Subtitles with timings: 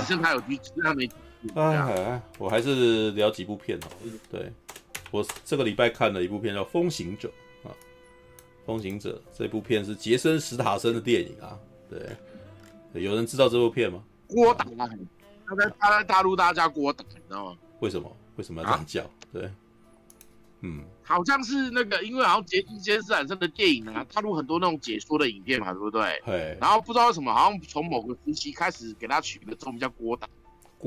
[0.00, 1.14] 只剩他有去，只剩他没去。
[1.54, 3.86] 哎，我还是聊几部片哦。
[4.30, 4.52] 对，
[5.10, 7.30] 我这个礼拜看了一部片叫《风行者》
[7.68, 7.70] 啊，
[8.66, 11.58] 《风行者》这部片是杰森·史塔森的电影啊。
[11.88, 14.02] 对，有人知道这部片吗？
[14.26, 14.64] 郭达，
[15.46, 17.56] 他在他在大陆大家叫郭达，你知道吗？
[17.80, 18.16] 为什么？
[18.36, 19.02] 为什么要这样叫？
[19.02, 19.50] 啊、对。
[20.62, 26.20] 嗯，好像是那个，因为好像杰杰森斯坦森的电影啊，他录很多那种解说的影片嘛，对不对？
[26.26, 26.58] 对。
[26.60, 30.28] 然后不知道为什么，好像从某个时期开始给他取个中文叫郭达，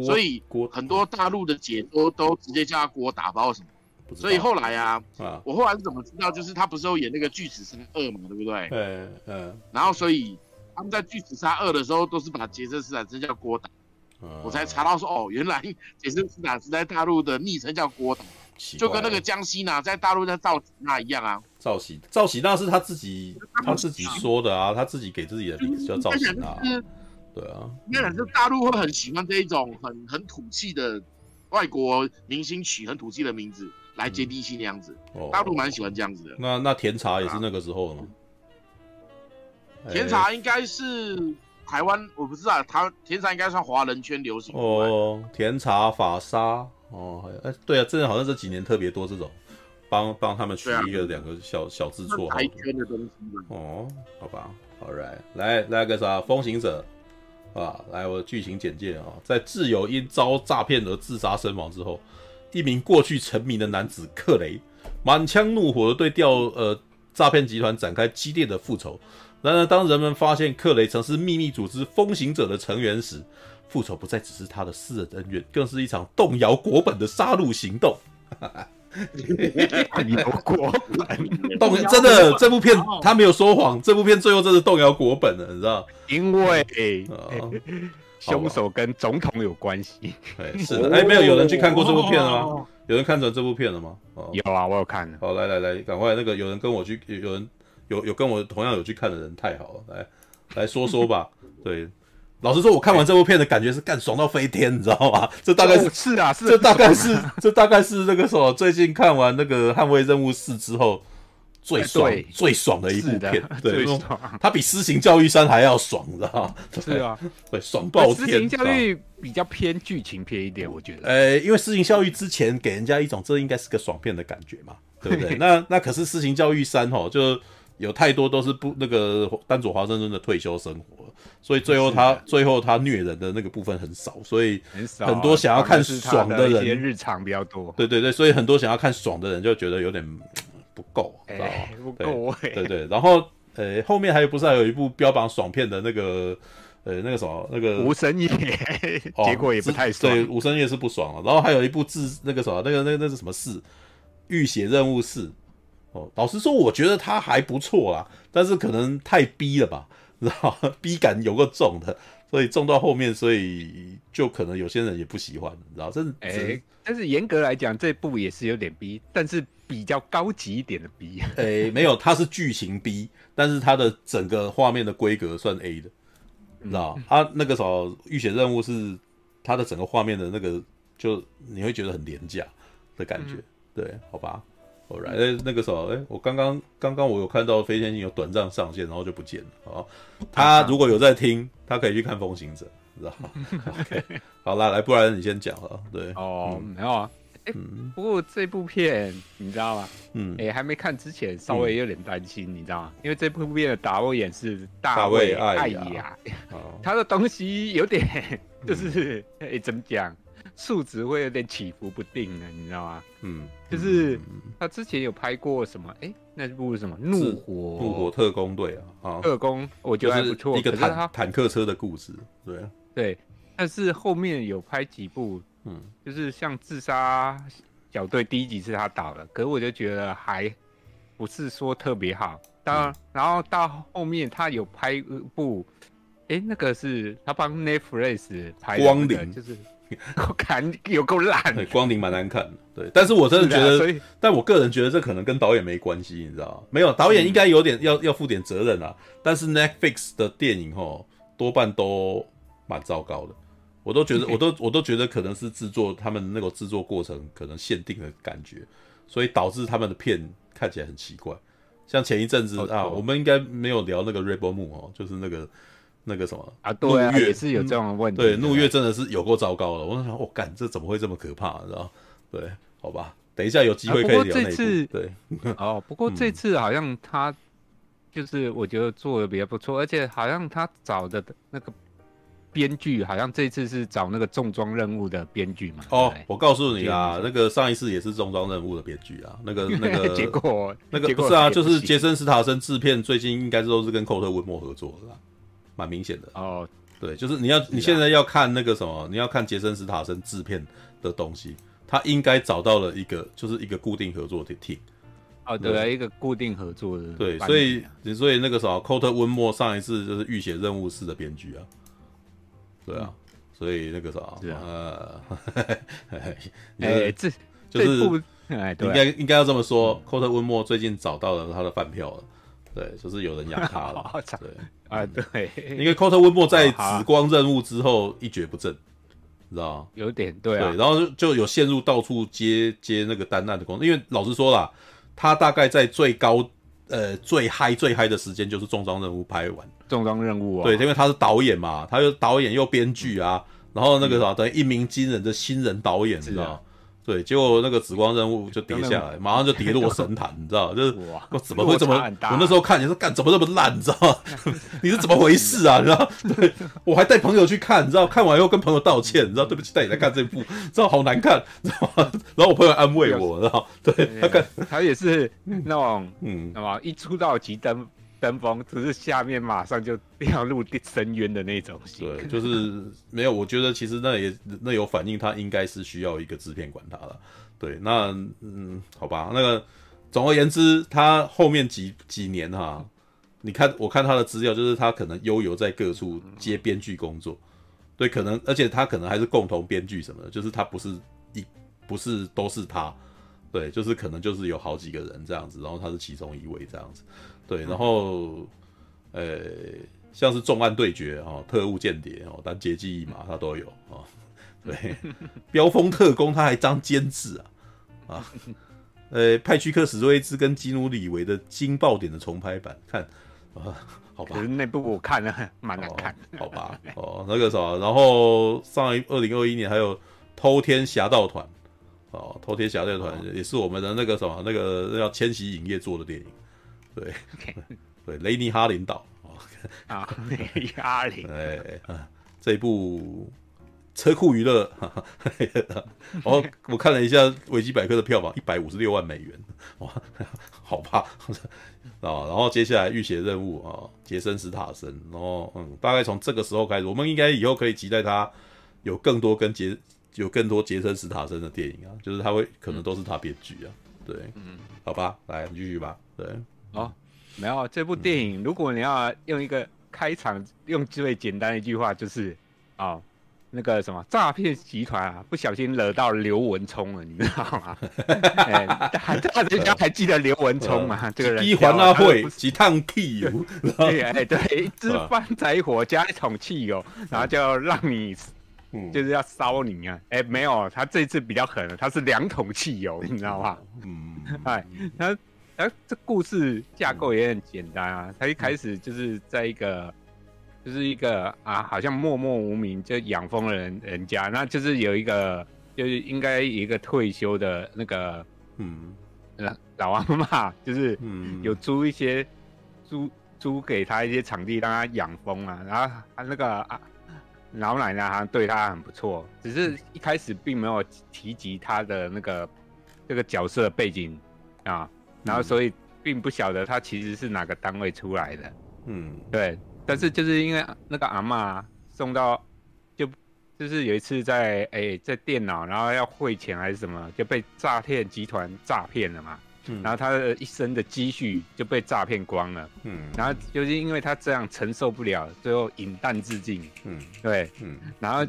[0.03, 3.67] 所以很多大陆的解说都直接叫他郭达，不知道为什么。
[4.16, 6.30] 所以后来啊，啊，我后来是怎么知道？
[6.31, 8.67] 就是他不是有演那个《巨齿鲨二》嘛，对不对？
[8.70, 9.58] 对，嗯。
[9.72, 10.38] 然后所以
[10.75, 13.70] 他们在《巨齿鲨二》的时候都是把杰森斯坦森叫郭达，
[14.22, 15.61] 嗯，我才查到说哦，原来
[15.97, 18.25] 杰森斯坦森在大陆的昵称叫郭达。
[18.77, 26.56] 就跟那个江西娜在大陆叫赵喜娜一样啊，赵喜赵喜娜是他自己他自己说的啊，他自己给自己的名字叫赵喜娜，
[27.33, 31.02] 对啊，应该是大陆会很喜欢这一种很很土气的
[31.50, 36.26] 外国明星取很土气的名字来接地气那样子，嗯、大陆蛮喜欢这样子。
[36.26, 36.36] 的。
[36.38, 38.08] 那那甜茶也是那个时候的吗？
[39.88, 41.33] 啊、甜茶应该是
[41.66, 46.67] 台湾，我不知道，台甜茶应该算华人圈流行哦，甜茶法沙。
[46.92, 49.30] 哦，哎，对啊，真的好像这几年特别多这种，
[49.90, 52.38] 帮帮他们取一个两个小、啊、小字绰号。
[53.50, 53.88] 哦，
[54.20, 54.50] 好吧
[54.82, 56.84] ，All right，来来个啥，风行者，
[57.54, 62.00] 啊，来我的剧情简介啊，在挚友因遭诈骗而自杀身亡之后，
[62.52, 64.60] 一名过去成名的男子克雷，
[65.04, 66.80] 满腔怒火的对钓呃
[67.14, 69.00] 诈骗集团展开激烈的复仇。
[69.42, 73.23] 然而，当人们发现克雷曾是秘密组织风行者的成员时，
[73.70, 77.95] 复仇不再只是他的私人恩怨，更是一场动摇国本的杀戮行动。
[78.89, 85.86] 动摇国本，动真的这部片他没有说谎，这部片最后真的动摇国本了，你知道？
[86.08, 87.05] 因为
[88.20, 90.16] 凶手跟总统有关系。
[90.38, 92.66] 哎，是的，哎，没有有人去看过这部片了吗？
[92.88, 93.95] 有人看成这部片了吗？
[94.33, 95.08] 有啊，我有看。
[95.22, 97.48] 好，来来来，赶快那个有人跟我去，有人
[97.89, 100.08] 有有跟我同样有去看的人，太好了，来
[100.55, 101.30] 来说说吧，
[101.64, 101.88] 对。
[102.42, 105.30] 老实说，我看完这部片的感觉是干爽到飞天，你知道吗？
[105.44, 111.04] 这大概是、哦、是啊，是这大概是 这大概是那个什么，最近看完那个《捍卫任务四》之后
[111.61, 113.86] 最爽最爽的一部片，对，
[114.39, 116.55] 它比《私刑教育三》还要爽，你知道吗？
[116.82, 117.20] 是啊，
[117.52, 118.16] 对，爽爆天！
[118.16, 121.08] 私刑教育比较偏剧情片一点，我觉得。
[121.10, 125.36] 呃、欸，因为《私刑教育》之前给人家一种这应该是个爽片的感觉嘛，对不对？
[125.36, 127.38] 那那可是《私刑教育三》哦就。
[127.80, 131.06] 有太多都是不那个丹佐华盛顿的退休生活，
[131.42, 134.62] 所以最后他最后他虐人的那个部分很少，所以
[135.00, 137.74] 很多想要看爽的人，日常比较多。
[137.78, 140.06] 对对对，所以很多想要看爽的人就觉得有点
[140.74, 141.51] 不够，知道吗？
[141.81, 142.36] 不够。
[142.42, 143.25] 对对，然后
[143.56, 146.38] 呃后面还有不是还有一部标榜爽片的那个
[146.84, 148.28] 呃那个什么那个无声夜，
[149.25, 150.13] 结果也不太爽。
[150.13, 151.22] 对，无声夜是不爽了。
[151.25, 153.63] 然后还有一部自那个什么那个那个那是什么四？
[154.28, 155.31] 浴血任务四。
[155.92, 159.88] 哦，老实说，我觉得他还不错啦，但是可能太逼了吧，
[160.22, 161.98] 知 道逼感有个重的，
[162.30, 165.89] 所以重到后面，所以就可能有些人也不喜欢，你知道？
[165.89, 171.22] 这是哎、欸，但是严格来讲，这部也是有点逼，但是比较高级一点的逼。
[171.38, 175.89] 哎、欸，没有，它是剧情逼，但是它的整个画面的规格算 A 的，
[176.62, 177.00] 你知道？
[177.07, 178.98] 它、嗯、那个时候浴血任务是
[179.44, 180.62] 它的整个画面的那个，
[180.98, 182.45] 就你会觉得很廉价
[182.95, 183.44] 的感觉，嗯、
[183.74, 184.44] 对，好吧？
[184.89, 189.86] 哎、right，那个时候，哎，我刚刚刚刚我有看到飞天星有短暂上线，然后就不见了啊。
[190.31, 192.66] 他如果有在听，他可以去看《风行者》，
[193.00, 193.30] 知道吗？
[193.80, 194.04] OK，
[194.44, 195.80] 好啦，来，不然你先讲了。
[195.92, 197.10] 对，哦，嗯、没有啊。
[197.45, 199.89] 哎、嗯，不过这部片你知道吗？
[200.13, 202.94] 嗯，哎，还没看之前稍微有点担心、嗯，你知道吗？
[203.04, 206.18] 因为这部片的导演是大卫艾雅，
[206.83, 208.06] 他的东西有点
[208.68, 210.16] 就是哎、嗯，怎么讲？
[210.59, 213.03] 数值会有点起伏不定的，你知道吗？
[213.21, 214.19] 嗯，就是
[214.59, 215.89] 他之前有拍过什么？
[216.01, 216.98] 哎、欸，那部什么？
[217.00, 220.57] 怒火怒火特工队啊，啊，特工，我觉得还不错。
[220.57, 222.13] 一个坦坦克车的故事，
[222.45, 223.18] 对啊，对。
[223.56, 227.42] 但是后面有拍几部，嗯，就是像自杀
[227.94, 230.54] 小队第一集是他导的，可是我就觉得还
[231.16, 232.38] 不是说特别好。
[232.66, 235.66] 当然、嗯，然后到后面他有拍一部，
[236.24, 239.56] 哎、欸，那个是他帮 Netflix 拍的、那个，光临就是。
[240.27, 241.41] 我看有够烂，
[241.71, 242.51] 光临蛮难看的。
[242.75, 246.68] 对，但是我真的觉得，但我个人觉得这可能跟导演没关系，你知道吗？
[246.69, 248.95] 没有，导演应该有点要要负点责任啊。
[249.24, 251.03] 但是 Netflix 的电影齁，
[251.38, 252.25] 多半都
[252.68, 253.33] 蛮糟糕的。
[253.83, 258.65] 我都觉得，我都我都觉得可能是制作他们那个制作过程可能限定的感觉，
[259.07, 260.21] 所以导致他们的片
[260.53, 261.36] 看起来很奇怪。
[261.88, 265.50] 像前一阵子啊，我们应该没有聊那个 Rebel Moon 哦，就是那个。
[266.04, 268.22] 那个什么啊，对啊，也是有这样的问题。
[268.22, 269.86] 对，怒月真的是有够糟糕了。
[269.86, 271.60] 我想，我干，这怎么会这么可怕？
[271.66, 271.92] 知道？
[272.31, 272.50] 对，
[272.81, 274.86] 好吧，等一下有机会可以聊那次。
[274.88, 275.12] 对，
[275.57, 277.34] 哦，不过这次好像他
[278.12, 281.72] 就是我觉得做的比较不错，而且好像他找的那个。
[282.51, 285.84] 编剧好像这次是找那个重装任务的编剧嘛？
[285.92, 295.16] 哦，我告诉你啊，那个上一次也是重装任务的编剧啊，那个 那个结果那个不是啊，就是杰森·斯塔森制片，最近应该都是跟寇特·温默合作的，
[295.80, 296.68] 蛮明显的哦。
[297.00, 300.66] 对，就是你要你现在要看那个什么，你要看杰森·斯塔森制片
[301.02, 301.56] 的东西，
[301.88, 304.78] 他应该找到了一个就是一个固定合作的 team。
[305.46, 307.14] 哦，对，一个固定合作的。
[307.14, 307.84] 对，所以
[308.14, 311.64] 所以那个什么，寇特·温默上一次就是《浴血任务》式的编剧啊。
[312.86, 313.10] 对啊，
[313.58, 315.22] 所以那个啥，呃，
[316.80, 317.30] 哎，这
[317.70, 320.02] 就是哎，应该应该要这么说。
[320.06, 322.24] 寇特温默最近找到了他的饭票了，
[322.75, 324.50] 对，就是有人养他了， 对。
[324.89, 328.75] 啊，对，因为寇特温默在紫光任务之后一蹶不振，
[329.48, 329.88] 你知道吗？
[329.94, 334.69] 有点对啊，对，然后就有陷入到处接接那个单案的工作，因为老实说啦，
[335.16, 336.48] 他大概在最高
[336.88, 339.69] 呃最嗨最嗨的时间就是重装任务拍完。
[339.88, 343.44] 重装任务啊，对，因为他是导演嘛，他又导演又编剧啊，
[343.74, 346.63] 然后那个啥，等于一鸣惊人的新人导演，你知道？
[347.10, 350.76] 对，结果那个紫光任务就跌下来，马上就跌落 神坛，你知道？
[350.76, 350.96] 就是
[351.32, 351.96] 我怎么会这么？
[351.96, 354.16] 我那时候看你说干怎么这么烂，你知道吗？
[354.84, 355.80] 你是怎么回事啊？
[355.80, 356.12] 你知道？
[356.38, 356.54] 对，
[356.84, 358.06] 我还带朋友去看，你知道？
[358.06, 359.46] 看完以后跟朋友道歉，你知道？
[359.46, 362.12] 对不起，带你来看这部，知道好难看，知道吗？
[362.36, 363.68] 然后我朋友安慰我，知道？
[363.82, 367.88] 对他看，他也是那种，嗯，那么一出道即登。
[368.19, 371.80] 登峰，只是下面马上就掉入深渊的那种。
[371.98, 373.31] 对，就是没有。
[373.31, 377.19] 我觉得其实那也那有反映，他应该是需要一个制片管他了。
[377.57, 378.07] 对，那
[378.42, 379.63] 嗯，好吧，那个
[380.12, 382.86] 总而言之，他后面几几年哈，
[383.42, 387.38] 你看我看他的资料，就是他可能悠游在各处接编剧工作。
[387.98, 390.89] 对，可能而且他可能还是共同编剧什么的，就是他不是
[391.33, 391.45] 一
[391.86, 392.94] 不是都是他。
[393.51, 397.01] 对，就是可能就是有好几个人这样子，然后他是其中一位这样子。
[397.50, 398.48] 对，然后，
[399.12, 399.40] 呃，
[400.13, 404.06] 像是重案对决哦，特务间谍哦，但劫机一马他都有哦。
[404.63, 404.96] 对，
[405.51, 408.25] 飙风特工他还当监制啊啊，
[409.10, 413.01] 呃，派屈克史瑞兹跟基努里维的惊爆点的重拍版，看
[413.56, 413.74] 啊，
[414.13, 420.00] 好吧，那部我看了蛮难看，好吧，哦，那个啥，然后上一二零二一年还有
[420.36, 421.48] 偷天侠盗团
[422.12, 426.25] 哦，偷天侠盗团也是我们的那个什么那个要千禧影业做的电影。
[427.00, 427.13] 对.
[428.06, 429.06] 对，雷尼哈林导
[429.86, 431.80] 啊， 雷尼哈林，哎，
[432.42, 433.31] 这一部
[433.94, 434.72] 车库娱乐，
[436.13, 439.40] 然后我看了一下维基百科的票房，一百五十六万美元，
[439.80, 439.94] 哇，
[440.63, 441.06] 好怕，啊，
[442.01, 448.31] 然后接下来浴血任务啊，杰森斯塔森，然后嗯，大概从这个时候开始，我们应该以后可以期待他
[448.81, 449.78] 有更多跟杰
[450.16, 453.69] 有更多杰森斯塔森的电影啊，就是他会可能都是他编剧啊，
[454.07, 456.25] 对，嗯，好吧，来继续吧，对。
[456.74, 456.92] 哦，
[457.38, 458.44] 没有这部电影。
[458.44, 462.36] 如果你要用一个开场，用最简单的一句话，就是
[462.77, 463.01] 哦，
[463.50, 467.77] 那个什么诈骗集团啊，不小心惹到刘文聪了，你知道吗？
[468.38, 471.12] 哎，大家 还记得刘文聪吗？
[471.15, 473.29] 这个人，一环阿会几趟汽油，
[473.77, 478.15] 对，哎，对，一支翻柴火加一桶汽油，然后就让你，
[478.94, 480.00] 就是要烧你啊！
[480.10, 483.58] 哎，没有，他这次比较狠了，他是两桶汽油，你知道吗？
[483.84, 484.63] 嗯，哎，
[484.98, 485.17] 他。
[485.60, 488.16] 哎，这故事架构也很简单啊。
[488.18, 489.94] 他一开始就是在一个，
[490.63, 498.25] 就是一个啊，好像默默无名就养蜂的人人家，那就是有一个，就是应该一个退休的那个，
[498.56, 498.96] 嗯，
[499.36, 500.98] 老老阿妈，就是
[501.42, 502.25] 有租一些
[502.86, 505.62] 租租给他一些场地让他养蜂啊。
[505.68, 506.80] 然后他那个啊
[507.51, 512.50] 老奶奶好像对他很不错，只是一开始并没有提及他的那个
[513.10, 514.18] 这个角色背景
[514.63, 514.89] 啊。
[515.24, 515.72] 然后，所以
[516.02, 518.54] 并不晓得他其实是哪个单位出来的，
[518.86, 519.58] 嗯，对。
[519.86, 522.40] 但是就是因为那个阿嬷送到，
[522.96, 523.10] 就
[523.58, 529.40] 就是有一次在哎在电脑，然后要汇钱还是什么，就被诈骗集团诈骗了嘛。
[529.66, 529.82] 嗯。
[529.82, 532.70] 然后他的一生的积蓄就被诈骗光了。
[532.84, 533.02] 嗯。
[533.18, 536.70] 然后就是因为他这样承受不了，最后饮弹自尽。
[536.84, 537.02] 嗯。
[537.24, 537.50] 对。
[537.62, 537.78] 嗯。
[538.00, 538.24] 然后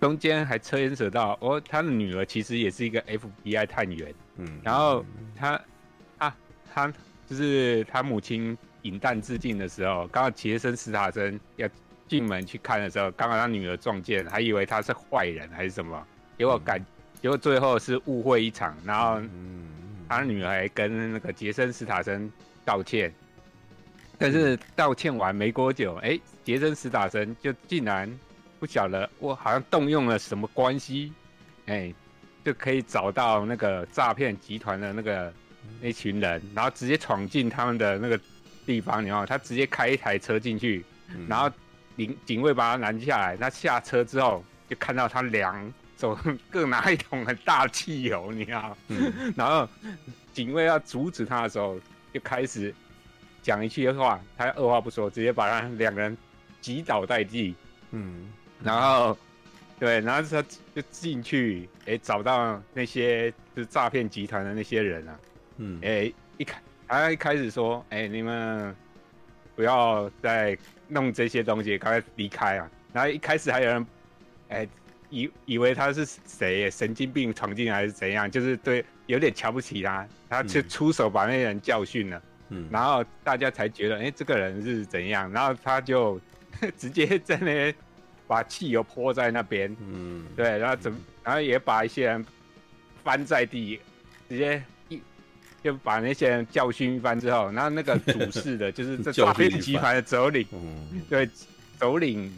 [0.00, 4.14] 中间还牵扯到哦，他的女儿其实也是一个 FBI 探员。
[4.36, 4.60] 嗯。
[4.62, 5.04] 然后
[5.34, 5.60] 他。
[6.72, 6.92] 他
[7.28, 11.68] 就是他母亲饮弹自尽的时候，刚好杰森·斯塔森要
[12.08, 16.06] 进门去看的时候，刚好他女儿撞见，还以为他是坏人还是什么，
[16.38, 16.84] 结果感，
[17.20, 19.20] 结果最后是误会一场，然后
[20.08, 22.30] 他女儿还跟那个杰森·斯塔森
[22.64, 23.12] 道歉，
[24.18, 28.10] 但是道歉完没多久，哎、欸，杰森·斯塔森就竟然
[28.58, 31.12] 不晓得我好像动用了什么关系，
[31.66, 31.94] 哎，
[32.44, 35.32] 就可以找到那个诈骗集团的那个
[35.80, 38.18] 那群人，然后直接闯进他们的那个
[38.64, 40.84] 地方，然后他直接开一台车进去，
[41.28, 41.50] 然后
[41.96, 46.18] 警警卫把他拦下来，他下车之后就看到他两手
[46.50, 49.68] 各拿一桶很大汽油，你知道，嗯、然后
[50.32, 51.78] 警卫要阻止他的时候，
[52.12, 52.74] 就开始
[53.42, 56.16] 讲一句话，他二话不说，直接把他两个人。
[56.60, 57.54] 击倒在地，
[57.92, 58.28] 嗯，
[58.62, 59.16] 然后，
[59.78, 60.42] 对，然后他
[60.74, 65.18] 就进去，哎，找到那些就是诈骗集团的那些人啊，
[65.60, 68.74] 嗯，哎，一开，他一开始说，哎，你们
[69.54, 72.70] 不要再弄这些东西，赶快离开啊！
[72.92, 73.86] 然后一开始还有人，
[74.48, 74.68] 哎，
[75.10, 86.20] 以以为他是谁，神经病闯进来还是怎样，就是对，有点瞧不起他，他就出手把那些人教训了，嗯，然后大家才觉得，哎，这个人是怎样，然后他就。
[86.76, 87.74] 直接在那边
[88.26, 92.26] 把汽油泼在那边，嗯，对，然后怎，然后也把一些人
[93.04, 93.80] 翻在地，
[94.28, 94.79] 直接一
[95.62, 101.28] 就把那些人教训一番之后，然后那个主事的，就是 这诈骗集团的首领，嗯，对，
[101.78, 102.32] 首领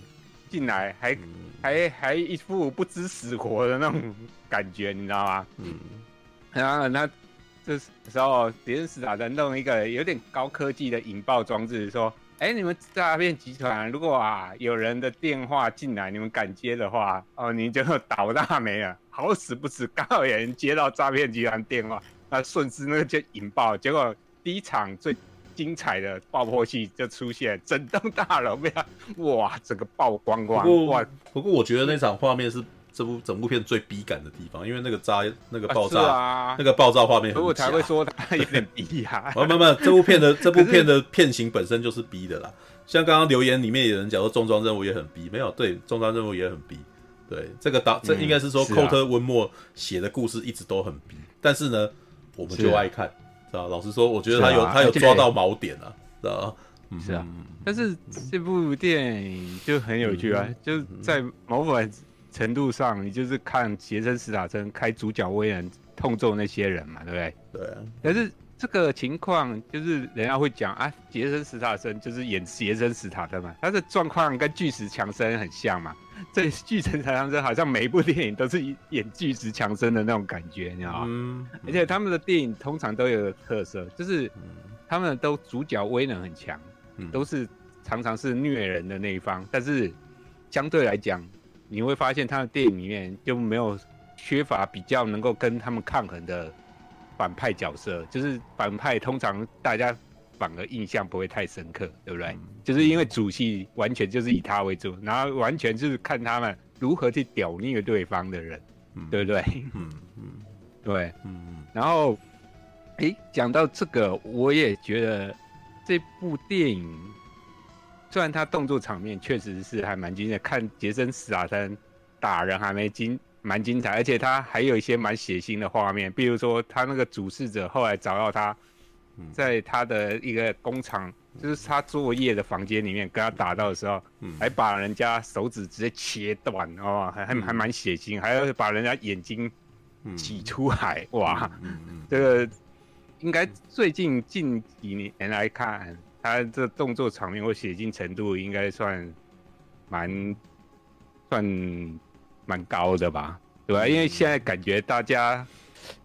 [0.48, 1.20] 进来还、嗯、
[1.62, 4.14] 还还一副不知死活的那种
[4.48, 5.46] 感觉，你知道吗？
[5.58, 5.74] 嗯，
[6.52, 7.08] 然后那
[7.64, 12.12] 这时候杰森·史塔森弄一个有点高科技的引爆装置，说。
[12.38, 18.98] 哎、欸，你们诈骗集团，如果啊有人的电话进来，你们敢接的话，哦，你就倒大霉了。
[19.10, 22.02] 好死不死，刚好有人接到诈骗集团电话，
[22.32, 25.14] 那顺势那个就引爆，结果第一场最
[25.54, 28.84] 精彩的爆破戏就出现，整栋大楼被他
[29.18, 30.64] 哇整个爆光光。
[30.64, 32.64] 不过，不过我觉得那场画面是。
[32.94, 39.32] 这部整部片最逼感的地方，因为那个炸那个爆炸，那个爆炸画面很，所以我才会说它有点逼啊。
[39.34, 42.52] 没有没有，这部片的 这部片的片型本身就是逼的啦。
[42.86, 46.76] 像刚刚留言里面有人讲说重装任务也很逼，没有，对，重装任务也很逼。
[47.30, 51.88] 对，这个导这应该是说寇特温默写的故事一直都很逼，但是呢，
[52.36, 53.08] 我们就爱看，
[53.50, 53.68] 知道？
[53.68, 56.50] 老实说，我觉得他有、啊、他有抓到锚点啊，知道
[56.90, 56.98] 吧？
[57.00, 57.26] 是啊，
[57.64, 57.96] 但是
[58.30, 61.90] 这部电影就很有趣啊，嗯、就是在某种。
[62.34, 67.34] 程度上，你就是看杰森·斯塔森开主角威能痛揍那些人嘛，对不对？
[67.52, 67.76] 对啊。
[68.00, 75.94] 但是这个情况就是人家会讲啊，杰森·斯塔森就是演杰森·斯塔森嘛，他的状况跟巨石强森很像嘛。
[76.32, 81.04] 这巨石强森好像每一部电影都是演巨石强森的那种感觉，你知道吗？
[81.08, 81.46] 嗯。
[81.66, 84.30] 而且他们的电影通常都有个特色，就是
[84.88, 86.60] 他们都主角威能很强，
[87.10, 87.48] 都是
[87.82, 89.92] 常常是虐人的那一方，但是
[90.50, 91.26] 相对来讲。
[91.74, 93.78] 你会发现他的电影里面就没有
[94.14, 96.52] 缺乏比较能够跟他们抗衡的
[97.16, 99.96] 反派角色，就是反派通常大家
[100.42, 102.30] 反而印象不会太深刻，对不对？
[102.32, 108.60] 嗯、就是因为主戏完全就是以他为主，然后完全就是看他们如何去屌虐对方的人，
[108.96, 109.40] 嗯、对不对？
[109.72, 110.24] 嗯嗯，
[110.82, 111.64] 对，嗯。
[111.72, 112.18] 然后，
[112.96, 115.32] 诶，讲到这个，我也觉得
[115.86, 116.92] 这部电影。
[118.10, 121.78] 虽然他动作场面确实是还蛮精彩，看杰森·斯塔森
[122.18, 128.54] 打人还没精蛮精彩，而且他还有一些蛮血腥的画面，比如说他那个主事者后来找到他，
[129.32, 134.02] 在他的一个工厂，就是他作业的房间里面跟他打到的时候，
[134.38, 139.50] 还把人家手指直接切断哦，还还还蛮血腥，还要把人家眼睛
[140.16, 141.50] 挤出来，哇，
[142.08, 142.50] 这个
[143.20, 145.96] 应该最近近几年来看。
[146.24, 149.12] 他这动作场面或血腥程度应该算
[149.88, 150.36] 蛮
[151.28, 151.98] 算
[152.46, 153.88] 蛮高的吧，对吧？
[153.88, 155.44] 因为现在感觉大家，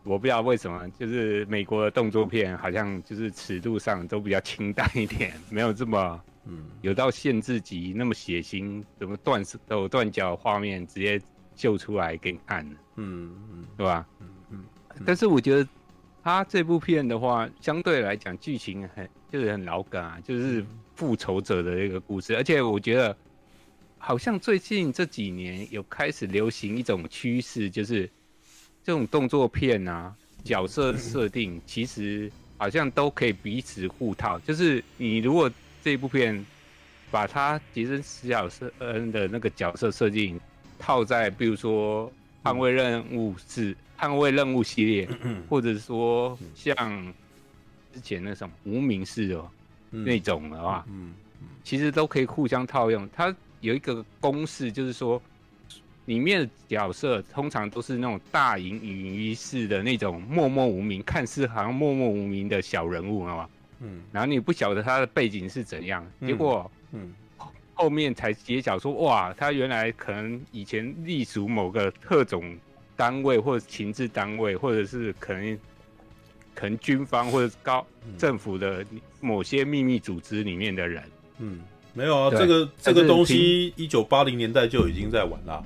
[0.08, 11.22] 我不知道为什么，就是美国的动作片好像就是尺度上都比较清淡一点， 没有这么嗯有到限制级那么血腥，怎么断手断脚画面直接
[11.56, 14.08] 秀出来给你看，嗯嗯，对吧？
[14.20, 14.64] 嗯嗯，
[15.06, 15.70] 但是我觉得
[16.24, 19.08] 他这部片的话，相对来讲剧情很。
[19.30, 23.14] 就是很老梗啊，就是复仇者的一个故事，而且我觉得
[23.98, 28.10] 好像最近这几年有开始流行一种趋势，就是
[28.88, 30.16] 这种动作片啊，
[30.46, 34.40] 角色设定其实好像都可以彼此互套。
[34.40, 35.52] 就是你如果
[35.84, 36.46] 这部片
[37.12, 40.40] 把他杰森·史塔森的那个角色设定
[40.80, 42.10] 套在，比如说
[42.50, 45.10] 《捍卫任务》是《捍卫任务》系列，
[45.50, 47.14] 或者说像。
[47.94, 49.50] 之前那什么无名氏哦，
[49.90, 53.10] 嗯、那种的话，嗯，嗯其实都可以互相套用。
[53.12, 55.20] 它有一个公式，就是说，
[56.08, 63.50] 里面的角色通常都是那种大隐隐于市的那种默默无名，看似好像默默无名的小人物，好吧？
[63.82, 67.14] 嗯，然后你不晓得他的背景是怎样，结果，嗯，
[67.74, 72.58] 后面才揭晓说，哇，他原来可能以前隶属某个特种
[72.96, 75.60] 单位，或者情治单位，或者是可能
[76.56, 77.86] 可能军方或者高
[78.18, 78.84] 政府的
[79.20, 81.04] 某些秘密组织里面的人。
[81.40, 81.60] 嗯，
[81.94, 85.64] 没有啊，这个这个东西一九八零年代就已经在玩了，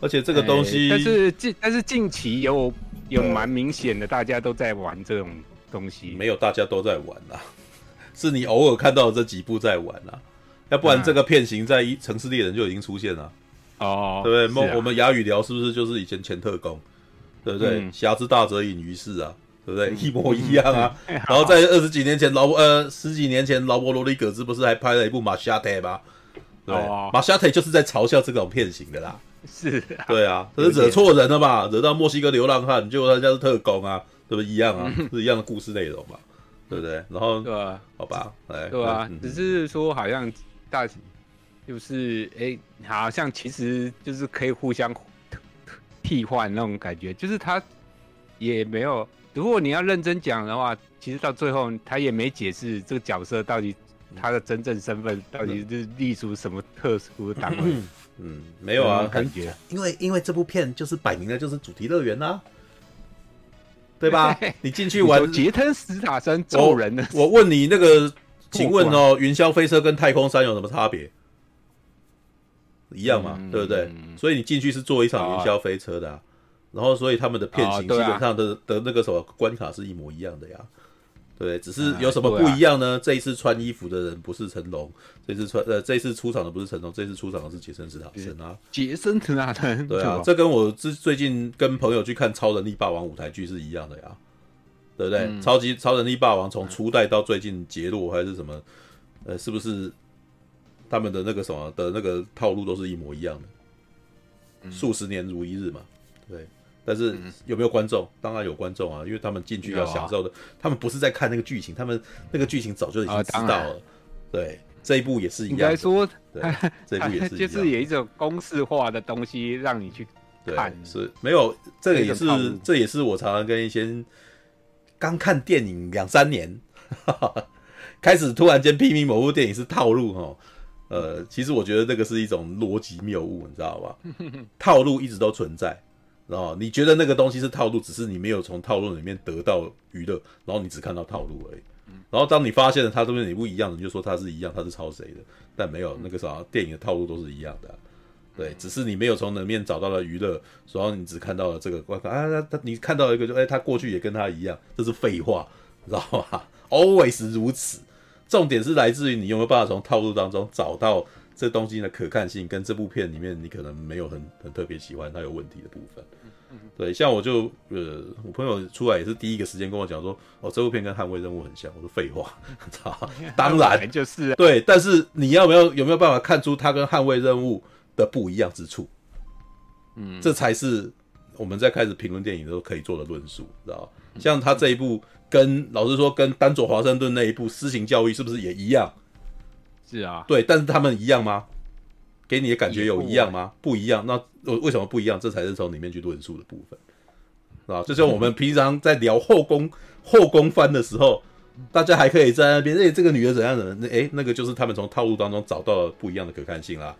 [0.00, 2.72] 而且这个东西，但是近但是近期有
[3.08, 5.28] 有蛮明显的，大家都在玩这种
[5.72, 6.10] 东西。
[6.18, 7.40] 没有，大家都在玩啦，
[8.14, 10.18] 是你偶尔看到这几部在玩啦。
[10.70, 13.32] 要不然这个片型在《城市猎人》就已经出现了，
[13.78, 14.48] 哦，对不对？
[14.54, 16.78] 梦、啊、我们哑语聊是不是就是以前前特工，
[17.42, 17.90] 对不对？
[17.90, 19.88] 侠、嗯、之大者隐于世啊，对不对？
[19.88, 20.94] 嗯、一模一样啊。
[21.06, 25.98] 嗯、然后在二十几年前，劳呃十几年前，劳勃罗里葛兹不是还拍了一部《马夏特》吗？
[26.66, 29.18] 对，哦、马夏特就是在嘲笑这种片型的啦。
[29.46, 34.44] 是，对啊，可是惹错人了吧，惹到墨西哥流浪汉，结果人家是特工啊，对不对？
[34.44, 36.18] 一样啊，嗯、是一样的故事内容嘛，
[36.68, 36.94] 对不对？
[37.08, 40.32] 然后，对啊，好吧，哎，对啊，只是说好像。
[40.70, 40.86] 大
[41.66, 44.94] 就是哎、欸，好像其实就是可以互相
[46.02, 47.62] 替换那种感觉，就是他
[48.38, 49.08] 也没有。
[49.32, 53.74] 如果你要认真讲的话，其实到最后他也没解释这个角色到底
[54.14, 57.72] 他的真正身份到底是隶属什么特殊的单位。
[58.18, 62.40] 嗯，没有啊，感觉，因为因为这部片就是摆明了就是主题乐园呐，
[63.98, 64.38] 对吧？
[64.60, 68.12] 你进去玩杰森斯塔森揍人的，我问你那个。
[68.50, 71.10] 请问哦，云霄飞车跟太空山有什么差别？
[72.94, 73.92] 一样嘛，嗯、对不对？
[74.16, 76.20] 所以你进去是坐一场云霄飞车的、啊，哦、
[76.72, 80.58] 然后所以他们的片型基本上的、哦啊、的那个什么关卡是一模一样的呀，
[81.38, 82.92] 对，只是有什么不一样呢？
[82.92, 84.92] 啊啊、这一次穿衣服的人不是成龙，
[85.26, 94.16] 这次穿呃这一次出场的不是成龙，这次出场的是杰森斯坦森啊，杰森斯坦森，对啊，这跟我之最近跟朋友去看《超能力霸王》舞台剧是一样的呀。
[94.96, 95.28] 对不对？
[95.28, 98.60] 嗯、超级超能力霸王从初代到最近杰洛还是什么，
[99.24, 99.92] 呃，是不是
[100.90, 103.48] 他们的那个什么的那个套路都是一模一样的？
[104.64, 105.82] 嗯、数十年如一日嘛，
[106.28, 106.44] 对。
[106.88, 108.08] 但是有没有观众？
[108.18, 113.70] 当然有观众啊，因为他们进去要享受的，啊、他们不是在看那个剧情，他们那个剧情早就已经知道了。
[113.70, 113.76] 啊、
[114.32, 115.58] 对，这一部也是一样。
[115.58, 116.42] 应该说，对，
[116.86, 117.38] 这一部也是一样。
[117.38, 120.06] 就是有一种公式化的东西让你去
[120.46, 122.26] 看，是没有这个也是
[122.64, 124.02] 这也是我常常跟一些。
[125.00, 126.60] 刚看电影两三年，
[128.02, 130.36] 开始突然间批评某部电影是套路哈，
[130.88, 133.96] 呃，其实我觉得这个是一种逻辑谬误，你知道吧？
[134.58, 135.80] 套路一直都存在，
[136.28, 141.60] 然后你觉得那个东西是套路，只是你没有从套路里面得到娱乐，然后你只看到套路而已。
[142.10, 145.20] 然后当你发现了它都跟你不一样，你就说它是一样，它是抄谁的？
[145.56, 147.74] 但没有那个啥，电影的套路都是一样的。
[148.36, 150.40] 对，只是你没有从里面找到了娱乐，
[150.72, 155.46] 然后你只看到了这个观看啊，他你看到一个就哎，他过去也跟他一样，这是废话，
[155.86, 156.48] 知道吧？
[156.70, 157.80] Always 如此。
[158.28, 166.04] 重点是来自于你有没有办法从套路当中找到这东西的可看性，跟这部片里面你可能没有很很特别喜欢它有问题的部分。
[166.76, 171.70] 对，像我就呃，我朋友出来也是第一个时间跟我讲说，哦，这部片跟《捍卫任务》很像。
[171.76, 172.32] 我说废话，
[172.70, 172.96] 操，
[173.36, 177.62] 当然就是对，但是你要没有有没有办法看出它跟《捍卫任务》
[177.98, 178.88] 的不一样之处，
[179.96, 180.90] 嗯，这才是
[181.36, 183.88] 我们在开始评论电影的时候可以做的论述，知道吧？
[184.20, 188.92] 像他这一部跟，跟老实说，跟丹佐华盛顿那一部私刑教育是不是也一样？
[189.90, 191.44] 是啊，对，但是他们一样吗？
[192.28, 193.52] 给你的感觉有一样吗？
[193.62, 194.04] 不一样。
[194.06, 194.14] 那
[194.60, 195.18] 为什么不一样？
[195.18, 199.70] 这才是从里面去论述的部分，啊，就像我们平常在聊后宫
[200.04, 201.22] 后宫番的时候，
[201.72, 203.74] 大家还可以在那边，哎，这个女的怎样的？
[203.76, 206.94] 那哎，那个就是他们从套路当中找到了不一样的可看性啦。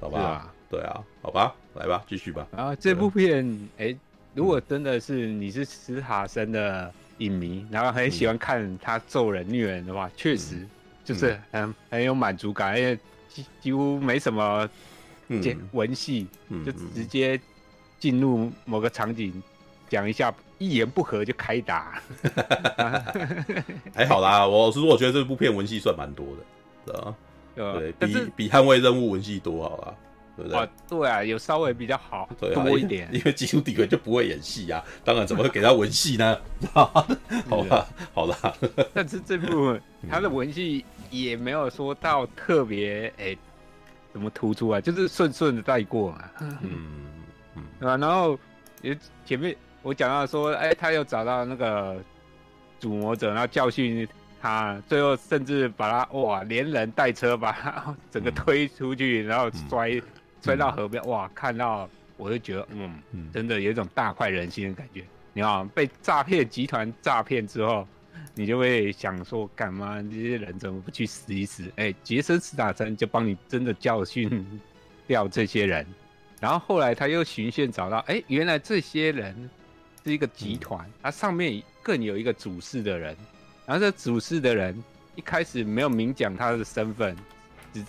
[0.00, 2.46] 好吧，啊对啊，好吧，来吧，继续吧。
[2.56, 3.44] 然后这部片，
[3.76, 3.98] 哎、欸，
[4.34, 10.66] 如果真的是你是史塔森的影迷，然后很喜欢看他揍人虐人的话，确、嗯、实
[11.04, 12.98] 就是很、嗯、很有满足感，因为
[13.32, 14.68] 几几乎没什么
[15.72, 17.40] 文戏，嗯、就直接
[17.98, 19.32] 进入某个场景，
[19.88, 22.02] 讲一下，一言不合就开打。
[23.94, 27.14] 还好啦，我是说，我觉得这部片文戏算蛮多的，对啊。
[27.54, 29.94] 对，比比捍卫任务文戏多好啦，
[30.36, 30.68] 对不对？
[30.88, 33.06] 对啊，有稍微比较好，多一点。
[33.12, 36.38] 因为 基础底格就不会演戏啊，当然怎么会给他文戏呢？
[36.72, 36.86] 好
[37.68, 38.54] 吧，好啦。
[38.94, 43.36] 但是这部他的文戏也没有说到特别哎，
[44.12, 44.80] 怎么突出啊？
[44.80, 46.30] 就是顺顺的带过嘛。
[46.40, 46.58] 嗯
[47.54, 47.96] 嗯，对吧？
[47.96, 48.38] 然后
[48.82, 51.96] 也前面我讲到说，哎，他又找到那个
[52.78, 54.08] 主魔者，然后教训。
[54.42, 60.02] 他最后甚至把他哇，连人带车把他整个推出去，嗯、然后摔、嗯、
[60.40, 61.30] 摔到河边，哇！
[61.34, 65.04] 看到我就觉得，嗯，嗯真的有一种大快人心的感觉。
[65.34, 67.86] 你看，被诈骗集团诈骗之后，
[68.34, 71.70] 你就会想说，干嘛这些人怎么不去死一死？
[71.76, 74.60] 哎，杰森·斯坦森就帮你真的教训
[75.06, 75.86] 掉这些人。
[76.40, 79.50] 然后后来他又循线找到，哎，原来这些人
[80.04, 83.16] 是一个集团，他上面更有一个主事的人。
[83.66, 84.82] 然后这主事的人
[85.16, 87.16] 一开始没有明讲他的身份，
[87.72, 87.84] 只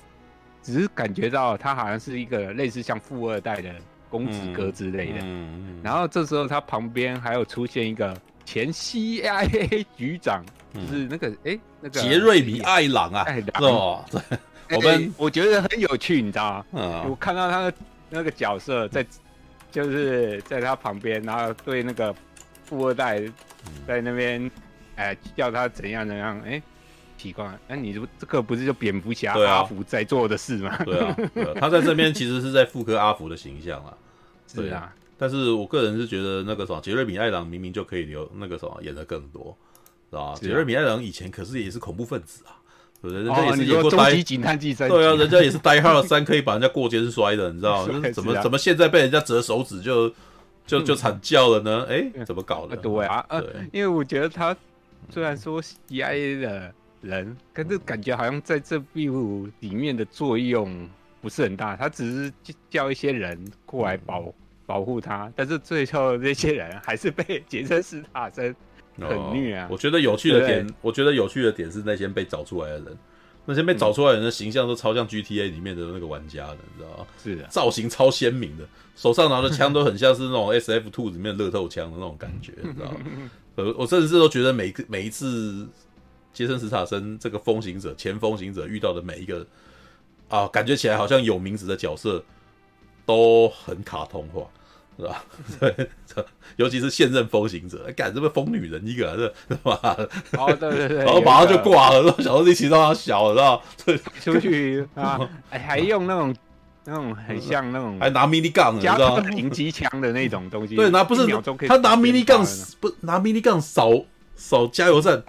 [0.63, 3.73] 只是感觉到他好像是一个类似像富二代的
[4.09, 5.25] 公子哥之类的。
[5.81, 8.19] 然后这时候他旁边还有出现一个。
[8.45, 13.59] 前 CIA 局长就是那个哎、那个杰瑞米·艾朗啊，是吧？
[13.59, 14.21] 对，
[14.77, 16.65] 我们、欸、我觉得很有趣，你知道吗？
[16.71, 17.73] 嗯，我看到他的
[18.09, 19.05] 那个角色在，
[19.69, 22.15] 就是在他旁边，然后对那个
[22.63, 23.21] 富二代
[23.85, 24.49] 在那边，
[24.95, 26.63] 哎、欸，叫他怎样怎样，哎、欸，
[27.17, 30.77] 奇怪，那、啊、你这这个不是就蝙蝠侠阿福在做的事吗？
[30.85, 33.93] 对啊，对啊，他在这边其实是在复刻阿福的形象啊，
[34.47, 34.93] 是啊。
[35.21, 39.55] 但是我个人是觉得那个什么杰瑞米·艾朗明明就可以留那个什么演的更多，
[40.09, 40.33] 是吧？
[40.33, 42.57] 杰瑞米·艾朗以前可是也是恐怖分子啊，
[43.03, 43.23] 对不对？
[43.23, 48.01] 人家也是演过《终极警探第三》，对啊，人家也是 《Die Hard 三》可以把人家过肩摔的，你知道吗？
[48.11, 50.11] 怎么怎么现在被人家折手指就
[50.65, 51.85] 就就惨叫了呢？
[51.87, 52.75] 哎，怎么搞的？
[52.75, 54.57] 对啊，对，因为我觉得他
[55.11, 60.89] 虽然说 CIA 的人，可是感觉好像在这部里面的作用
[61.21, 62.33] 不是很大，他只是
[62.71, 64.33] 叫一些人过来保。
[64.71, 68.55] 保护他，但是最后那些人还是被杰森·斯塔森
[68.97, 69.67] 很虐啊！
[69.69, 72.97] 我觉得有趣的点，我觉得有趣的点是那些被找出来的人，
[73.43, 77.07] 那些被找出来的人的形象都超像 GTA 里面的那个玩家的，你知道吗？
[77.21, 78.63] 是的，造型超鲜明的，
[78.95, 82.97] 手上拿的枪都很像是那种 SF Two 里面乐透枪的那种感觉，你知道吗？
[83.55, 85.67] 我我甚至都觉得每个每一次
[86.31, 89.45] 杰森·斯塔森这个风行者、前风行者遇到的每一个
[90.29, 92.23] 啊，感觉起来好像有名字的角色
[93.05, 94.47] 都很卡通化。
[95.01, 95.23] 是吧？
[95.59, 95.89] 对，
[96.57, 99.79] 尤其是现任风行者，干这么疯女人一个， 是吧？
[100.37, 103.99] 哦，对对对， 然后马上就挂了，然后小时候一起让他小，知道吗？
[104.21, 106.35] 出去啊，还用那种
[106.85, 109.23] 那种很像那种，还拿 mini gun，你知道吗？
[109.29, 110.75] 零机枪的那种东西。
[110.75, 111.25] 对，拿不是
[111.67, 115.23] 他拿 mini gun，不拿 mini gun 扫扫加油站。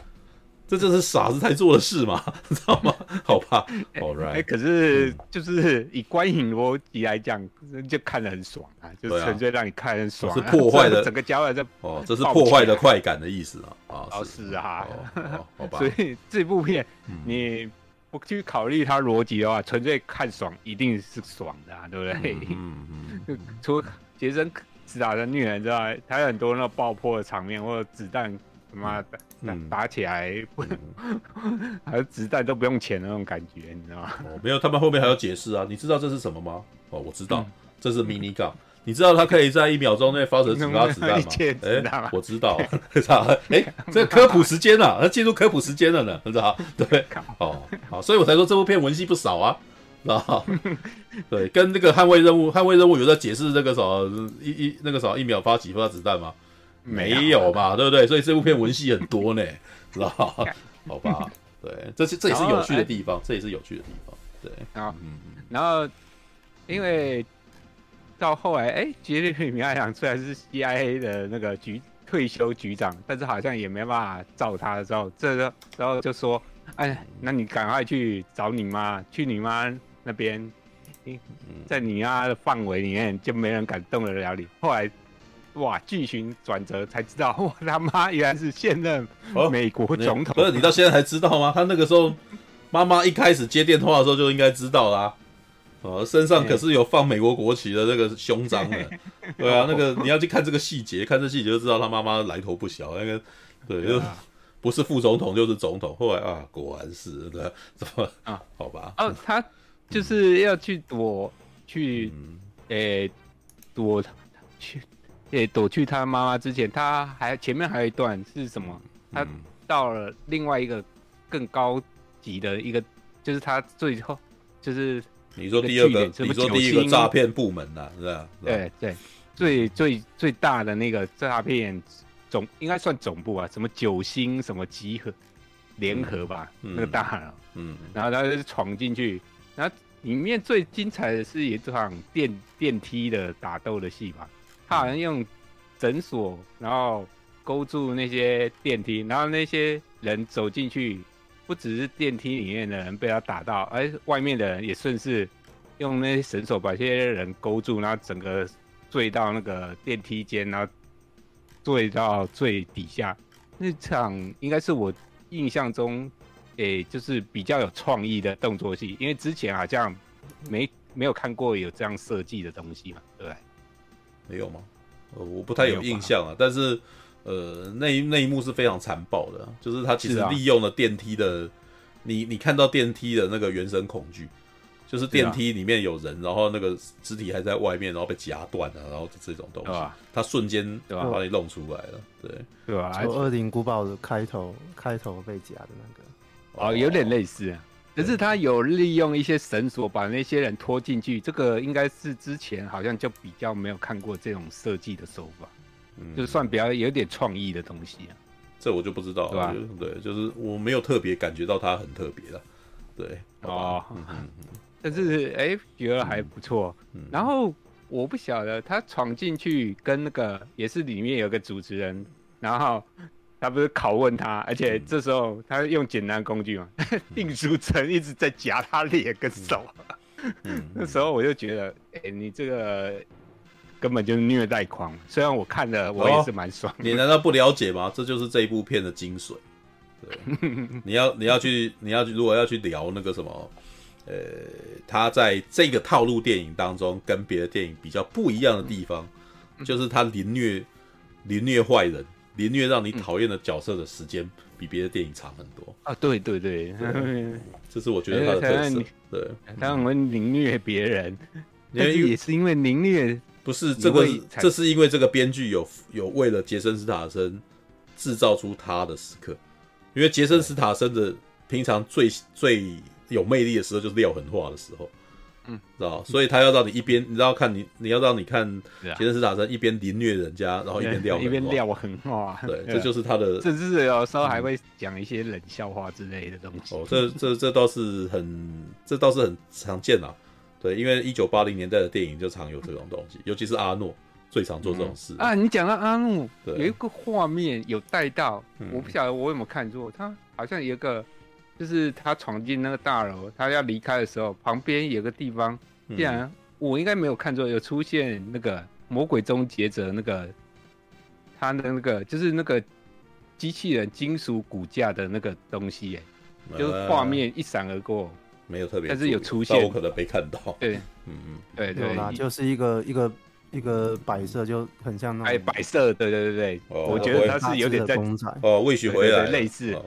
[0.73, 2.95] 这就是傻子才做的事嘛， 知道吗？
[3.25, 4.31] 好吧，All right。
[4.31, 7.47] 哎，可是就是以观影逻辑来讲，
[7.87, 10.33] 就看得很爽啊，就是纯粹让你看很爽。
[10.33, 14.09] 是破坏的 整个胶在这哦，这是破坏的快感的意思啊啊！
[14.13, 14.89] 哦，是啊，
[15.59, 15.79] 好吧。
[15.79, 16.87] 所以这部片
[17.27, 17.69] 你
[18.11, 22.35] 不去考虑它逻辑的话，纯粹看爽一定是爽的啊，对不对？
[22.49, 23.39] 嗯嗯。
[23.61, 23.83] 除
[24.17, 24.51] 杰森·
[24.87, 28.35] 斯坦森虐人之外，还有很多那种爆破的场面或者子弹。
[28.75, 30.65] 他妈的，打打起来不，
[31.85, 34.13] 还有子弹都不用钱的那种感觉，你知道吗？
[34.25, 35.67] 哦，没有，他们后面还有解释啊。
[35.69, 36.63] 你知道这是什么吗？
[36.91, 37.47] 哦，我知道，
[37.81, 38.53] 这是 mini gun。
[38.85, 41.23] 你知道它可以在一秒钟内发射几发子弹吗？
[41.63, 42.59] 哎，我知道，
[43.49, 46.57] 哎，这科普时间了，要进入科普时间了呢，你知道？
[46.77, 47.05] 对，
[47.39, 49.57] 哦，好，所以我才说这部片文戏不少啊，
[50.03, 50.45] 知道？
[51.31, 56.33] 对，跟那个捍卫任务，捍卫任务有在解释那个什么一一那个什么一秒发几发子弹吗？
[56.85, 58.07] 没有嘛，对不对？
[58.07, 59.45] 所以这部片文戏很多呢，
[59.93, 60.09] 知道
[60.89, 61.31] 好吧，
[61.63, 64.15] 对，这是这也是有趣的地方，这也是有趣的地方。
[64.43, 65.19] 对，然后，嗯，
[65.49, 65.89] 然后，
[66.67, 67.25] 因为
[68.19, 76.43] 到后来，哎，杰瑞米·艾朗虽然是 CIA 的那个局退休局长，但是好像也没办法照他的时候，这个时候就说，
[76.75, 80.53] 哎，那你赶快去找你妈，去你妈那边，
[81.67, 84.49] 在你妈的范围里面就没人敢动得了你。
[84.61, 84.91] 后来。
[85.55, 85.79] 哇！
[85.81, 89.07] 剧情转折才知道， 哇他妈原来是现任
[89.51, 90.33] 美国总统。
[90.33, 91.53] 哦、不是你到现在才知道吗？
[91.55, 92.15] 他那个时候
[92.71, 95.15] 妈妈一开始接电话的时候就应该知道啦、啊。
[95.83, 98.91] 哦，身上可是有放美国国旗的那个胸章的。
[99.37, 102.97] 对啊，那个你要去看这个细节，看这细节就知道他妈妈来头不小。
[102.97, 103.21] 那个
[103.69, 104.01] 对，就
[104.61, 105.95] 不是副总统就是总统。
[105.99, 108.41] 后来啊，果然是的，怎么啊？
[108.57, 108.95] 好吧。
[108.97, 109.45] 哦，他
[109.91, 111.33] 就是要去躲，
[111.67, 112.11] 去
[112.69, 113.11] 诶
[113.75, 114.03] 躲
[114.59, 114.81] 去。
[115.33, 118.81] 也躲去他妈妈之前，他还前面还有一段是什么？
[119.11, 119.27] 他
[119.67, 120.85] 到了另外一个
[121.29, 121.83] 更高
[122.21, 122.85] 级的一个，
[123.25, 124.19] 就是他最后
[124.61, 125.03] 就是
[125.35, 128.29] 你说第二个，你说第一个诈骗部门呐，是吧？
[128.43, 128.97] 对对，
[129.35, 131.83] 最最最大的那个诈骗
[132.29, 135.11] 总应该算总部啊，什么九星什么集合
[135.77, 139.19] 联合吧，那个大佬，嗯，然后他就闯进去，
[139.57, 144.29] 然后里面最精彩的是一场电电梯的打斗的戏吧。
[144.73, 145.25] 他好像用
[145.79, 147.07] 绳索，然后
[147.45, 150.99] 勾住那些电梯，然后那些人走进去，
[151.47, 155.29] 不只是电梯里面的人被他打到，而外面的人也顺势
[155.77, 158.49] 用那些绳索把这些人勾住，然后整个
[158.89, 160.73] 坠到那个电梯间，然后
[161.63, 163.15] 坠到最底下。
[163.59, 164.91] 那场应该是我
[165.29, 166.11] 印象中，
[166.57, 169.95] 诶、就是比较有创意的动作戏，因为之前好像
[170.49, 173.37] 没没有看过有这样设计的东西嘛，对不对？
[174.33, 174.61] 没有吗？
[175.15, 176.35] 呃，我不太有印象啊。
[176.39, 176.81] 但是，
[177.23, 181.51] 呃，那一那一幕是非常残暴的，就是他其实利用了电梯的，啊、
[182.03, 184.27] 你你看到电梯的那个原生恐惧。
[184.89, 189.73] 就是电梯里面有人，然后那个肢体还在外面，然后被夹断了，然后这种东西，
[190.13, 192.31] 他瞬间对吧把你弄出来了，对
[192.67, 193.03] 对吧？
[193.03, 197.65] 就《恶灵古堡》的开头，开头被夹的那个，哦，有点类似啊。
[197.95, 205.47] 可是他有利用一些绳索把那些人拖进去，这个应该是之前好像就比较没有看过这种设计的手法，
[206.17, 208.17] 就算比较有点创意的东西啊。
[208.59, 212.43] 这我就不知道了，对，就是我没有特别感觉到它很特别了，
[212.97, 213.85] 对，哦。
[214.81, 216.75] 但是哎、欸，觉得还不错。
[217.11, 217.55] 然后
[217.89, 222.07] 我不晓得他闯进去跟那个也是里面有个主持人，
[222.41, 222.83] 然后
[223.43, 226.69] 他不是拷问他，而且这时候他用简单工具嘛，
[227.13, 229.67] 定书成一直在夹他脸跟手。
[230.73, 232.95] 那时候我就觉得，哎、欸，你这个
[233.81, 234.97] 根本就是虐待狂。
[235.09, 236.77] 虽然我看了，我也是蛮爽、哦。
[236.79, 237.91] 你难道不了解吗？
[237.93, 239.35] 这就是这一部片的精髓。
[240.01, 240.17] 对，
[240.85, 243.51] 你要你要去你要去，如果要去聊那个什么。
[244.07, 244.15] 呃，
[244.87, 249.09] 他在这个套路电影当中，跟别的电影比较不一样的地方，
[249.59, 250.65] 嗯、就是他凌虐、
[251.25, 252.05] 凌虐坏人、
[252.37, 255.75] 凌虐让你讨厌的角色的时间，比别的电影长很多。
[255.83, 255.95] 啊！
[256.01, 257.27] 对对对，对
[257.69, 258.83] 这是我觉得他的特色。
[259.11, 261.17] 对，他们凌虐别人，
[261.75, 264.07] 但是也是因为凌虐，不是这个，
[264.41, 267.41] 这是因为这个编剧有有为了杰森·斯塔森
[267.97, 269.37] 制造出他的时刻，
[269.95, 271.15] 因为杰森·斯塔森的
[271.49, 272.77] 平常最最。
[273.09, 274.89] 有魅力的时候就是撂狠话的时候，
[275.47, 278.47] 嗯，知道，所以他要让你一边，你知道看你，你要让你看
[278.83, 286.75] 杰森·斯坦森一边凌虐人家，然后一边撂一边撂狠话，对， 这就是他的，甚至有时候还会讲一些冷笑话之类的东西。
[286.77, 290.15] 哦，这这这倒是很，这倒是很常见啦，
[290.61, 293.93] 对，因为一九八零年代的电影就常有这种东西，尤其是阿诺
[294.31, 295.17] 最常做这种事。
[295.19, 295.35] 啊。
[295.35, 301.05] 你讲到阿诺，有一个画面有带到，我不晓得我有没有看错，他好像有一个。
[301.59, 310.29] 就是他闯进那个大楼，他要离开的时候，旁边有个地方，竟然我应该没有看错，有出现那个魔鬼终结者那个
[311.39, 312.63] 他的那个就是那个
[313.39, 318.11] 机器人金属骨架的那个东西，哎，就是画面一闪而过，
[318.47, 320.57] 没有特别，但是有出现，我可能没看到。
[320.59, 323.11] 对，嗯嗯，对对，就是一个一个。
[323.55, 327.95] 一个摆设就很像那种，哎，摆设，对对对对，我觉得它是有点在
[328.41, 329.27] 哦，未许回来。
[329.27, 329.79] 类似，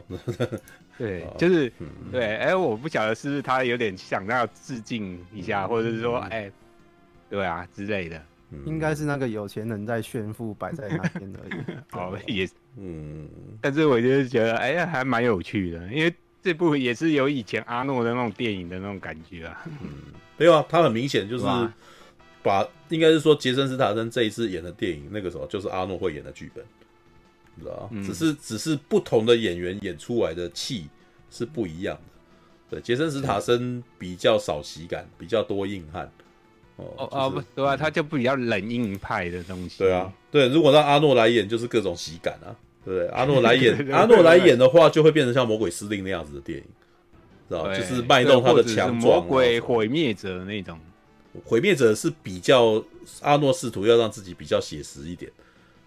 [0.97, 1.71] 对，就是
[2.11, 6.51] 对，哎，我不晓得是不是他有点想要致敬一下，或者是说，哎，
[7.29, 8.21] 对啊之类的，
[8.65, 11.61] 应该是那个有钱人在炫富摆在那边而已。
[11.93, 13.27] 哦，也，嗯，
[13.61, 19.63] 但是我就是觉得，哎呀，还蛮有趣的，因为这部也是有以前阿诺的那种电影的那种感觉啊。
[19.81, 19.89] 嗯，
[20.37, 21.45] 没有啊，他很明显就是。
[22.45, 26.63] 把应该是说杰森·斯塔森这一次演的电影，那个时候就是阿诺会演的剧本，
[27.55, 30.87] 你知道、嗯、只是只是不同的演员演出来的气
[31.31, 32.01] 是不一样的。
[32.69, 36.11] 对，杰森·斯塔森比较少喜感，比较多硬汉。
[36.77, 39.79] 哦哦、就是、哦不对啊，他就比较冷硬派的东西。
[39.79, 42.55] 对啊，对，如果让阿诺来演，就是各种喜感啊。
[42.83, 46.65] 对， 阿诺来演，阿诺来演的话，就会变成像《魔鬼司令》那样子的电影，
[47.47, 50.77] 知道就是卖弄他的强壮，魔鬼毁灭者那种。
[51.43, 52.83] 毁灭者是比较
[53.21, 55.31] 阿诺试图要让自己比较写实一点，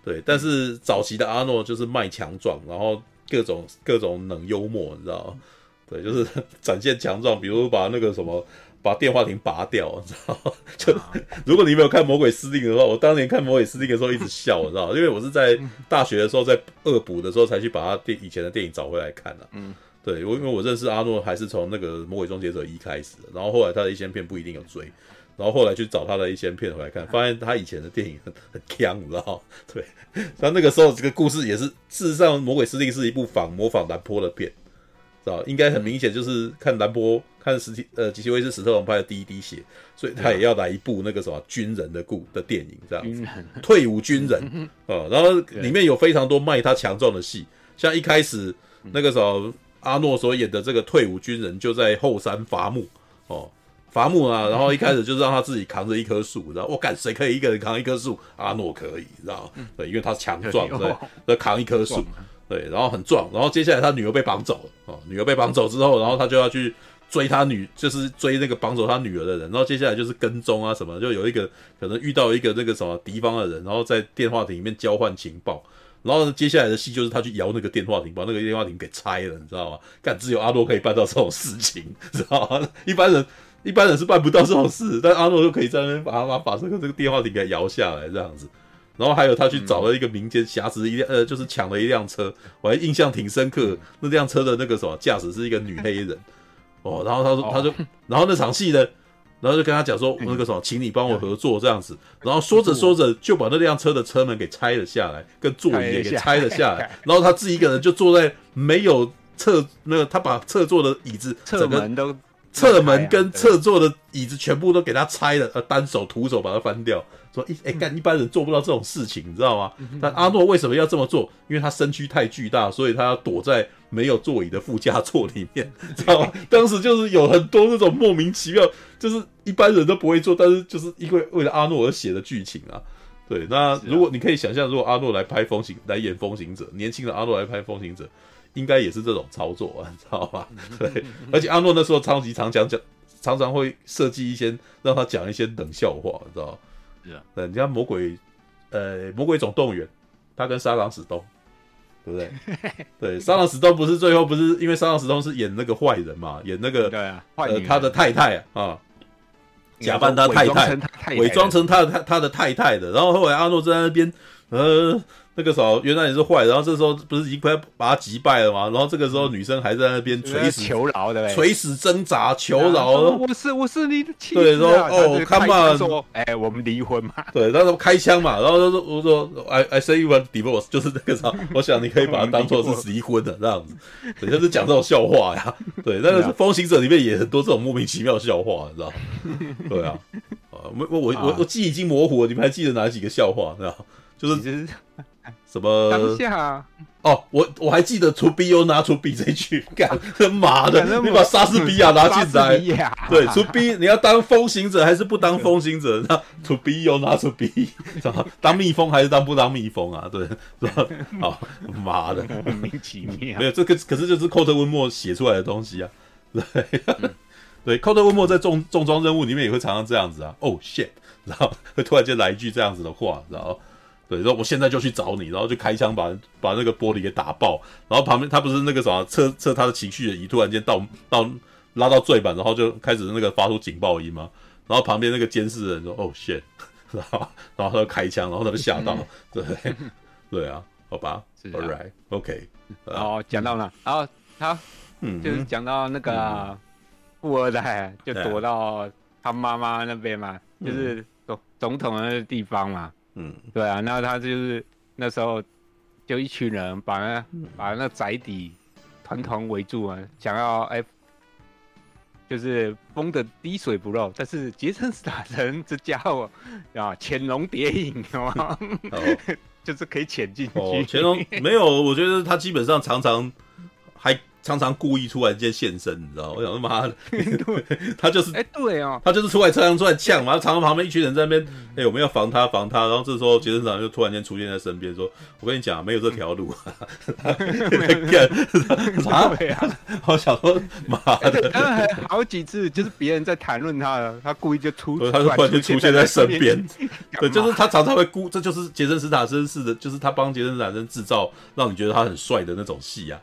[0.05, 5.41] 对，但是早期的阿诺就是卖强壮，然后各种各种冷幽默，你知道吗？
[5.91, 6.27] 对，就是
[6.61, 8.47] 展现强壮，比如把那个什么
[8.83, 10.53] 把电话亭拔掉，你知道吗？
[10.77, 10.95] 就
[11.45, 14.95] 如果你没有看《魔鬼司令》的话，我当年看《魔鬼司令》的时候一直笑，你知道吗？
[14.95, 15.59] 因为我是在
[15.89, 19.49] 大学的时候在恶补的时候才去把他电以前的电影找回来看的、啊。
[19.53, 24.91] 嗯，对，我因为我认识阿诺还是从那个《魔鬼终结者一》开始，然后后来他的一些片不一定有追。
[25.39, 29.41] 然后后来去找他的一些片回来看，发现他以前的电影很很强，你知道吗？
[29.73, 29.85] 对，
[30.37, 34.51] 他 那个时候这个故事也是，事实上《魔鬼司令》是一部仿模仿兰波的片，
[35.25, 35.41] 知道？
[35.45, 39.63] 应该很明显就是看兰波看史蒂呃吉奇威斯史特龙拍的第一滴血，
[39.95, 43.25] 所以他也要来一部那个什么军人的故的电影这样子，
[43.63, 47.47] 退伍军人啊，然后里面有非常多卖他强壮的戏，
[47.77, 48.53] 像一开始
[48.91, 52.85] 那个时候阿诺所演的这个退伍军人就在后山伐木
[53.29, 53.49] 哦。
[53.91, 58.19] 伐木啊，然后一开始就是让他自己扛着一棵树，然后我干谁可以一个人扛一棵树？
[58.37, 60.95] 阿诺可以，知道对，因为他强壮，对，
[61.27, 62.05] 要扛一棵树，
[62.49, 66.75] 对，然后很壮，然后接下来他女儿被绑走了啊，女儿被绑走之后，然后他就要去
[67.11, 71.49] 追他女，就是追那个绑走他女儿的人，然后接下来就是跟踪啊什么，就有一个
[71.81, 75.63] 可能遇到一个那个什么敌方的人，然后在电话亭里面交换情报，
[76.03, 79.79] 然后接下来的戏就是他去摇那个电话亭，把那个电话亭给拆了，你知道吗？
[80.03, 82.69] 干，只有阿诺可以办到这种事情，知道吗？
[82.85, 83.25] 一般人
[83.69, 88.49] 一般人是办不到这种事，但阿诺就可以在那边把把把这个这个电话亭给摇下来，这样子。
[88.97, 93.77] 然后还有他去找了一个民间挟持一辆呃，就是抢了一辆车，我还印象挺深刻。
[94.01, 96.19] 那辆车的那个什么驾驶是一个女黑人
[96.83, 97.73] 哦，然后他说他就，
[98.07, 98.79] 然后那场戏呢，
[99.41, 101.97] 然后就跟他讲说那个什么，请你帮我合作这样子。
[102.23, 106.99] 然后说着说着就把那辆车的车门给拆了下来，跟座椅也给拆了下来。
[107.05, 112.17] 然后他自己一个人就坐在没有侧那个，他把侧坐的椅子侧门都
[112.59, 117.05] 侧门跟侧座的椅子全部都给他拆了，呃，单手徒手把它翻掉。
[117.35, 119.73] 说一哎干，一般人做不到这种事情，你知道吗？
[120.01, 121.31] 但阿诺为什么要这么做？
[121.49, 126.33] 因为他身躯太巨大，所以他要躲在没有座椅的副驾座里面， 知道吗？
[126.49, 128.67] 当时就是有很多那种莫名其妙，
[128.99, 132.81] 就是一般人都不会做，但是就是因为为了阿诺而写的剧情啊。
[133.29, 138.09] 对，那如果你可以想象，如果阿诺来拍风行来演风行者，年轻的阿诺来拍风行者，
[138.55, 140.49] 应该也是这种操作啊，你知道吧？
[140.79, 142.81] 对，而且阿诺那时候超级常讲讲，
[143.21, 146.59] 常常会设计一些让他讲一些冷笑话，你知道吗？
[147.35, 148.19] 对，人家魔鬼，
[148.71, 149.89] 呃，魔鬼总动员，
[150.37, 151.25] 他跟沙朗史东，
[152.05, 152.31] 对不对？
[153.01, 158.79] 对，沙朗史东不是最后不是因为沙朗史东是演那个坏人嘛，演那个对啊，呃，他的太太啊，啊。
[159.81, 164.13] 假扮他太太，伪装成他的他他的太太的，然后后来阿诺在那边，
[164.51, 165.01] 呃。
[165.39, 168.65] 那个时候原来也是坏，然后这时候不是已经快把他击败了吗？
[168.71, 172.91] 然后这个时候女生还在那边垂死求饶的，垂死挣扎求饶。
[172.91, 174.43] 我是我是你的妻子。
[174.43, 177.15] 对，说哦，come on，说哎，我们离婚嘛。
[177.33, 183.77] 对，他说开枪嘛，然后他说我说 I I say you want divorce，就是那个时候，我想你可以把它当做是离婚的这样子。
[184.19, 185.55] 对，就是讲这种笑话呀。
[185.85, 188.93] 对，那个《风行者》里面也很多这种莫名其妙的笑话，你知道？
[189.71, 189.97] 对啊，
[190.51, 193.55] 啊，我我我我记忆已经模糊了，你们还记得哪几个笑话？
[193.57, 193.87] 知道？
[194.19, 194.69] 就是。
[195.45, 195.91] 什么？
[195.91, 196.65] 当下
[197.03, 200.83] 哦，我我还记得 “to be or not to be” 这句， 干他妈的！
[201.01, 202.57] 你把莎士比亚拿进来，
[203.11, 206.03] 对，“to be” 你要当风行者还是不当风行者？
[206.09, 207.47] 那 “to be or not to be”
[208.01, 208.25] 是吧？
[208.41, 210.09] 当蜜蜂还是当不当蜜蜂啊？
[210.11, 210.27] 对，
[210.61, 210.87] 是吧？
[211.21, 211.41] 好，
[211.85, 213.39] 妈的，莫名其妙。
[213.39, 215.89] 没有这个，可是就是寇特温默写出来的东西啊。
[216.33, 216.43] 对，
[217.67, 220.35] 对，寇特温默在重重装任务里面也会常常这样子啊。
[220.41, 220.89] Oh shit！
[221.27, 223.61] 然后会突然间来一句这样子的话，然后。
[224.09, 226.09] 对，说我现在就去找你，然后就开枪把
[226.41, 231.29] 把那个玻璃给打爆，然后旁边他不是那个什么测测他的情绪的仪，突然间到到
[231.75, 234.31] 拉到最满，然后就开始那个发出警报音嘛，
[234.67, 236.41] 然后旁边那个监视人说哦 shit，
[236.91, 238.97] 然后然后他就开枪，然后他就吓到，
[239.31, 239.45] 对
[240.31, 242.49] 对啊，好吧，all right OK，
[242.87, 244.59] 哦讲到了，然后他
[245.01, 246.57] 嗯就是讲到那个
[247.21, 248.91] 富二代就躲到
[249.23, 252.91] 他妈妈那边嘛，就是总总统的地方嘛。
[253.19, 254.65] 嗯，对啊，那他就是
[254.97, 255.43] 那时候
[256.07, 258.53] 就一群人把那、嗯、把那宅邸
[259.03, 260.83] 团团围住啊，想要哎，
[262.29, 264.13] 就是封的滴水不漏。
[264.17, 266.31] 但是杰森斯坦森这家伙
[266.75, 268.59] 啊，潜龙谍影，好吗？
[269.65, 270.85] 就是可以潜进去。
[270.87, 273.31] 潜龙没有，我觉得他基本上常常
[273.95, 274.19] 还。
[274.43, 276.33] 常常故意突然间现身，你知道？
[276.37, 276.95] 我想说妈的，
[277.99, 281.47] 他就是哎，对啊，他就是出来车上出来呛嘛，常常旁边一群人在那边，
[281.77, 282.81] 哎，我们要防他，防他。
[282.89, 286.55] 然后这时候杰森长就突然间出现在身边，说：“我跟你讲，没有这条路。
[289.03, 289.31] ”啥？
[290.07, 290.99] 我想说妈
[291.31, 296.67] 的，他还好几次就是别人在谈论他了，他故意就出，他就突然间出现在身边。
[297.21, 303.21] 对，就是他常常会故，这就是杰森斯坦森式的，就是他帮杰森斯坦森制造让你觉得他很帅的那种戏啊。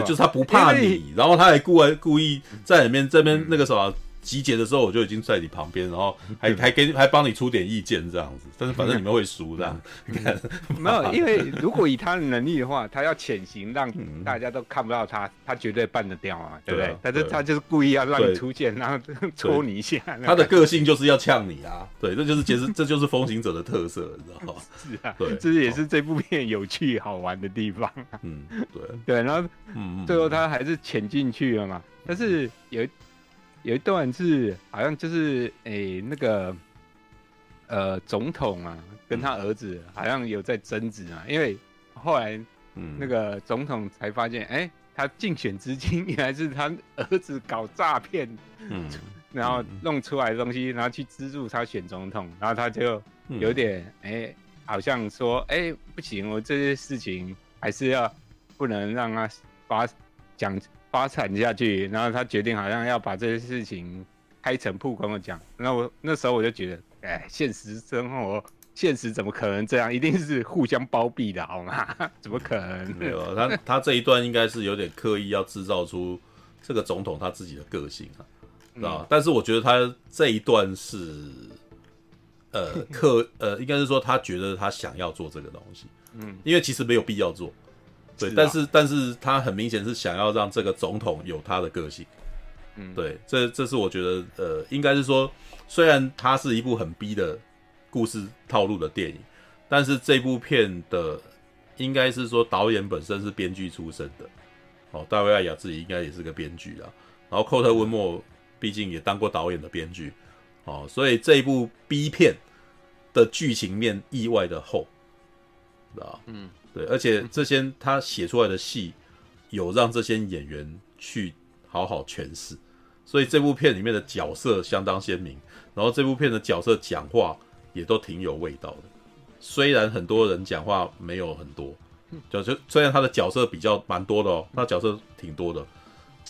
[0.00, 3.92] 对，就是他不怕你，然后他还故意故意在里面这边那个什么。
[4.24, 9.80] 集结的时候我就已经在你旁边，然后还还给还帮你出点意见这样子，但是反正你们会输这样。
[10.78, 13.92] 没有， 因为如果以他的能力的话，他要潜行让
[14.24, 16.96] 大家都看不到他，他绝对办得掉啊，对不对？
[17.02, 18.98] 但是他就是故意要让你出现，然后
[19.36, 20.00] 戳你一下。
[20.24, 24.60] 他的个性就是要呛你啊，对，这就是其实这就是风行者的特色，你知道吗？
[24.82, 27.90] 是啊，对，这也是这部片有趣好玩的地方。
[28.22, 29.48] 嗯，对对，然后
[30.06, 32.86] 最后他还是潜进去了嘛，但是有。
[33.64, 36.54] 有一段是好像就是诶、欸、那个
[37.66, 41.56] 呃总统啊跟他儿子好像有在争执啊，因为
[41.94, 42.38] 后来
[42.98, 48.86] 那个总统才发现，哎、欸，他竞选资金原来是他儿子搞诈骗，嗯，
[49.32, 54.36] 然后弄出来的东西，然后去资助他选总统，然后他就有点哎、欸，
[54.66, 58.14] 好像说，哎、欸，不行，我这些事情还是要
[58.58, 59.26] 不能让他
[59.66, 59.88] 发
[60.36, 60.60] 讲。
[60.94, 64.06] 发展下去，然后他决定好像要把这些事情
[64.40, 65.40] 开诚布公的讲。
[65.56, 68.44] 那我那时候我就觉得，哎，现实生活
[68.76, 69.92] 现实怎么可能这样？
[69.92, 71.84] 一定是互相包庇的，好吗？
[72.22, 72.96] 怎么可能？
[72.96, 76.16] 没有，他他这一段应该是有点刻意要制造出
[76.62, 78.22] 这个总统他自己的个性啊，
[78.76, 81.24] 知道、嗯、但是我觉得他这一段是，
[82.52, 87.52] 呃，刻呃，应该是说他觉得他想要做这个东西，嗯，因为其实没有必要做，
[88.18, 92.04] 对，是啊、但是但是他很明显是想要让这个总统有他的个性，
[92.76, 95.30] 嗯，对，这这是我觉得，呃，应该是说，
[95.68, 97.38] 虽然它是一部很逼的。
[97.94, 99.16] 故事套路的电影，
[99.68, 101.16] 但是这部片的
[101.76, 104.28] 应该是说导演本身是编剧出身的，
[104.90, 106.90] 哦，大卫艾雅自己应该也是个编剧啊，
[107.30, 108.20] 然后寇特温莫
[108.58, 110.12] 毕竟也当过导演的编剧，
[110.64, 112.34] 哦，所以这一部 B 片
[113.12, 114.88] 的剧情面意外的厚，
[115.94, 118.92] 知道嗯，对，而且这些他写出来的戏
[119.50, 121.32] 有让这些演员去
[121.68, 122.58] 好好诠释，
[123.06, 125.38] 所以这部片里面的角色相当鲜明，
[125.74, 127.36] 然后这部片的角色讲话。
[127.74, 128.82] 也都挺有味道的，
[129.40, 131.74] 虽然很多人讲话没有很多，
[132.30, 135.66] 就就虽然他的角色比较蛮多的哦，他角色挺多的，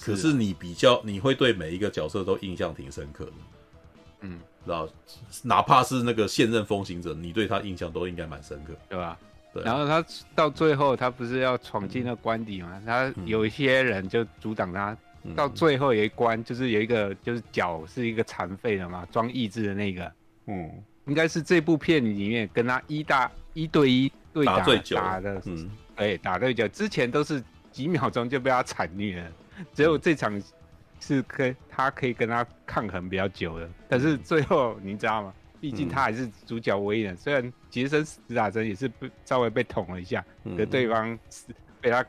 [0.00, 3.32] 可是你比较你会对每一个角色都印象挺深刻的，
[4.22, 4.88] 嗯，然后
[5.42, 9.18] 哪怕是那个现任风行者，你对他印象都应该蛮深刻，对吧？
[9.54, 9.62] 对。
[9.62, 12.82] 然后他到最后他不是要闯进那关底嘛？
[12.84, 14.94] 他有一些人就阻挡他，
[15.34, 20.12] 到最后有一关就是有一个就是脚是一个残废的嘛，装义肢的那个，
[20.48, 20.70] 嗯。
[21.06, 29.30] 应该是这部片里面跟他一打一对一对打打，打的，嗯，哎、欸，打对久，之前都是几秒钟就被他惨虐了，
[29.74, 30.42] 只有这场
[31.00, 35.34] 是跟他可以跟他抗衡比较久的，但是最后你知道吗？
[35.60, 40.24] 毕竟他还是主角唯一人，虽然杰森·斯塔森也是被稍微被捅了一下，
[40.56, 42.04] 可对方是被他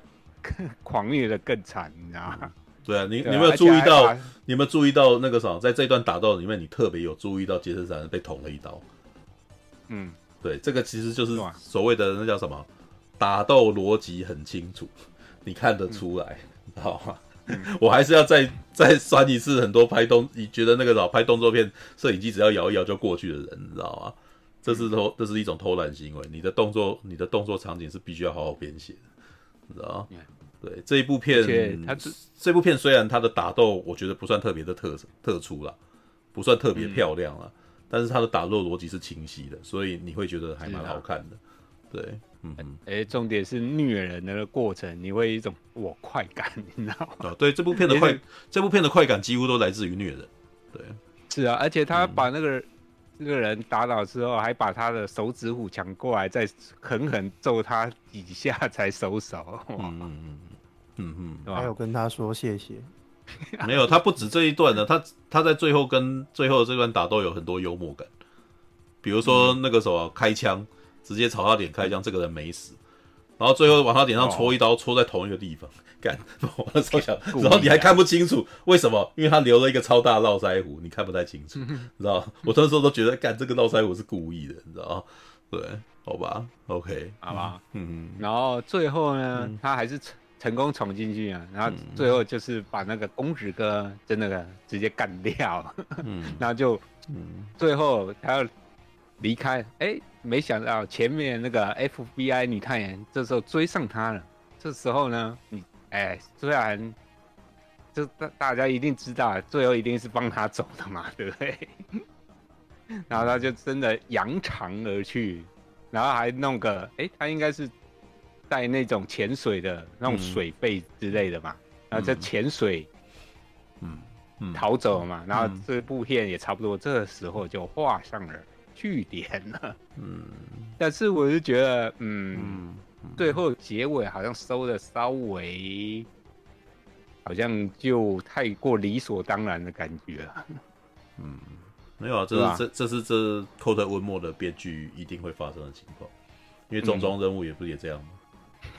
[0.83, 2.51] 狂虐的更惨，你知道吗？
[2.83, 4.13] 对啊，你你有没有注意到？
[4.45, 5.59] 你有没有注意到那个什么？
[5.59, 8.79] 在这段打斗里面，你特别有注意到杰森·斯坦森被捅了一刀。
[9.87, 12.65] 嗯，对，这个其实就是所谓的那叫什么？
[13.17, 14.87] 打斗逻辑很清楚，
[15.45, 16.37] 你看得出来，
[16.75, 17.17] 知道吗？
[17.79, 24.13] 我还是要再再酸一次，很多拍动，你觉得那个老拍动作片，摄影机只要摇一摇就过去的人，你知道吗？
[24.61, 26.27] 这是偷，这是一种偷懒行为。
[26.31, 28.99] 你的动作，你的动作场景是必须要好好编写的，
[29.67, 30.17] 你知道吗？
[30.61, 35.71] 对这一部片，它这这部片虽然它的打斗我觉得不算特别的特特殊啦，
[36.33, 37.51] 不算特别漂亮啦，嗯、
[37.87, 41.37] 但是它的打斗逻辑是清晰的，所以你会觉得还蛮好看的。
[41.91, 42.77] 对，嗯嗯。
[42.85, 47.29] 哎、欸，重点是虐人的过程，你会有一种我快感，你知道吗？
[47.29, 48.17] 哦，对，这部片的快，
[48.49, 50.27] 这部片的快感几乎都来自于虐人。
[50.71, 50.81] 对，
[51.33, 52.57] 是啊，而且他把那个。
[52.59, 52.63] 嗯
[53.17, 56.45] 这个人打倒之后，还把他的手指虎抢过来，再
[56.81, 59.57] 狠狠揍他几下才收手。
[59.69, 60.39] 嗯嗯嗯
[60.97, 62.73] 嗯嗯，还有跟他说谢谢。
[63.65, 68.05] 没有，他不止这一段的，他他在最后跟最后这段打斗有很多幽默感。
[68.99, 70.67] 比如说那个时候开枪，
[71.05, 72.73] 直接朝他脸开枪，这个人没死，
[73.37, 75.69] 然后最后往他脸上戳一刀，戳在同一个地方。
[76.01, 76.19] 干，
[76.57, 79.11] 我那时候想，然后你还看不清楚为什么？
[79.15, 81.65] 因为他留了一个超大的络腮胡，你看不太清楚， 你
[81.99, 82.23] 知道？
[82.43, 85.03] 我那时候都觉得，干这个络腮胡是故意的，你知道？
[85.49, 85.61] 对，
[86.03, 88.09] 好吧，OK，好吧，嗯嗯。
[88.19, 96.79] 然后最后呢，他还是成成功闯进去啊，然后最后就是把那个公子哥真的直接干掉，嗯， 然后就，
[97.09, 98.47] 嗯，最后他要
[99.19, 104.23] 离开，哎，没想到前面那个 FBI 女探员这时候追上他了，
[104.59, 105.63] 这时候呢，你。
[105.91, 106.93] 哎，虽然
[107.93, 111.57] 就大大家一定知道，最后一定是帮他走的嘛， 对不对？
[113.07, 115.41] 然后他就真的扬长而去，
[115.91, 117.69] 然后还弄个，哎，他应该是
[118.49, 122.85] 带那种潜水的那种水肺之类的嘛，嗯、然后就潜水，
[123.79, 123.97] 嗯
[124.39, 125.21] 嗯，逃走了嘛。
[125.23, 128.33] 嗯、然后这部片也差不多，这个时候就画上了
[128.75, 129.75] 句点了。
[129.97, 130.25] 嗯，
[130.77, 132.37] 但是我是觉得，嗯。
[132.37, 132.75] 嗯
[133.15, 136.03] 最后结尾好像收的稍微，
[137.23, 140.45] 好像就太过理所当然的感觉了。
[141.21, 141.37] 嗯，
[141.99, 146.09] 没有啊，这是这这是这寇特温莫的编剧一定会发生的情况，
[146.69, 148.07] 因为重装任务也不是也这样吗？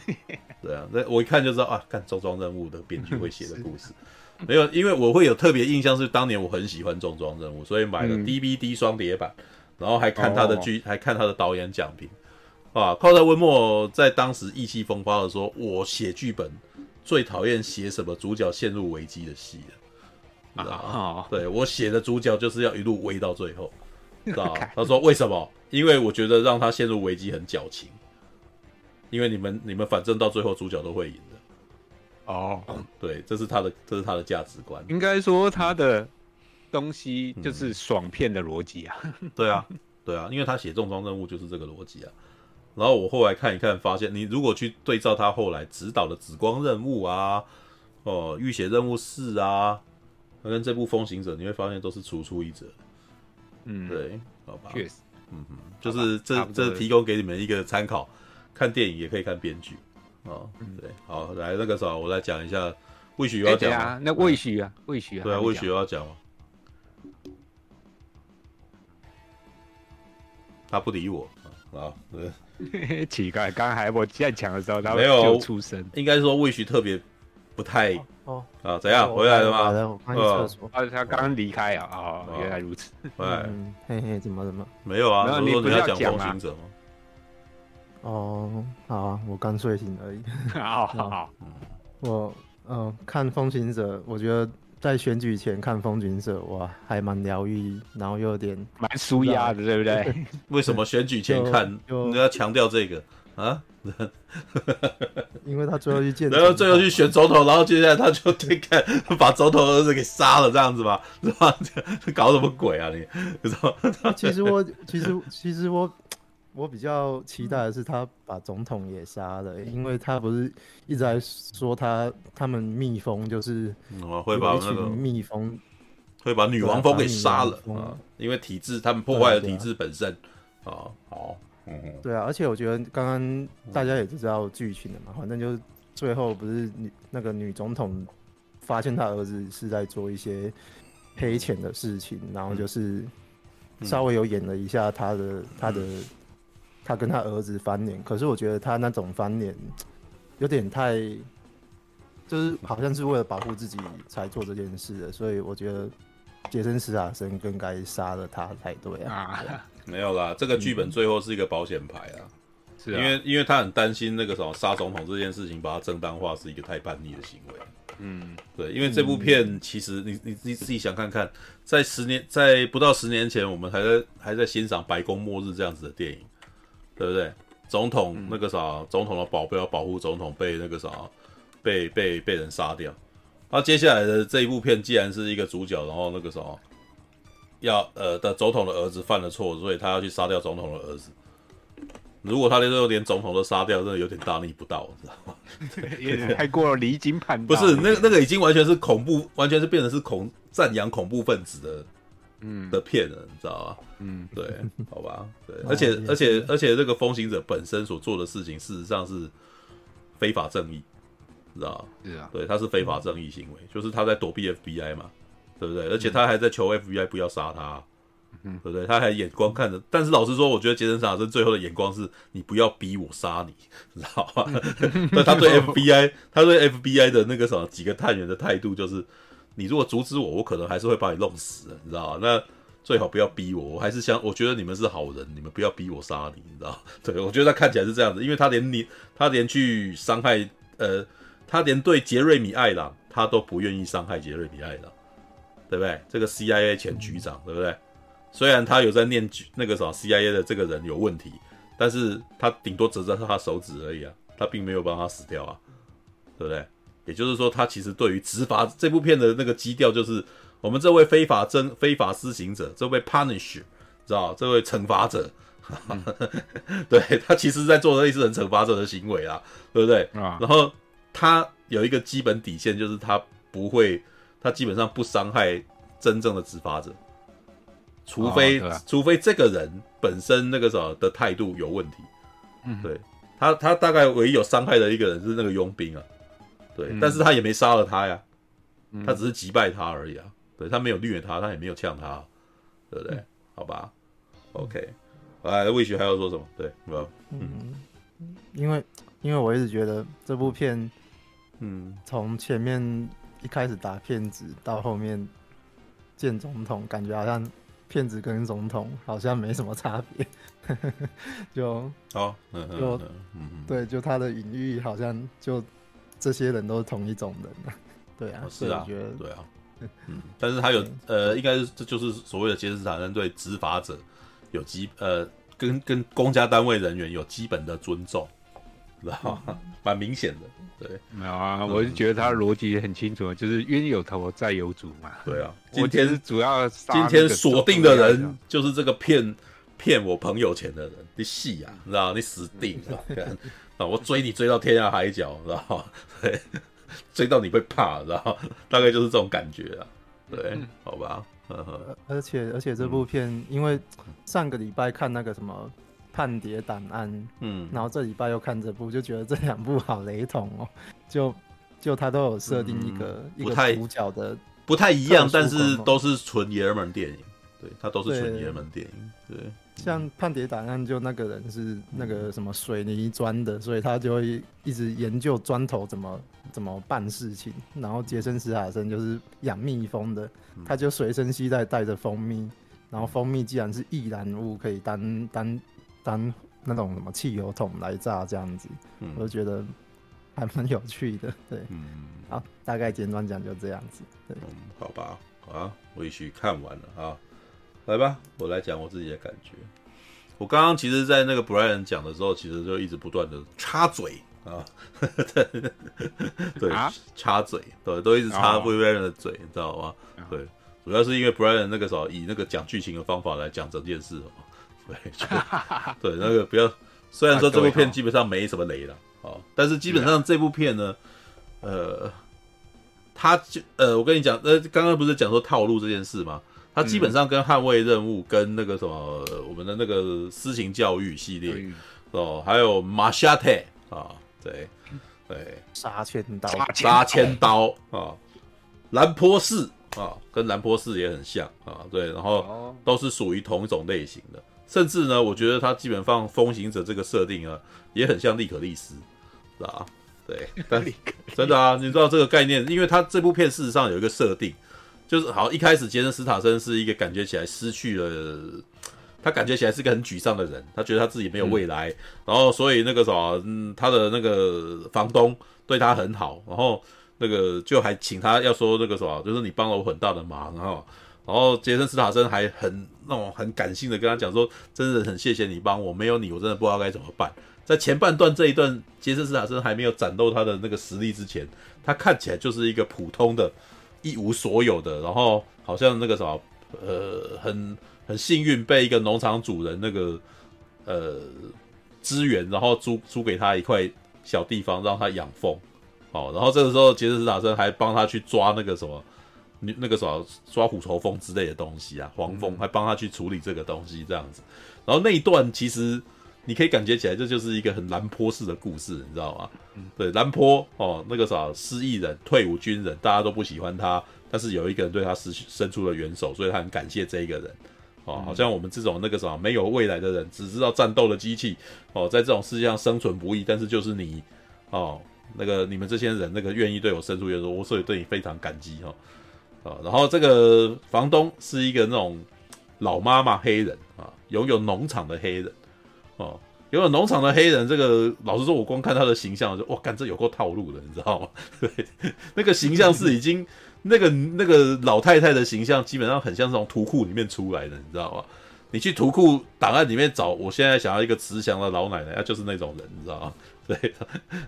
[0.08, 0.16] 嗯、
[0.60, 3.92] 对啊，那我一看就知道啊，看重装任务的编剧会写的故事，
[4.46, 9.44] 没有，因为我会有特别印象是当年我很喜欢重装任务，所以买了 DVD 双碟版，嗯、
[9.78, 12.08] 然后还看他的剧，哦、还看他的导演讲评。
[12.72, 16.50] 啊，靠在温默在当时意气风发的说：“我写剧本
[17.02, 19.60] 最讨厌写什么主角陷入危机的戏
[20.54, 23.72] 了。”啊，哦、对我写的主角就是要一路危到最后，
[24.24, 25.50] 知道他说：“为什么？
[25.70, 27.88] 因为我觉得让他陷入危机很矫情，
[29.10, 31.36] 因为你们你们反正到最后主角都会赢的。”
[32.32, 32.62] 哦，
[33.00, 34.84] 对，这是他的这是他的价值观。
[34.88, 36.06] 应该说他的
[36.70, 38.96] 东西就是爽片的逻辑啊。
[39.34, 39.66] 对啊。
[40.04, 42.12] 对啊，因为他写重装任务就是这个逻辑啊。
[42.76, 47.42] 然后我后来看一看，发现你如果去对照他后来指导的紫光任务啊，
[48.04, 49.80] 哦，浴血任务四啊，
[50.44, 52.66] 跟这部风行者，你会发现都是如出一辙。
[53.64, 55.00] 嗯，对，好吧，确实，
[55.32, 58.08] 嗯哼，就是这这提供给你们一个参考，
[58.54, 59.74] 看电影也可以看编剧
[60.22, 60.48] 哦，
[60.80, 62.72] 对，好，来那个时候我来讲一下，
[63.16, 66.12] 魏许要讲啊，那魏许啊，魏许啊，对啊，魏许要讲吗？
[70.70, 71.28] 他不理我
[71.72, 77.00] 啊，对， 奇怪，刚刚还我在抢的时候，他没有出声，应该说魏徐特别
[77.54, 77.94] 不太。
[78.24, 79.70] 哦啊，怎样回来了吗？
[79.88, 80.68] 我看厕所。
[80.72, 81.88] 啊，他刚刚离开啊。
[81.92, 82.92] 哦，原来如此。
[83.18, 84.66] 嗯，嘿嘿，怎么怎么？
[84.82, 86.58] 没有啊，你不是要讲风行者吗？
[88.02, 90.20] 哦，好啊，我刚睡醒而已。
[90.58, 91.30] 好 好好。
[92.00, 92.32] 我
[92.68, 94.48] 嗯，看风行者，我觉得
[94.86, 100.14] 在选举前看风行者，哇，还蛮疗愈，然后又有点蛮舒压的，对不对？
[100.46, 101.76] 为什么选举前看？
[101.88, 103.02] 你要强调这个
[103.34, 103.60] 啊？
[105.44, 108.80] 因为他最后去见，然后最后去选总统，然后接下来他就 得看
[109.18, 111.52] 把总统儿子给杀了，这样子吧，是吧？
[112.14, 113.04] 搞什么鬼啊你？
[114.14, 115.92] 其实我其实其实我
[116.56, 120.50] 我比较期待的是他把总统也杀了，因为他不是
[120.86, 123.74] 一直在说他他们蜜蜂就是
[124.24, 125.56] 会把那个蜜蜂
[126.24, 130.10] 会把女王蜂给杀了啊，因为体制他们破坏了体制本身
[130.64, 131.36] 啊，好。
[131.66, 131.94] 嗯。
[132.02, 135.60] 对啊，而且我觉得刚刚大家也知道剧情了嘛，反正就是
[135.94, 138.06] 最后不是女那个女总统
[138.62, 140.50] 发现她儿子是在做一些
[141.16, 143.04] 黑钱的事情，然后就是
[143.82, 145.82] 稍微有演了一下他的他的
[146.86, 149.52] 他跟他儿子翻脸，可是我觉得他那种翻脸
[150.38, 150.94] 有点太，
[152.28, 153.76] 就是好像是为了保护自己
[154.06, 155.88] 才做这件事的，所以我觉得
[156.48, 159.44] 杰森·斯塔森更该杀了他才对啊。
[159.84, 162.22] 没有啦，这个剧本最后是一个保险牌啊，
[162.78, 167.54] 是啊，因为因为他很担心那个什么杀总统这件事情，把它正当化是一个太叛逆的行为。
[167.98, 171.30] 嗯，对，因为这部片其实你你你自己想看看，
[171.64, 176.18] 在十年在不到十年前，我们还在还在欣赏《白宫末日》这样子的电影，
[176.96, 177.32] 对不对？
[177.68, 180.90] 总统那个啥，总统的保镖保护总统被那个啥
[181.62, 182.92] 被被被人杀掉，
[183.50, 186.58] 那接下来的这一部片既然是一个主角，然后那个什么。
[187.60, 191.10] 要呃的总统的儿子犯了错，所以他要去杀掉总统的儿子。
[192.20, 195.34] 如果他连最后连总统都杀掉，真的有点大逆不道，知道吗？
[195.98, 197.56] 也太过了离经叛道。
[197.56, 201.84] 不是，那那个已经完全是恐怖，完全是变成是恐赞扬恐怖分子的，
[202.40, 203.86] 嗯的骗人，你知道吧？
[204.00, 204.44] 嗯，对，
[204.90, 209.28] 好吧，对，而且而且而且这个风行者本身所做的事情，事实上是
[210.18, 210.82] 非法正义，
[211.54, 212.10] 知道吗？
[212.10, 215.10] 是啊，对，他是非法正义行为，就是他在躲避 FBI 嘛。
[215.58, 215.88] 对不对？
[215.88, 217.82] 而且他还在求 FBI 不要杀他，
[218.42, 218.86] 嗯、对不对？
[218.86, 223.54] 他还眼光看着，但是老实说，我觉得杰森·斯坦森最后的眼光是你不要逼我杀你，
[223.98, 224.60] 知道吗？
[225.12, 229.02] 那他对 FBI，他对 FBI 的那个什么几个探员的态度就是，
[229.56, 232.20] 你如果阻止我，我可能还是会把你弄死，你知道吗？
[232.22, 232.40] 那
[232.84, 236.80] 最好不要逼我，我还是想，我觉得你们是好人，你们不要逼我杀你，你知道？
[237.02, 238.86] 对，我觉得他看起来是这样子，因为他连你，
[239.16, 241.04] 他连去伤害，呃，
[241.48, 244.92] 他连对杰瑞米·艾朗，他都不愿意伤害杰瑞米·艾朗。
[245.68, 246.00] 对不对？
[246.08, 247.74] 这个 CIA 前局长，对不对？
[248.30, 251.32] 虽然他有在念那个什么 CIA 的这个人有问题，
[251.76, 255.58] 但是他顶多折折他手指而已啊，他并没有帮他死掉啊，
[256.38, 256.64] 对不对？
[257.06, 260.22] 也就是说，他其实对于执法这部片的那个基调，就是
[260.60, 263.62] 我们这位非法真非法施行者，这位 Punisher，
[264.06, 265.30] 知道这位惩罚者，
[265.88, 266.04] 嗯、
[266.90, 269.42] 对他其实在做类似人惩罚者的行为啊，
[269.72, 270.02] 对不对？
[270.20, 270.70] 啊，然后
[271.12, 273.18] 他有一个基本底线，就是他
[273.50, 274.02] 不会。
[274.38, 275.60] 他基本上不伤害
[275.98, 276.94] 真正的执法者，
[278.06, 279.68] 除非、哦啊、除非这个人
[280.00, 281.96] 本身那个什么的态度有问题。
[282.64, 283.00] 嗯，对
[283.40, 286.02] 他他大概唯一有伤害的一个人是那个佣兵啊，
[286.76, 288.22] 对，嗯、但是他也没杀了他呀，
[289.06, 290.24] 他只是击败他而已啊，
[290.56, 292.22] 对他没有虐他，他也没有呛他，
[292.90, 293.16] 对不对？
[293.16, 293.92] 嗯、好吧
[294.52, 294.88] ，OK，
[295.42, 296.46] 哎，魏雪还要说什么？
[296.56, 297.74] 对，有嗯，
[298.52, 298.84] 因为
[299.22, 300.90] 因为我一直觉得这部片，
[301.60, 303.08] 嗯，从前面。
[303.42, 305.28] 一开始打骗子，到后面
[306.16, 307.48] 见总统，感觉好像
[307.86, 310.26] 骗子跟总统好像没什么差别，
[311.54, 313.00] 就好，就
[313.64, 315.62] 对，就他的隐喻好像就
[316.18, 317.74] 这些人都是同一种人，
[318.18, 319.44] 对啊，是啊，对啊，
[320.06, 323.98] 嗯，但是他有呃，应该是这就是所谓的杰森·斯坦森对执法者
[324.52, 328.26] 有基呃，跟跟公家单位人员有基本的尊重，
[329.02, 329.58] 知道吗？
[329.84, 330.40] 蛮明显的。
[330.78, 335.10] 对，没有啊，我就觉得他的逻辑很清楚，就是冤有头债有主嘛。
[335.24, 339.34] 对啊，今天主要今天锁定的人就是这个骗
[339.78, 342.12] 骗我朋友钱的人，你死啊，你知道？
[342.12, 343.36] 你死定了！
[343.78, 345.84] 啊，我追你追到天涯海角，知道吗？
[346.22, 346.40] 对，
[347.12, 348.48] 追到你会怕，知道吗？
[348.68, 349.86] 大概就是这种感觉啊。
[350.30, 351.24] 对，好吧。
[352.08, 353.78] 而且而且这部片，嗯、因为
[354.24, 355.70] 上个礼拜看那个什么
[356.16, 357.08] 《叛谍档案》，
[357.38, 360.68] 嗯，然后这礼拜又看这部，就觉得这两部好雷同哦。
[361.08, 361.32] 就
[361.80, 367.18] 就他都有设定一个、嗯、一个主角的不太一样，但是都是纯爷们电影。
[367.60, 369.12] 对，他都是纯爷们电影。
[369.28, 369.36] 对。
[369.76, 376.20] 对像《判谍档案》就那个人是那个什么水泥砖的，所以他就会一直研究砖头怎么
[376.50, 377.52] 怎么办事情。
[377.74, 380.28] 然后杰森·史塔森就是养蜜蜂的，
[380.64, 382.50] 他就随身携带带着蜂蜜。
[382.90, 385.60] 然后蜂蜜既然是易燃物，可以当当
[386.02, 388.68] 当那种什么汽油桶来炸这样子，
[389.16, 389.64] 我就觉得
[390.34, 391.34] 还蛮有趣的。
[391.50, 391.60] 对，
[392.28, 394.02] 好，大概简短讲就这样子。
[394.28, 394.36] 对，
[394.78, 395.18] 好吧，
[395.52, 397.16] 啊，我也许看完了啊。
[397.86, 399.52] 来吧，我来讲我自己的感觉。
[400.38, 404.64] 我刚刚其实，在那个 Brian 讲的时候，其实就一直不断的插嘴啊，
[406.60, 406.70] 对，
[407.14, 409.94] 插嘴，对，都一直插 Brian 的嘴，你知道吗？
[410.28, 410.46] 对，
[410.84, 414.20] 主要是因为 Brian 那个时候以那个讲剧情的方法来讲整件事
[414.86, 414.96] 对，
[416.02, 416.70] 对，那个不要。
[417.10, 420.94] 虽然说这部片基本上没什么雷了啊，但是基本上这部片呢，
[421.60, 422.12] 呃，
[423.14, 426.42] 他就呃，我跟你讲，呃，刚刚不是讲说套路这件事吗？
[426.76, 431.66] 它基本上跟捍卫任务、跟那个什么我们的那个私刑教育系列
[432.10, 433.50] 哦，还有马夏特
[433.88, 434.14] 啊，
[434.44, 434.68] 对
[435.26, 437.74] 对，杀千刀，杀千刀。
[437.90, 438.12] 啊，
[438.90, 439.66] 兰坡市
[439.96, 447.58] 啊，跟兰坡市也很像啊，对，然后都是属于同一种类型的，甚至呢，我觉得它基本上风行者这个设定啊，
[447.94, 448.94] 也很像利可利斯，
[449.56, 449.86] 是吧？
[450.26, 450.84] 对，但
[451.34, 454.54] 真的啊，你知道这个概念，因为它这部片事实上有一个设定。
[455.06, 458.42] 就是好，一开始杰森·斯塔森是一个感觉起来失去了，
[459.22, 461.96] 他感觉起来是个很沮丧的人，他觉得他自己没有未来，嗯、
[462.26, 465.36] 然后所以那个什么，嗯，他的那个房东
[465.66, 466.82] 对他很好，然后
[467.18, 470.84] 那个就还请他要说那个什么，就是你帮了我很大的忙，然后，
[471.24, 477.32] 然后杰森·斯塔森还很那种很感性的跟他讲说，真的很谢谢你帮我，没有你我真的不知道该怎么办。
[477.64, 481.46] 在前半段这一段，杰森·斯塔森还没有展露他的那个实力之前，
[481.84, 483.52] 他看起来就是一个普通的。
[484.02, 486.40] 一无所有的，然后好像那个什么，
[486.80, 487.76] 呃，很
[488.06, 490.20] 很幸运被一个农场主人那个
[490.84, 491.20] 呃
[492.02, 493.90] 支援，然后租租给他一块
[494.22, 495.58] 小地方让他养蜂，
[496.12, 499.04] 哦，然后这个时候杰森·斯塔森还帮他去抓那个什么，
[499.60, 504.42] 那个什么抓虎头蜂之类的东西啊，黄蜂还帮他去处理这个东西这样子，
[504.84, 506.02] 然后那一段其实。
[506.46, 509.50] 你可以感觉起来，这就是一个很兰坡式的故事，你知道吗？
[509.74, 517.50] 嗯、对，兰坡哦，那个啥失意人、退伍军人，大家都不喜欢他，但是有一个人对他伸伸出了援手，所以他很感谢这一个人。
[518.04, 521.56] 哦，好像我们这种那个啥没有未来的人，只知道战斗的机器，
[521.92, 524.22] 哦，在这种世界上生存不易，但是就是你，
[524.70, 525.00] 哦，
[525.34, 528.88] 那个你们这些人，那个愿意对我伸出援手，我所以对你非常感激哈。
[528.88, 528.94] 啊、
[529.64, 532.24] 哦，然后这个房东是一个那种
[532.78, 535.52] 老妈妈黑人啊，拥有农场的黑人。
[536.16, 536.38] 哦，
[536.70, 541.28] 有了农场的黑人，这个老实说，我光看他的形象就哇，干这有够套路的，你知道吗？
[541.60, 541.86] 对，
[542.34, 543.46] 那个形象是已经
[543.82, 548.24] 那个那个老太太的形象，基本上很像是从图库里面出来的，你知道吗？
[548.72, 553.32] 你去图库档案里面找，我现在想要一个慈祥的老奶奶，她就是那种人，你知道吗？
[553.66, 553.94] 对，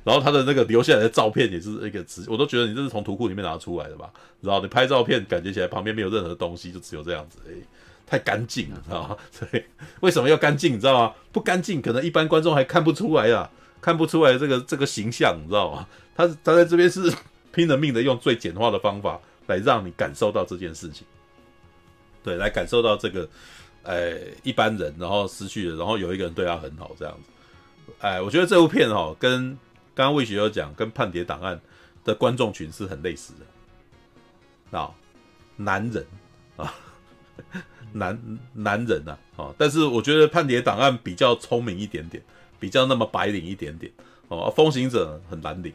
[0.04, 4.08] 然后他的那个留下来的照片也是一个慈，我都觉得你这是从图库里面拿出来的吧？
[4.40, 7.62] 然后你拍照片，感觉起来旁边没有任何东西，就只有这样子而已。
[8.08, 9.16] 太干净了，知道吗？
[9.38, 9.66] 对，
[10.00, 10.72] 为什么要干净？
[10.72, 11.14] 你知道吗？
[11.30, 13.50] 不干净，可能一般观众还看不出来啊，
[13.82, 15.86] 看不出来这个这个形象，你知道吗？
[16.16, 17.12] 他他在这边是
[17.52, 21.06] 拼了命的用最简化的方法来让你感受到这件事情，
[22.22, 23.28] 对，来感受到这个，
[23.82, 29.50] 哎，一般人然后失去了，然后有一个人对他很好，这样子，哎，我觉得这部片哈，跟
[29.94, 31.56] 刚刚魏学友讲，跟《叛谍档案》
[32.06, 33.34] 的观众群是很类似
[34.70, 34.90] 的，啊，
[35.56, 36.06] 男人
[36.56, 36.74] 啊。
[37.92, 42.22] 男男人呐，啊，但是我觉得叛谍档案比较聪明一点点，
[42.60, 43.90] 比较那么白领一点点，
[44.28, 45.72] 哦，风行者很蓝领，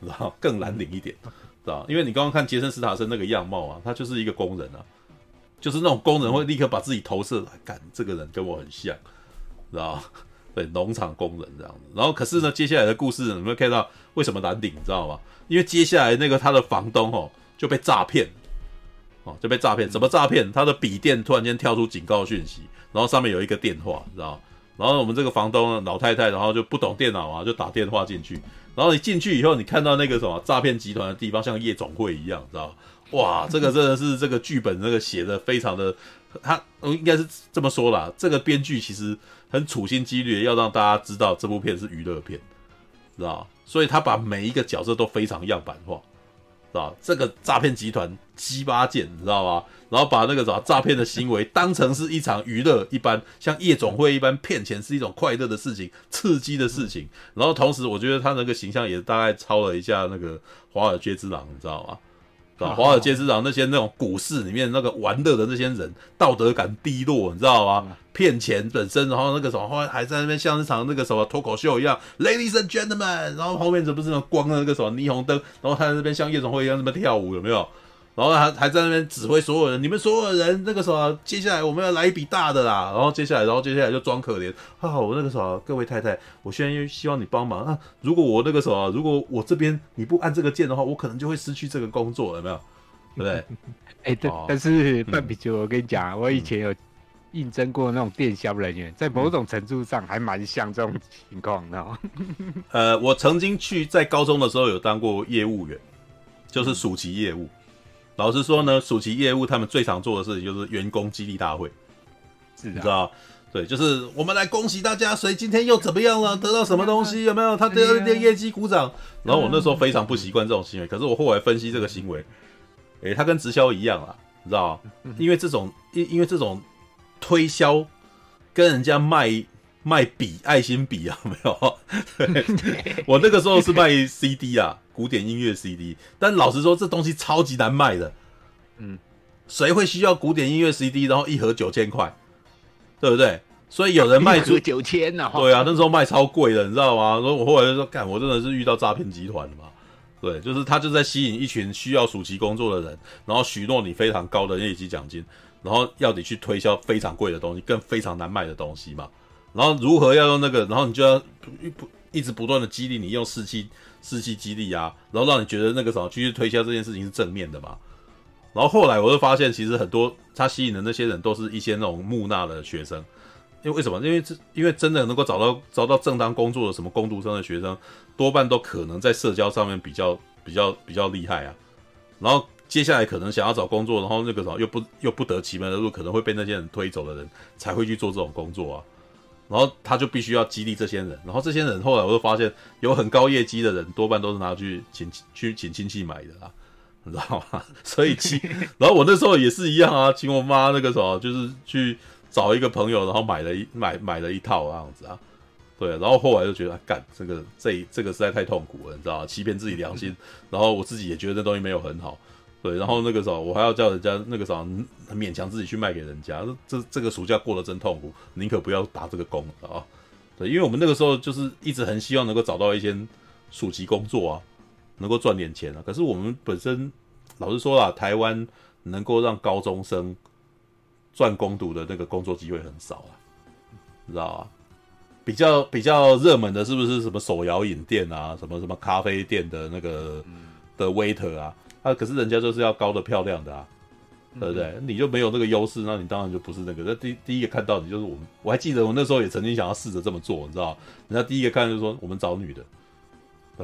[0.00, 4.84] 然后 更蓝领一点，知道因为你刚刚看杰森·斯塔森那个样貌啊，他就是一个工人啊，
[5.60, 8.96] 就是那种工人会立刻把自己投射来，干这个人跟我很像，
[9.70, 10.02] 知道
[10.54, 11.92] 对，农场工人这样子。
[11.94, 15.18] 然后可是呢，接下来的故事你会看到为什么蓝领，你知道吗？
[15.48, 18.28] 因为接下来那个他的房东哦就被诈骗。
[19.24, 20.50] 哦，就被诈骗，怎么诈骗？
[20.50, 22.62] 他的笔电突然间跳出警告讯息，
[22.92, 24.40] 然后上面有一个电话，你知道？
[24.76, 28.34] 然后我们这个房东呢，老太太，然后就不懂电脑啊，就打电话进去，
[28.74, 32.74] 然然后你进去以后，你看到那个什么诈骗集团的地方，像夜总会一样，知道
[33.10, 35.94] 哇，这个真的是这个剧本那个写的非常的，
[36.42, 38.10] 他应该是这么说啦。
[38.16, 39.14] 这个编剧其实
[39.50, 42.40] 很处心积虑的要让大家知道这部片是娱乐片，
[43.18, 46.00] 知道所以他把每一个角色都非常样板化。
[46.72, 49.66] 是吧这个诈骗集团鸡巴贱，你知道吧？
[49.88, 57.08] 然后把那个啥诈骗的行为当成是一场娱乐一般，像夜总会一般骗钱是一种快乐的事情、刺激的事情。
[57.34, 60.36] 然后同时，我觉得他那个形象也大概抄了一下那个
[60.72, 61.98] 《华尔街之狼》，你知道吗？
[62.60, 67.96] 啊，华尔街市场那些那种股市里面那个玩乐的那些人，道德感低落，你知道吗？
[68.12, 77.66] 骗钱本身，然后那个什么，后来还在那边像一场那个什么脱口秀一样，Ladies and gentlemen，然后后面这不是那光的那个什么霓虹灯，然后他在那边像夜总会一样那么跳舞，有没有？
[78.20, 82.92] 然后还还在那边指挥所有人，你们所有人那个什么，接下来我们要来一笔大的啦。
[82.94, 87.78] 然后接下来，然后接下来就装可怜啊，我那个什么，各位太太，我现在又希望你帮忙啊。
[88.02, 92.60] 如果我那个什么，如果我这边你不按这个键的话，我可能就会失去这个工作，有没有？
[93.16, 93.44] 对不对？
[94.04, 96.74] 哎，对，但是半比丘，我跟你讲，我以前有
[97.32, 100.92] 应征过那种电销人员，在某种程度上还蛮像这种
[101.30, 101.98] 情况，你知道吗？
[102.72, 105.78] 呃，我曾经去在高中的时候有当过业务员，
[106.50, 107.48] 就是暑期业务。
[108.20, 111.72] 老实说呢，暑期业务他们最常做的事情就是员工激励大会，
[112.62, 113.10] 你知道？
[113.50, 116.36] 对，就是我们来恭喜大家，谁今天又怎么样了？
[116.36, 117.24] 得到什么东西？
[117.24, 117.56] 有没有？
[117.56, 118.92] 他得了点业绩鼓掌。
[119.22, 122.22] 然后我那时候非常不习惯这种行为，可是我后来分析这个行为。
[123.00, 124.14] 诶、欸，他跟直销一样啊，
[124.44, 125.14] 你知道吗？
[125.16, 126.60] 因为这种，因因为这种
[127.20, 127.86] 推销，
[128.52, 129.42] 跟人家卖
[129.82, 131.78] 卖笔、爱心笔啊，没有？
[132.18, 135.96] 对，我那个时候是卖 CD 啊，古典音乐 CD。
[136.18, 138.12] 但老实说，这东西超级难卖的。
[138.76, 138.98] 嗯，
[139.48, 141.04] 谁会需要古典音乐 CD？
[141.04, 142.14] 然后一盒九千块，
[143.00, 143.40] 对不对？
[143.70, 145.30] 所以有人卖 出九千呢？
[145.34, 147.18] 对啊，那时候卖超贵的，你知道吗？
[147.18, 149.64] 所以我后来就说，干，我真的是遇到诈骗集团了嘛。
[150.20, 155.24] 对，就是他就在吸引一群需要暑期工作的人，然后许诺你非常高的业绩奖金，
[155.62, 159.08] 然后要你去推销非常贵的东西，更非常难卖的东西嘛。
[159.54, 161.18] 然后如何要用那个，然后你就要
[161.76, 163.68] 不一直不断的激励你用士气
[164.02, 167.76] 士气激励啊，然后让你觉得那个什么继续推销这件事情是正面的嘛。
[168.52, 173.04] 然后后来我就发现，其实很多他吸引的那些人都是一些那种木讷的学生。
[173.62, 173.98] 因为为什么？
[173.98, 177.76] 因为这因为真的能够找到找到正当工作的什么工读生的学生，
[178.16, 181.54] 多半都可能在社交上面比较比较比较厉害啊。
[182.18, 188.84] 然后接下来可能想要找工作，然后那个什么又不又不得其门而入，可能会被那些人推走的人才会去做这种工作啊。
[189.50, 196.50] 然后他就必须要激励这些人，然后这些人后来我就发现，有很高业绩的人多半都是拿去请去请亲戚买的啦，
[197.04, 197.62] 你知道吗？
[197.84, 198.40] 所以请，
[198.78, 201.98] 然后我那时候也是一样啊，请我妈那个什么，就是去。
[202.32, 205.18] 找一个朋友，然后买了一买买了一套这样子啊，
[205.76, 209.26] 对，然后后来就觉得干这个这这个实在太痛苦了，你知道吗？
[209.26, 210.16] 欺骗自己良心，
[210.48, 212.16] 然后我自己也觉得这东西没有很好，
[212.62, 214.66] 对，然后那个时候我还要叫人家那个时候
[215.12, 219.84] 勉强自己去卖给人家，这这个暑假过得真痛苦，宁可不要打这个工啊，
[220.38, 222.96] 对，因为我们那个时候就是一直很希望能够找到一些
[223.50, 224.40] 暑期工作啊，
[224.98, 226.92] 能够赚点钱啊，可是我们本身
[227.38, 228.46] 老实说啦，台湾
[228.84, 230.16] 能够让高中生。
[231.12, 233.12] 赚工读的那个工作机会很少啊，
[234.06, 234.48] 你知道吧？
[235.24, 240.24] 比较比较热门的是不是什么手摇饮店啊，什么什么咖啡店的那个
[240.78, 241.52] 的 waiter 啊？
[241.82, 243.66] 啊，可是人家就是要高的漂亮的啊，
[244.38, 244.74] 对不对？
[244.86, 246.82] 你就没有那个优势，那你当然就不是那个。
[246.84, 250.76] 那第第一个看到你就是我们，我还记得我那时候也曾经想要试着这么做，你知道？
[251.08, 252.62] 人家第一个看就是说我们找女的，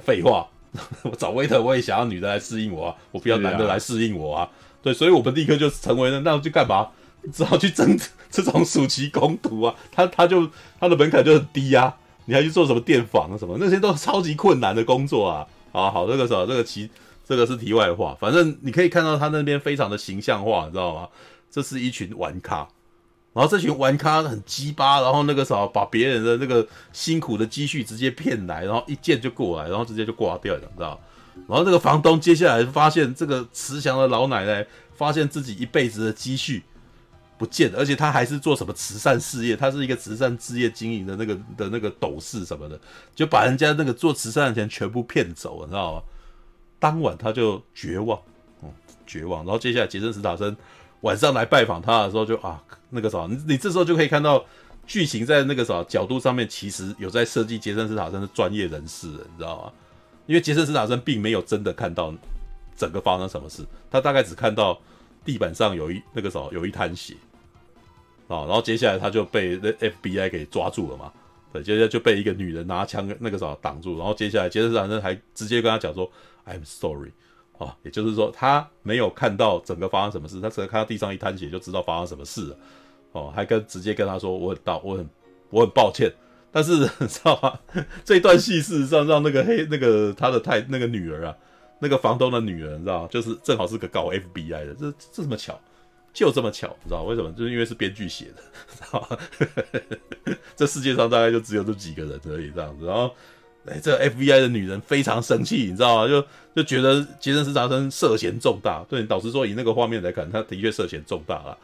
[0.00, 0.46] 废话，
[1.04, 4.50] 我找 waiter 我也想要女的来适应我啊，我不要男的来适应我啊。
[4.82, 6.88] 对，所以我们立刻就成为了，那我去干嘛？
[7.32, 7.98] 只好去争
[8.30, 10.48] 这种暑期工读啊，他他就
[10.78, 11.96] 他的门槛就很低啊，
[12.26, 15.46] 你还去做什么电访啊什么，那些都是超级困难的工作啊。
[15.72, 16.88] 啊好，这个时候这个其
[17.28, 21.08] 这个是题外话，反正你可以看到他那边非常的形象化，你知道吗？
[21.50, 22.68] 这是一群玩咖，
[23.32, 31.00] 然后这群玩咖很鸡巴，然后那个啥把别人的那个辛苦的积蓄直接骗来，然后一件就过来，然后直接就挂掉了，你知道？
[31.48, 36.62] 然后那个房东接下来发现这个慈祥的老奶奶，发现自己一辈子的积蓄。
[37.38, 42.80] 不见了，而且他还是做什么慈善事业，他是一个慈善事业经营的那个的那个董事什么的，
[43.14, 46.02] 就把人家那个做慈善的钱全部骗走了，你知道吗？
[46.78, 48.20] 当晚他就绝望，
[48.62, 48.70] 嗯，
[49.06, 49.44] 绝望。
[49.44, 50.56] 然后接下来杰森·史塔森
[51.00, 54.44] 晚上来拜访他的时候就，啊，那个啥，你你这时候就可以看到
[54.86, 59.72] 剧情在那个啥角度上面，其实有在设计杰森·史塔森的专业人士，你知道吗？
[60.26, 62.12] 因为杰森·史塔森并没有真的看到
[62.76, 64.78] 整个发生什么事，他大概只看到
[65.24, 67.14] 地板上有一那个啥有一滩血。
[68.28, 71.12] 啊，然后接下来他就被那 FBI 给抓住了嘛，
[71.52, 76.10] 对，接下来就被一个女人拿枪那个啥挡住，然后接下来杰森斯坦森还直接跟他讲说
[76.46, 77.12] ：“I'm sorry。”
[77.58, 82.56] 哦，也就是说他没有看到整个发生什么事，他只能看到地上一滩血就知道发生什么事了。
[83.12, 85.08] 哦，还跟直接跟他说：“我很道，我很
[85.50, 86.12] 我很抱歉。”
[86.52, 87.58] 但是 你知道吗？
[88.04, 91.36] 这段戏事实上让那个黑那个他的太那个女儿啊，
[91.80, 93.08] 那个房东的女儿，你知道吗？
[93.10, 95.58] 就是正好是个搞 FBI 的，这这么巧。
[96.12, 97.30] 就这么巧，你知道为什么？
[97.32, 98.42] 就是因为是编剧写的，
[98.72, 99.18] 知道吗？
[100.56, 102.86] 这世界上大概就只有这几个人而已，这样子。
[102.86, 103.14] 然后，
[103.68, 106.08] 哎，这 FBI 的女人非常生气，你知道吗？
[106.08, 108.84] 就就觉得杰森·斯坦森涉嫌重大。
[108.88, 111.58] 对，老实说，以那个画面来看，他的确涉嫌重大了，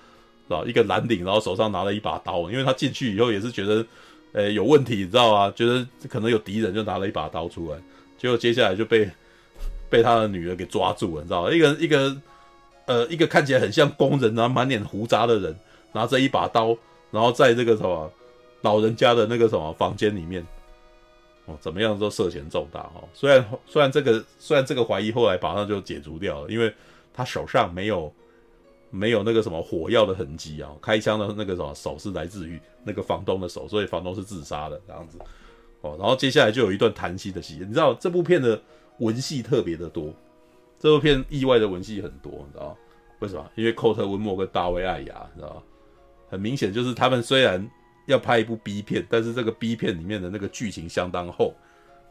[0.49, 0.63] 是吧？
[0.67, 3.85] 一个蓝领，然后手上拿了一把刀，因为他进去以后也是觉得，
[4.33, 5.53] 哎，有问题，你知道吗？
[5.55, 7.79] 觉得可能有敌人，就拿了一把刀出来。
[8.19, 9.09] 结果接下来就被
[9.89, 11.51] 被他的女儿给抓住了，你知道吗？
[11.51, 12.17] 一个一个。
[12.85, 15.57] 呃，一个看起来很像工人啊，满脸胡渣的人，
[15.93, 16.77] 拿着一把刀，
[17.13, 18.13] 然后在这个什么
[18.63, 20.45] 老人家的那个什么房间里面，
[21.47, 23.09] 哦，怎么样都涉嫌重大哦。
[23.13, 26.73] 虽然虽然这个虽然这个怀疑后来马上就解除掉了，因为
[27.13, 28.13] 他手上没有
[28.91, 35.19] 没有那个什么火药的痕迹啊，开枪的那个什么手是来自于那个房东的手，所以房东是自杀的这样子
[35.81, 35.97] 哦。
[35.99, 38.61] 然后接下来就有一段谈戏的戏，你知道这部片的
[38.99, 40.13] 文戏特别的多。
[40.79, 42.77] 这部片意外的文戏很多，你知道
[43.21, 43.51] 为什么？
[43.55, 45.63] 因为寇特温莫跟大卫艾雅，你知道
[46.29, 47.71] 很明显就是他们虽然
[48.07, 51.55] 要拍一部 B 片，但是这个 B 片里面的那个剧情相当厚，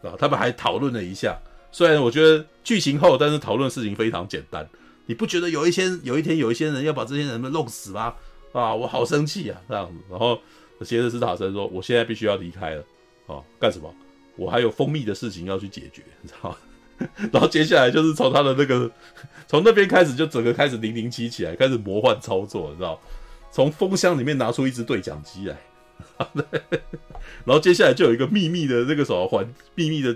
[0.01, 1.37] 啊，他们还讨论了一下。
[1.71, 4.67] 虽然我觉得剧情厚，但是讨论事情非常简单。
[5.05, 8.13] 你不觉得有一些有一天有一些人要把这些人们弄死吗？
[8.53, 9.93] 啊，我好生气啊，这样子。
[10.09, 10.39] 然后
[10.85, 12.83] 杰森斯坦森说：“我现在必须要离开了，
[13.27, 13.93] 啊，干什么？
[14.35, 16.57] 我还有蜂蜜的事情要去解决，你知道吗？”
[17.31, 18.89] 然后接下来就是从他的那个，
[19.47, 22.99] 从那边开始就整个开始零零七起来，开始魔幻操作，你知道？
[23.51, 25.57] 从风箱里面拿出一只对讲机来，
[27.45, 30.15] 然后接下来就有一个秘密的那个什么环，秘密的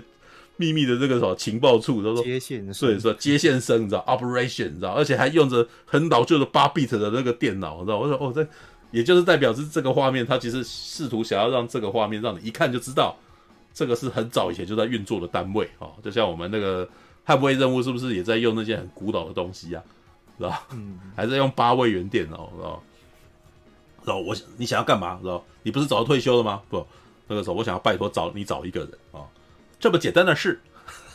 [0.56, 4.92] 秘密的这个什么情报处，他说接线，所以说接线生，你知道？Operation，你知道？
[4.92, 7.98] 而且还用着很老旧的八 bit 的那个电脑，你知道？
[7.98, 8.46] 我说哦，这
[8.90, 13.16] 也就是代表是这个画面，他其实试图想要让这个画面让你一看就知道。
[13.74, 16.88] 这个是很早以前就在运作的单位哦，就像我们那个
[17.26, 19.82] 捍卫任务是不是也在用那些很古老的东西啊？
[20.38, 20.66] 是吧？
[20.72, 22.82] 嗯，还在用八位元电脑，知道？
[24.06, 25.18] 然后我你想要干嘛？
[25.20, 25.44] 知道？
[25.64, 26.62] 你不是早就退休了吗？
[26.70, 26.86] 不，
[27.26, 29.20] 那个时候我想要拜托找你找一个人啊，
[29.78, 30.58] 这么简单的事，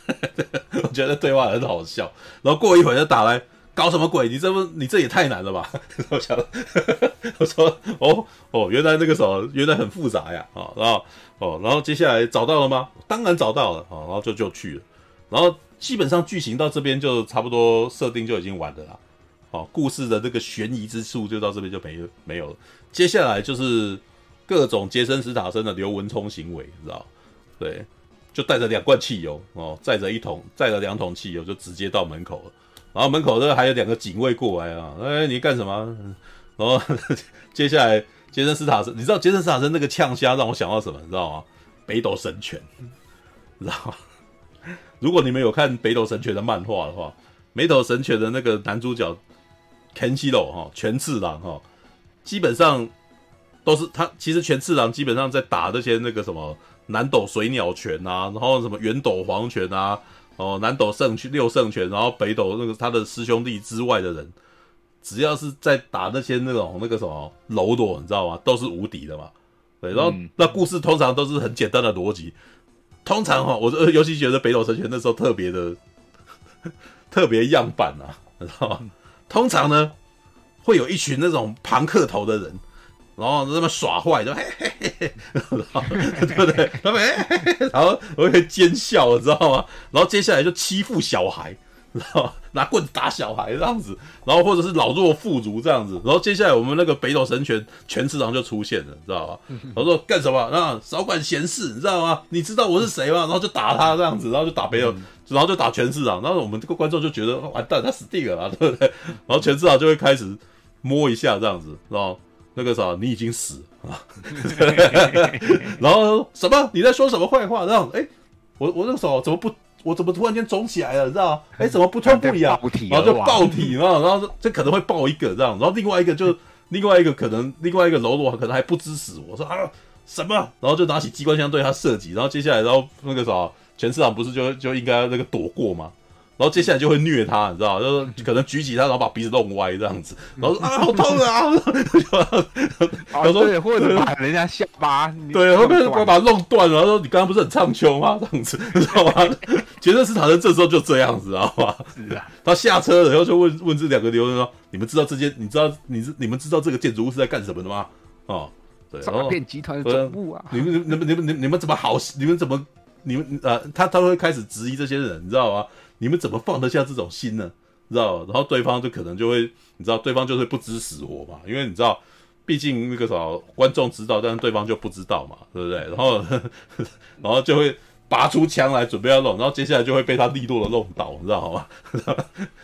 [0.83, 2.11] 我觉得对话很好笑。
[2.43, 3.41] 然后过一会儿就打来。
[3.73, 4.27] 搞什么鬼？
[4.27, 5.71] 你这不，你这也太难了吧？
[6.11, 6.37] 我想，
[7.39, 7.65] 我说，
[7.99, 11.05] 哦哦，原来那个时候原来很复杂呀，啊，然后
[11.39, 12.89] 哦，然后接下来找到了吗？
[13.07, 14.81] 当然找到了，啊，然后就就去了，
[15.29, 18.99] 然后基本上剧情到这边就差不多设定就已经完了啦，
[19.51, 22.55] 哦，故事的这个悬疑之处就到这边就没没有了，
[22.91, 23.97] 接下来就是
[24.45, 27.05] 各种杰森斯塔森的刘文聪行为，你知道？
[27.57, 27.85] 对，
[28.33, 32.51] 就带着两罐汽油哦，载着一桶，载着两桶汽油就直接到门口了。
[32.93, 35.97] 然后门口这还有两个警卫过来啊，哎，你干什么？
[36.57, 36.81] 然后
[37.53, 40.99] 接下来杰森斯塔森，你知道杰森斯塔森那个呛虾让我想到什么？
[41.01, 41.43] 你知道吗？
[41.85, 42.61] 北斗神拳，
[43.57, 43.95] 你知道吗？
[44.99, 47.13] 如果你们有看北斗神拳的漫画的话，
[47.53, 49.17] 北斗神拳的那个男主角
[49.95, 51.61] Kenshiro 哈，权次郎哈，
[52.23, 52.87] 基本上
[53.63, 54.11] 都是他。
[54.17, 56.57] 其实全次郎基本上在打那些那个什么
[56.87, 59.99] 南斗水鸟拳啊，然后什么圆斗黄拳啊。
[60.37, 64.31] 哦，南斗圣拳、六圣拳，然后北斗那个他的师兄弟之外的人，
[65.03, 68.39] 只要是在打那些那种那个什么喽啰，你知道吗？
[68.43, 69.29] 都是无敌的嘛。
[69.81, 72.33] 对，然后、那故事通常都是很简单的逻辑。
[73.05, 75.75] 通常哈，我尤其觉得北斗神拳那时候特别的
[77.11, 78.79] 特别样板啊，你知道吗？
[79.29, 79.91] 通常呢，
[80.63, 82.59] 会有一群那种庞克头的人。
[83.17, 85.13] 然后那么耍坏，就 嘿嘿嘿嘿，
[86.25, 86.71] 对不对？
[86.81, 86.99] 他们
[87.29, 89.65] 嘿嘿嘿，然后我会奸笑，你知道吗？
[89.91, 91.55] 然后接下来就欺负小孩，
[91.99, 95.99] 然后拿棍子打小孩这样子，然后或者是老弱妇孺这样子。
[96.05, 99.39] 然后接下来我们那个北斗神拳全次郎就出现了，知道吧？
[99.75, 100.49] 然后说干什么？
[100.51, 102.21] 那，少管闲事，你知道吗？
[102.29, 103.19] 你知道我是谁吗？
[103.19, 104.93] 然后就打他这样子，然后就打北斗，
[105.27, 106.21] 然后就打全次郎。
[106.21, 108.87] 然后我们这个观众就觉得完蛋，他死定了啊，对不对？
[109.27, 110.37] 然后全次郎就会开始
[110.81, 112.19] 摸一下这样子，然后。
[112.53, 113.95] 那个啥，你已经死啊！
[115.79, 116.69] 然后什么？
[116.73, 117.65] 你在说什么坏话？
[117.65, 118.05] 然后哎，
[118.61, 119.51] 我我那个手怎么不？
[119.83, 121.05] 我怎么突然间肿起来了？
[121.07, 121.41] 你知道吗？
[121.57, 122.59] 哎，怎么不痛不痒？
[122.91, 126.37] 然后就爆体嘛，然后这可能会爆一个这样，然后另外一个就
[126.69, 129.57] 另外一个可能另外一个喽啰可能还不知死我说啊
[130.05, 130.35] 什么？
[130.59, 135.91] 然后就拿起机关枪对他射击，然后接下来然后那个啥，全市场不是就就应该那个躲过吗？
[136.41, 141.41] 然然后接下来就会虐他，你知道，就是可能举起他，然后把鼻子弄歪这样子，然后说啊好痛啊，
[143.11, 148.19] 他 说或者把人家下巴，对，后面把把他弄断了，然后说你刚刚不是很唱秋吗？
[148.19, 149.13] 这样子， 你知道吗？
[149.79, 151.75] 杰森·斯坦森这时候就这样子，知道吗？
[151.95, 155.31] 是啊，他下车了，然后就问问这两个留人说：你们知道这件？
[155.37, 157.85] 你知道你是你们知道这个建筑物是在干什么的吗？
[158.25, 158.49] 哦，
[158.89, 160.43] 对，诈骗集团的总部啊！
[160.49, 161.97] 你们你们你们你们你们怎么好？
[162.17, 162.65] 你们怎么？
[163.03, 165.65] 你们呃，他他会开始质疑这些人，你知道吗？
[166.01, 167.51] 你们怎么放得下这种心呢？
[167.91, 168.25] 知道？
[168.25, 169.41] 然后对方就可能就会，
[169.77, 171.99] 你知道，对方就会不知死活嘛，因为你知道，
[172.43, 173.15] 毕竟那个啥，
[173.53, 175.79] 观众知道，但是对方就不知道嘛，对不对？
[175.81, 176.25] 然后
[177.21, 177.77] 然后就会
[178.09, 181.67] 拔出枪来准备要弄，然后接下来就会被他利落的弄倒，你知道吗？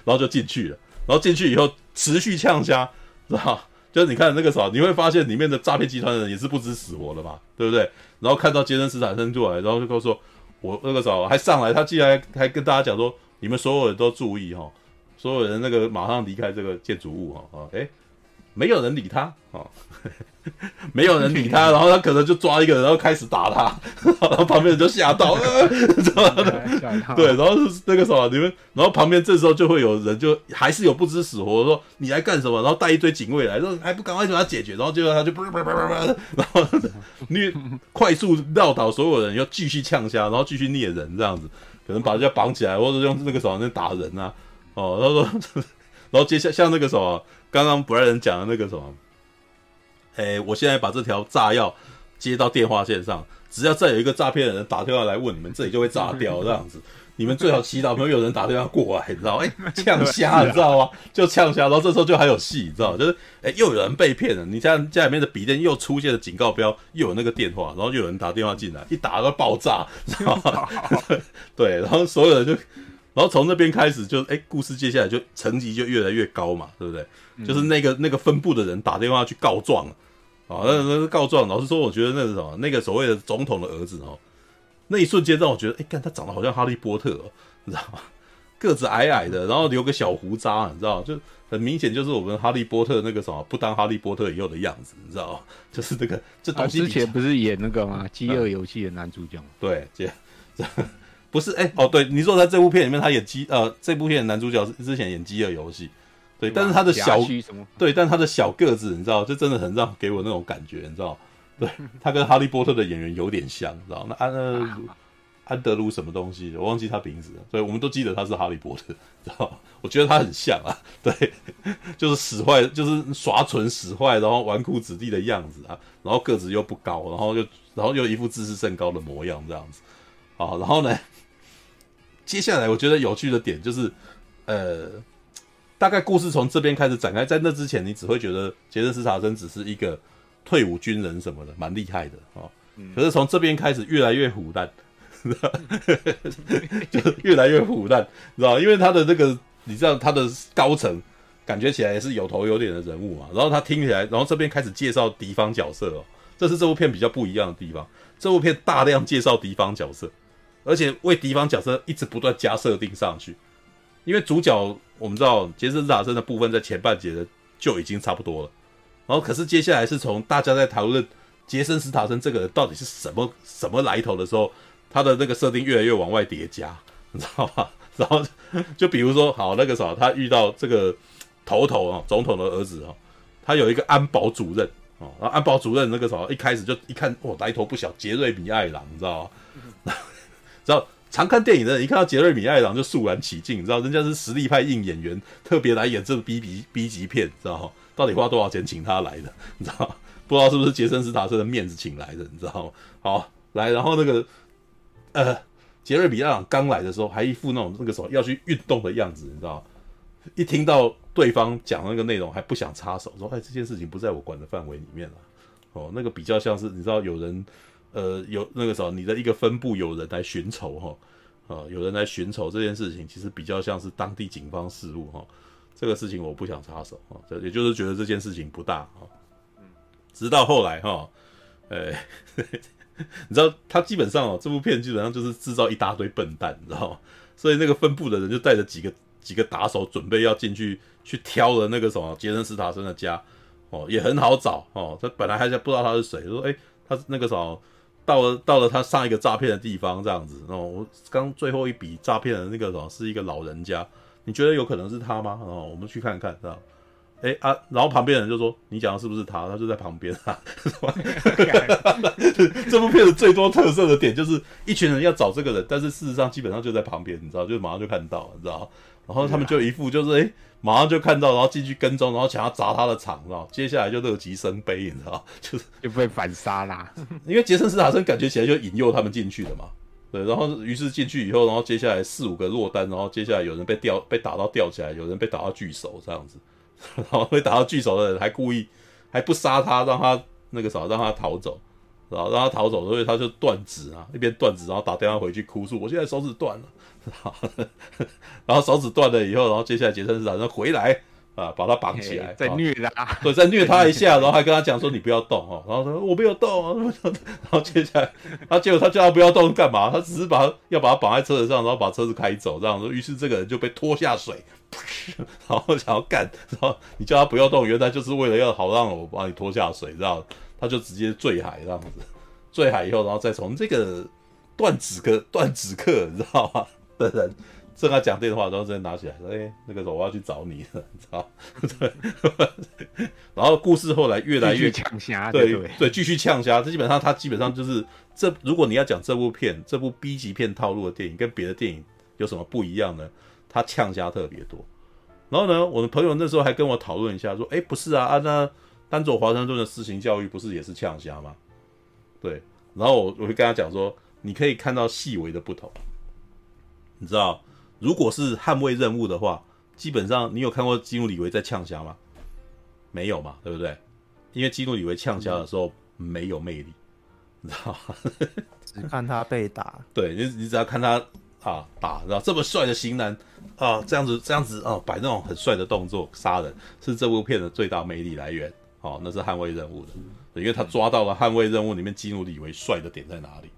[0.03, 2.89] 然后就进去了，然后进去以后持续呛虾，
[3.29, 3.61] 知道
[3.93, 7.89] 就是你看那个啥，你会发现里面的诈骗集团的人也是不知死活的嘛，对不对？
[8.19, 10.19] 然后看到杰森斯坦森出来，然后就告诉我，
[10.61, 14.71] 我那个时候还上来，他竟然还跟大家讲说，你们所有人都注意哈，
[15.17, 17.87] 所有人那个马上离开这个建筑物哈啊，哎，
[18.53, 19.61] 没有人理他啊。
[20.93, 23.63] 没有人理他， 然后他可能就抓一个人，然后开始打他，
[24.21, 25.35] 然后旁边人就吓到，
[27.17, 32.61] 对，然后是那个什么，你们，然后旁边这时候就会有人，就还是有不知死活，说你来干什么？
[32.61, 34.75] 然后带一堆警卫来，说还不赶快把他解决？
[34.75, 36.65] 然后结果他就不不不不不，然后
[37.27, 37.51] 你
[37.91, 41.49] 快速绕倒所有人，又继续呛虾，然后继续虐人，这样子，
[41.87, 44.33] 可能把人家绑起来，或者用那个什么在打人啊，
[44.73, 45.63] 哦，他说，
[46.11, 48.93] 然后接下像那个什么，刚刚布莱恩讲的那个什么。
[50.17, 51.73] 哎、我现在把这条炸药
[52.19, 56.81] 接到电话线上，只要再有一个诈骗的人打电话来问你们，这里就会炸掉这样子。
[57.17, 59.37] 你们最好祈祷没有人打电话过来，你知道？
[59.43, 60.89] 哎、欸，呛虾，你知道吗？
[61.11, 62.95] 就呛虾，然后这时候就还有戏，你知道？
[62.95, 63.11] 就是
[63.41, 64.45] 哎、欸，又有人被骗了。
[64.45, 70.69] 你家家里面的笔电又出现了警告标，又有那个电话，然后又有人打电话进来，一打都爆炸，知道吗？
[71.55, 72.53] 对，然后所有人就，
[73.13, 77.05] 然后从那边开始就哎、欸，故事接下来就层级就越来越高嘛，对不对？
[77.45, 79.95] 就是那个那个分部的人打电话去告状了。
[80.47, 81.45] 啊，那那是告状。
[81.45, 82.55] 老实说，我觉得那是什么？
[82.59, 84.17] 那个所谓的总统的儿子哦，
[84.87, 87.31] 那一瞬间让我觉得，哎、欸，干他长得好像哈利波特哦，
[87.65, 87.99] 你知道吗？
[88.59, 91.19] 个子矮矮的，然后留个小胡渣，你知道，就
[91.49, 95.39] 很明显就是我们哈利波特那个什么，不当哈利波特以后的样子，你知道吗？
[95.71, 96.79] 就是这个，这东西。
[96.79, 98.07] 之前不是演那个吗？
[98.11, 99.39] 饥饿游戏的男主角。
[99.59, 100.09] 对，这
[100.55, 100.65] 这
[101.29, 105.89] 不是哎、欸、哦，对，你说在这部片里面他演饥呃，这部片的男主角是之前演饥饿游戏。
[106.39, 107.19] 对，但是他的小
[107.77, 111.17] 对，但他的小个子，你知道，就真的很让给我那种感觉，你知道，
[111.59, 114.77] 对他跟哈利波特的演员有点像，知道，那安呃
[115.45, 118.93] 安德鲁什么东西，我忘记他名字了，所以我们都记得他是哈利波特，
[119.25, 121.33] 知道，我觉得他很像啊， 对，
[121.97, 127.45] 就是使坏，就是耍蠢使坏，然后纨绔子弟的样子啊，然后个子又不高，然后又
[127.75, 129.81] 然后又一副自视甚高的模样这样子，
[130.37, 130.99] 好，然后呢，
[132.25, 133.91] 接下来我觉得有趣的点就是，
[134.45, 134.91] 呃。
[135.79, 139.99] 大概故事从这边开始展开，在那之前，你只会觉得杰森·斯塔森只是一个
[140.47, 142.49] 退伍军人什么的，蛮厉害的哦。
[142.95, 144.71] 可是从这边开始，越来越虎蛋，
[146.89, 151.01] 就越来越虎蛋，知道因为他的那个，你知道他的高层
[151.45, 153.27] 感觉起来也是有头有脸的人物嘛。
[153.33, 156.05] 然后他听起来，然后这边开始介绍敌方角色哦，
[156.37, 157.85] 这是这部片比较不一样的地方。
[158.17, 160.09] 这部片大量介绍敌方角色，
[160.63, 163.35] 而且为敌方角色一直不断加设定上去。
[164.05, 167.25] 因为主角我们知道杰森·斯坦森的部分在前半节的
[167.59, 168.51] 就已经差不多了，
[169.07, 171.07] 然后可是接下来是从大家在讨论
[171.47, 174.51] 杰森·斯塔森这个人到底是什么什么来头的时候，
[174.91, 176.77] 他的那个设定越来越往外叠加，
[177.13, 177.67] 你知道吗？
[177.97, 178.21] 然后
[178.75, 180.95] 就比如说，好那个啥，他遇到这个
[181.45, 182.93] 头头啊，总统的儿子啊，
[183.43, 189.31] 他有一个安保主任啊，然后安保主任那个啥，一开始就一看，哦，来头不小，杰瑞米·艾朗，你知道
[189.83, 189.93] 吗？
[190.65, 190.85] 然后。
[191.09, 197.71] 常看电影的人一看到杰瑞米·艾朗就肃然起敬，你知道人家是实力派硬演员，特别来演这个 B B B 级片，知道吗？
[197.97, 199.33] 到底花多少钱请他来的？
[199.59, 199.95] 你知道？
[200.27, 202.25] 不知道是不是杰森·斯塔森的面子请来的？
[202.31, 202.71] 你知道吗？
[203.01, 204.25] 好，来，然后那个
[205.11, 205.35] 呃，
[205.83, 209.65] 杰瑞米·艾朗刚来的时候还一副那种那个时候要去运动的样子，你知道？
[210.35, 215.15] 一听到对方讲那个内容还不想插手，说：“哎，这件事情不在我管的范围里面了。”
[215.73, 217.45] 哦，那个比较像是你知道有人。
[217.93, 225.25] 呃，有那个时候，你的一个分部有人来寻仇哈，啊，有人来寻仇这件事情，其实比较像是当地警方事务哈。
[225.79, 229.07] 这个事情我不想插手啊，这也就是觉得这件事情不大哈。
[230.11, 231.07] 直到后来哈，
[231.69, 231.91] 呃，
[233.29, 236.99] 你知道他基本上哦，这部片基本上就是制造一大堆笨蛋，你知道吗？
[237.35, 243.21] 所以那个分部的人就带着几个几个打手，准备要进去去挑了那个什么杰森·斯塔森的家
[243.69, 244.97] 哦，也很好找哦。
[244.99, 246.55] 他本来还在不知道他是谁，说哎，
[246.89, 247.61] 他那个什么。
[248.07, 250.41] 到了到了他上一个诈骗的地方这样子。
[250.47, 253.85] 哦，我刚最后一笔诈骗的那个什么是一个老人家，
[254.27, 255.39] 你觉得有可能是他吗？
[255.41, 256.59] 哦，我们去看看，知道？
[257.21, 259.47] 哎啊，然后旁边人就说：“你讲的是不是他？
[259.47, 260.37] 他就在旁边啊。
[262.69, 268.69] ”这部片子最多特色的点就是一群人要找这个人，但是事实上基本上就在旁边，你知道，就马上就看到，你知道。
[269.07, 273.47] 然后他们就一副就是哎，马上就看到，然后进去跟踪，然后想要砸他的场，知道？
[273.49, 276.93] 接下来就乐极生悲，你知道，就是就被反杀啦。
[277.25, 279.69] 因为杰森·斯坦森感觉起来就引诱他们进去的嘛，
[280.25, 286.37] 然后于是进去以后，然后接下来四五个落单，然后接下来有人被吊被打到吊起来，有人被打到拒手这样子。
[286.95, 288.67] 然后被打到巨手的人还故意
[289.09, 291.59] 还不杀他，让他那个啥，让他逃走，
[292.07, 297.65] 然后让他逃走，所以他就断指啊，一边断指，然后打电话回去哭诉，我现在手指断了，
[298.45, 301.01] 然后手指断了以后，然后接下来杰森斯坦森回来。
[301.37, 308.11] 啊，把他绑起来，再虐他， 对，再虐他一下，然后还跟他讲说你不要动哦，然后说我没有动， 然后接下来，
[308.49, 309.91] 他结果他叫他不要动干嘛？
[309.91, 312.89] 他只是把他要把他绑在车子上，然后把车子开走，这样子。
[312.89, 314.43] 于是这个人就被拖下水，
[315.47, 320.25] 然后想要干，然后你叫他不要动，原来就是为了要好让我把你拖下水，知道？
[320.59, 321.87] 他就直接坠海这样子，
[322.51, 324.03] 坠海以后，然后再从这个
[324.55, 326.65] 断指客、断指客，你知道吗？
[326.97, 327.31] 的人。
[327.77, 331.29] 正在讲电话，然后直接拿起来说：“哎、欸，那个时候我要去找你了，你知道？”
[331.79, 333.07] 对。
[333.35, 336.59] 然后故事后来越来越呛虾，对对，对，继续呛虾。
[336.59, 338.33] 这基本上，他基本上就是这。
[338.41, 341.85] 如果你要讲这部片，这部 B 级片套路的电影，跟别的电影
[342.17, 343.07] 有什么不一样呢？
[343.47, 344.65] 他呛虾特别多。
[345.29, 348.49] 然后呢，我的朋友那时候还跟我讨论一下，说：“哎、欸，不是啊，啊，那
[348.89, 351.35] 丹佐华盛顿的私刑教育不是也是呛虾吗？”
[352.19, 352.41] 对。
[352.73, 355.71] 然后我我就跟他讲说：“你可以看到细微的不同，
[356.97, 357.39] 你知道。”
[357.79, 359.43] 如果是捍卫任务的话，
[359.75, 361.95] 基本上你有看过基努里维在呛虾吗？
[362.91, 363.77] 没有嘛，对不对？
[364.33, 366.73] 因为基努里维呛虾的时候没有魅力，
[367.41, 367.95] 你知道吗？
[368.65, 369.79] 只看他被打。
[369.93, 371.03] 对，你你只要看他
[371.43, 373.15] 啊打，然后这么帅的型男
[373.57, 378.51] 啊，这样子这样子啊，摆那种很帅的动作杀人，是这部片的最大魅力来源。
[378.81, 379.91] 哦，那是捍卫任务的，
[380.35, 383.49] 因为他抓到了捍卫任务里面基努里维帅的点在哪里。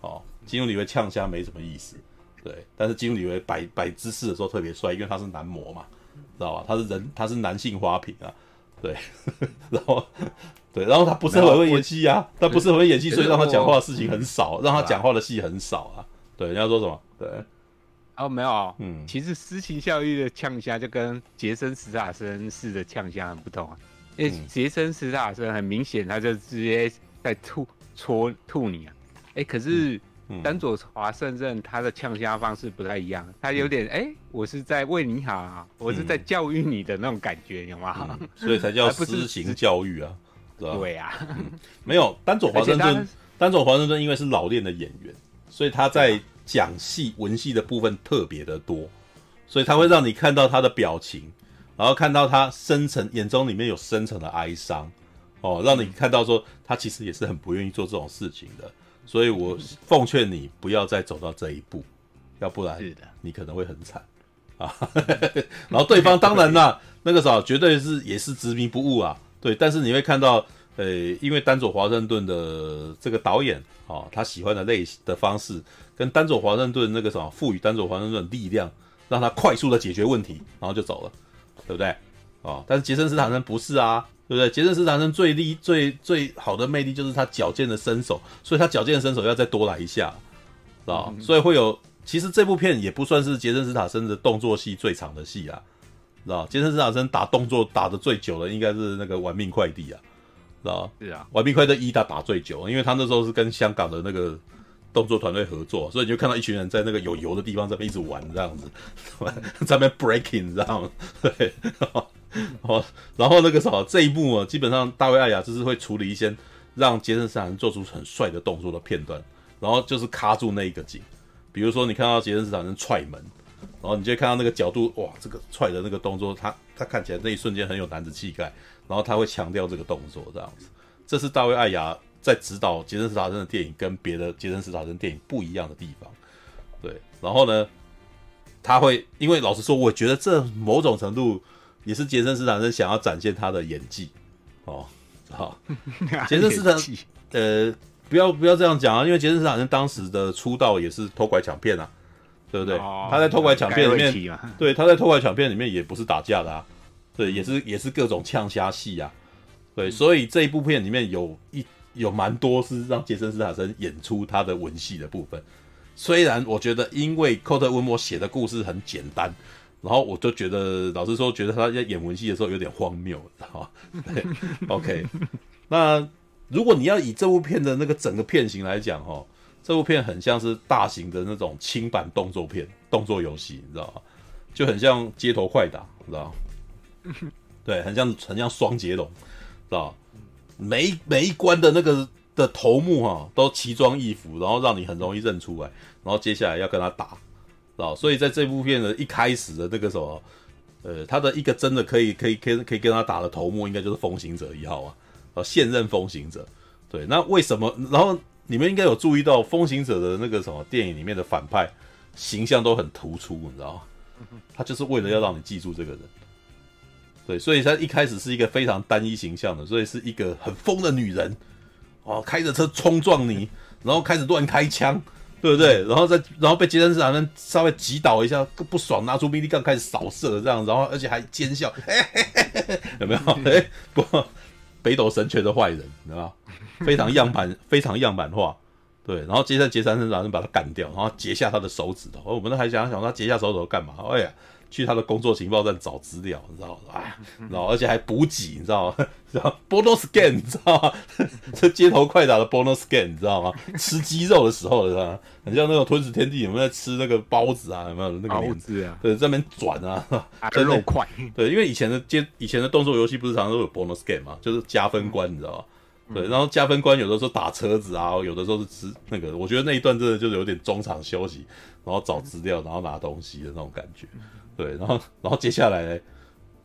[0.00, 1.96] 哦，基努里维呛虾没什么意思。
[2.42, 5.84] 对，但是基努李维摆摆姿势的时候特别帅，因为他是男模嘛，
[6.36, 6.64] 知道吧？
[6.66, 8.32] 他是人，他是男性花瓶啊。
[8.80, 8.96] 对，
[9.70, 10.04] 然后
[10.72, 16.02] 对，然后他不是很会演戏啊，他不是很会演戏，所以让他讲话的事情很少，让他讲话的戏很少啊。
[16.36, 17.00] 对，你要说什么？
[17.16, 17.28] 对，
[18.16, 23.78] 哦，没有，嗯，其实私情教育的呛虾就跟杰森·史塔森式的呛虾很不同啊，
[24.16, 27.64] 因为杰森·史塔森很明显他就直接在吐
[27.94, 28.92] 戳吐你啊，
[29.34, 30.00] 哎，可是。
[30.40, 38.28] 丹佐华盛顿他的呛虾方式不太一样，他有点哎、欸，我是在为你好，我是在教育你的那种感觉，有吗、嗯？
[38.36, 40.14] 所以才叫私刑教育啊，
[40.58, 40.74] 是吧？
[40.76, 41.46] 对啊，嗯、
[41.84, 45.12] 没有丹佐华盛顿，丹佐华盛顿因为是老练的演员，
[45.48, 48.88] 所以他在讲戏文戏的部分特别的多，
[49.46, 51.30] 所以他会让你看到他的表情，
[51.76, 54.90] 然后看到他深层眼中里面有深层的哀伤，
[55.40, 58.70] 哦，让你看到说他其实也是很不愿意做这种事情的。
[59.04, 61.84] 所以我奉劝你不要再走到这一步，
[62.38, 62.78] 要不然
[63.20, 64.02] 你可能会很惨
[64.58, 64.74] 啊。
[65.68, 69.18] 然后对方当然啦，那个时候绝对是也是执迷不悟啊。
[69.40, 70.44] 对，但是你会看到，
[70.76, 70.86] 呃，
[71.20, 75.60] 因为丹佐华盛顿的这个导演啊，他喜欢的类型的方式，
[75.96, 78.70] 跟丹佐华盛顿那个什么赋予丹佐华盛顿力量，
[79.08, 81.12] 让他快速的解决问题，然后就走了，
[81.66, 81.94] 对不对？
[82.42, 84.06] 哦，但是杰森斯坦森不是啊。
[84.28, 84.48] 对不对？
[84.48, 90.08] 杰森斯坦森最厉最最好的魅力就是他矫健的身手，所以他矫健的身手要再多来一下，
[90.86, 95.60] 知道、嗯、所以会有，其实这部片也不算是杰森斯坦森的动作戏最长的戏啊，
[96.24, 100.00] 知道杰森斯坦森打动作打的最久的应该是那个《玩命快递》啊，
[100.62, 104.38] 知道是啊，《玩命快递一》他打最久，因为他那时候是跟香港的那个
[104.92, 108.70] 动作团队合作，所以你就看到一群人在那个有油的地方在那边一直玩这样子，
[109.66, 110.90] 在那边 breaking，你知道吗？
[111.22, 111.52] 对。
[112.62, 112.82] 哦，
[113.14, 116.34] 然后那个什么这一幕啊，基本上大卫艾雅就是会处理一些
[116.74, 119.22] 让杰森斯坦森做出很帅的动作的片段，
[119.60, 121.02] 然后就是卡住那一个景，
[121.52, 123.22] 比如说你看到杰森斯坦森踹门，
[123.82, 128.44] 然后你就看到那个角度，哇，这个踹的那个动作，他他看起来那一瞬间很有男子气概，
[128.88, 130.68] 然后他会强调这个动作这样子，
[131.06, 136.10] 这是大卫艾雅在指导杰森斯坦森的电影跟别的杰森斯坦森电影不一样的地方，
[136.80, 137.68] 对，然后呢，
[138.62, 141.42] 他会因为老实说，我觉得这某种程度。
[141.84, 144.08] 也是杰森斯坦森想要展现他的演技，
[144.66, 144.86] 哦，
[145.32, 145.58] 好，
[146.30, 146.76] 杰森斯坦，
[147.32, 147.74] 呃，
[148.08, 151.90] 不要不要这样讲啊，因为杰森斯坦森当时的出道也是偷拐抢骗啊，
[152.52, 152.78] 对不对？
[152.78, 156.64] 哦、他在偷拐抢骗里面，对，他在偷拐抢骗里面也不是打架的啊，
[157.16, 159.12] 对，也是也是各种呛虾戏啊，
[159.74, 165.42] 对，所以这一部片里面有一有蛮多是让杰森·斯坦森演出他的文戏的部分。
[165.94, 169.32] 虽然我觉得，因为寇特·温莫写的故事很简单，
[169.82, 173.70] 然后我就觉得，老实说，觉得他在演文戏的时候有点荒谬，知道吗？
[174.14, 174.24] 对，
[174.68, 175.06] OK。
[175.68, 176.08] 那
[176.48, 179.24] 如果你要以这部片的那个整个片型来讲，哈，
[179.62, 184.00] 这部片很像是大型的那种轻版动作片、动作游戏，你知道吗？
[184.54, 187.32] 就很像街头快打，你知道吗？
[187.64, 189.94] 对，很像很像双截龙，知道
[190.56, 192.08] 每每一关的那个。
[192.34, 195.70] 的头目哈都奇装异服，然后让你很容易认出来，
[196.02, 197.18] 然后接下来要跟他打，
[197.76, 200.22] 啊，所以在这部片的一开始的那个什么，
[200.80, 204.94] 呃，他的一个真的可以可以可以可以跟他打的头目，应该就是风行者一号啊，
[205.34, 206.48] 啊，现任风行者，
[206.88, 207.70] 对，那为什么？
[207.90, 211.70] 然后你们应该有注意到风行者的那个什么电影里面的反派
[212.16, 213.82] 形象都很突出，你知道吗？
[214.54, 216.00] 他就是为了要让你记住这个人，
[217.26, 221.36] 对，所以他一开始是一个非常单一形象的，所以是一个很疯的女人。
[222.04, 223.48] 哦，开着车冲撞你，
[223.84, 225.00] 然后开始乱开枪，
[225.40, 225.84] 对不对？
[225.84, 233.20] 然后再然后被杰森·斯坦森稍微击倒一下，不爽，拿出迷你杠开始扫射，这样，然后而且还奸笑，嘿嘿嘿嘿有没有？
[233.48, 234.04] 哎，不，
[234.82, 236.32] 北斗神拳的坏人，知道吗？
[236.80, 238.56] 非常样板，非常样板化，
[239.06, 239.20] 对。
[239.20, 242.18] 然后接着杰森·斯坦森把他干掉，然后截下他的手指头。
[242.24, 243.94] 哦，我们都还想想他截下手指头干嘛？
[244.10, 244.32] 哎呀！
[244.72, 246.94] 去他的工作情报站找资料，你知道吗？
[246.94, 247.14] 哎，
[247.50, 249.06] 然后而且还补给，你知道吗？
[249.30, 250.92] 然后 bonus scan，你知道吗？
[251.54, 253.52] 这街头快打的 bonus scan，你知道吗？
[253.78, 255.18] 吃鸡肉的时候，你知道吗？
[255.44, 257.88] 很像那种吞食天地，有没有在吃那个包子啊？
[257.90, 258.98] 有没有那个包子啊？
[259.02, 261.06] 对，在那边转啊，真肉块。
[261.36, 265.64] 对，因为以前的街，以前的动作游戏不是常常都有 bonus scan 嘛，就是加分关，你知道吗？
[266.08, 271.46] 嗯、对，然后加分关有的时候打车子啊，有的时候是吃那个，我觉得那一段真的就是有点中场休息，
[271.84, 274.06] 然后找资料，然后拿东西的那种感觉。
[274.56, 276.00] 对，然后，然后接下来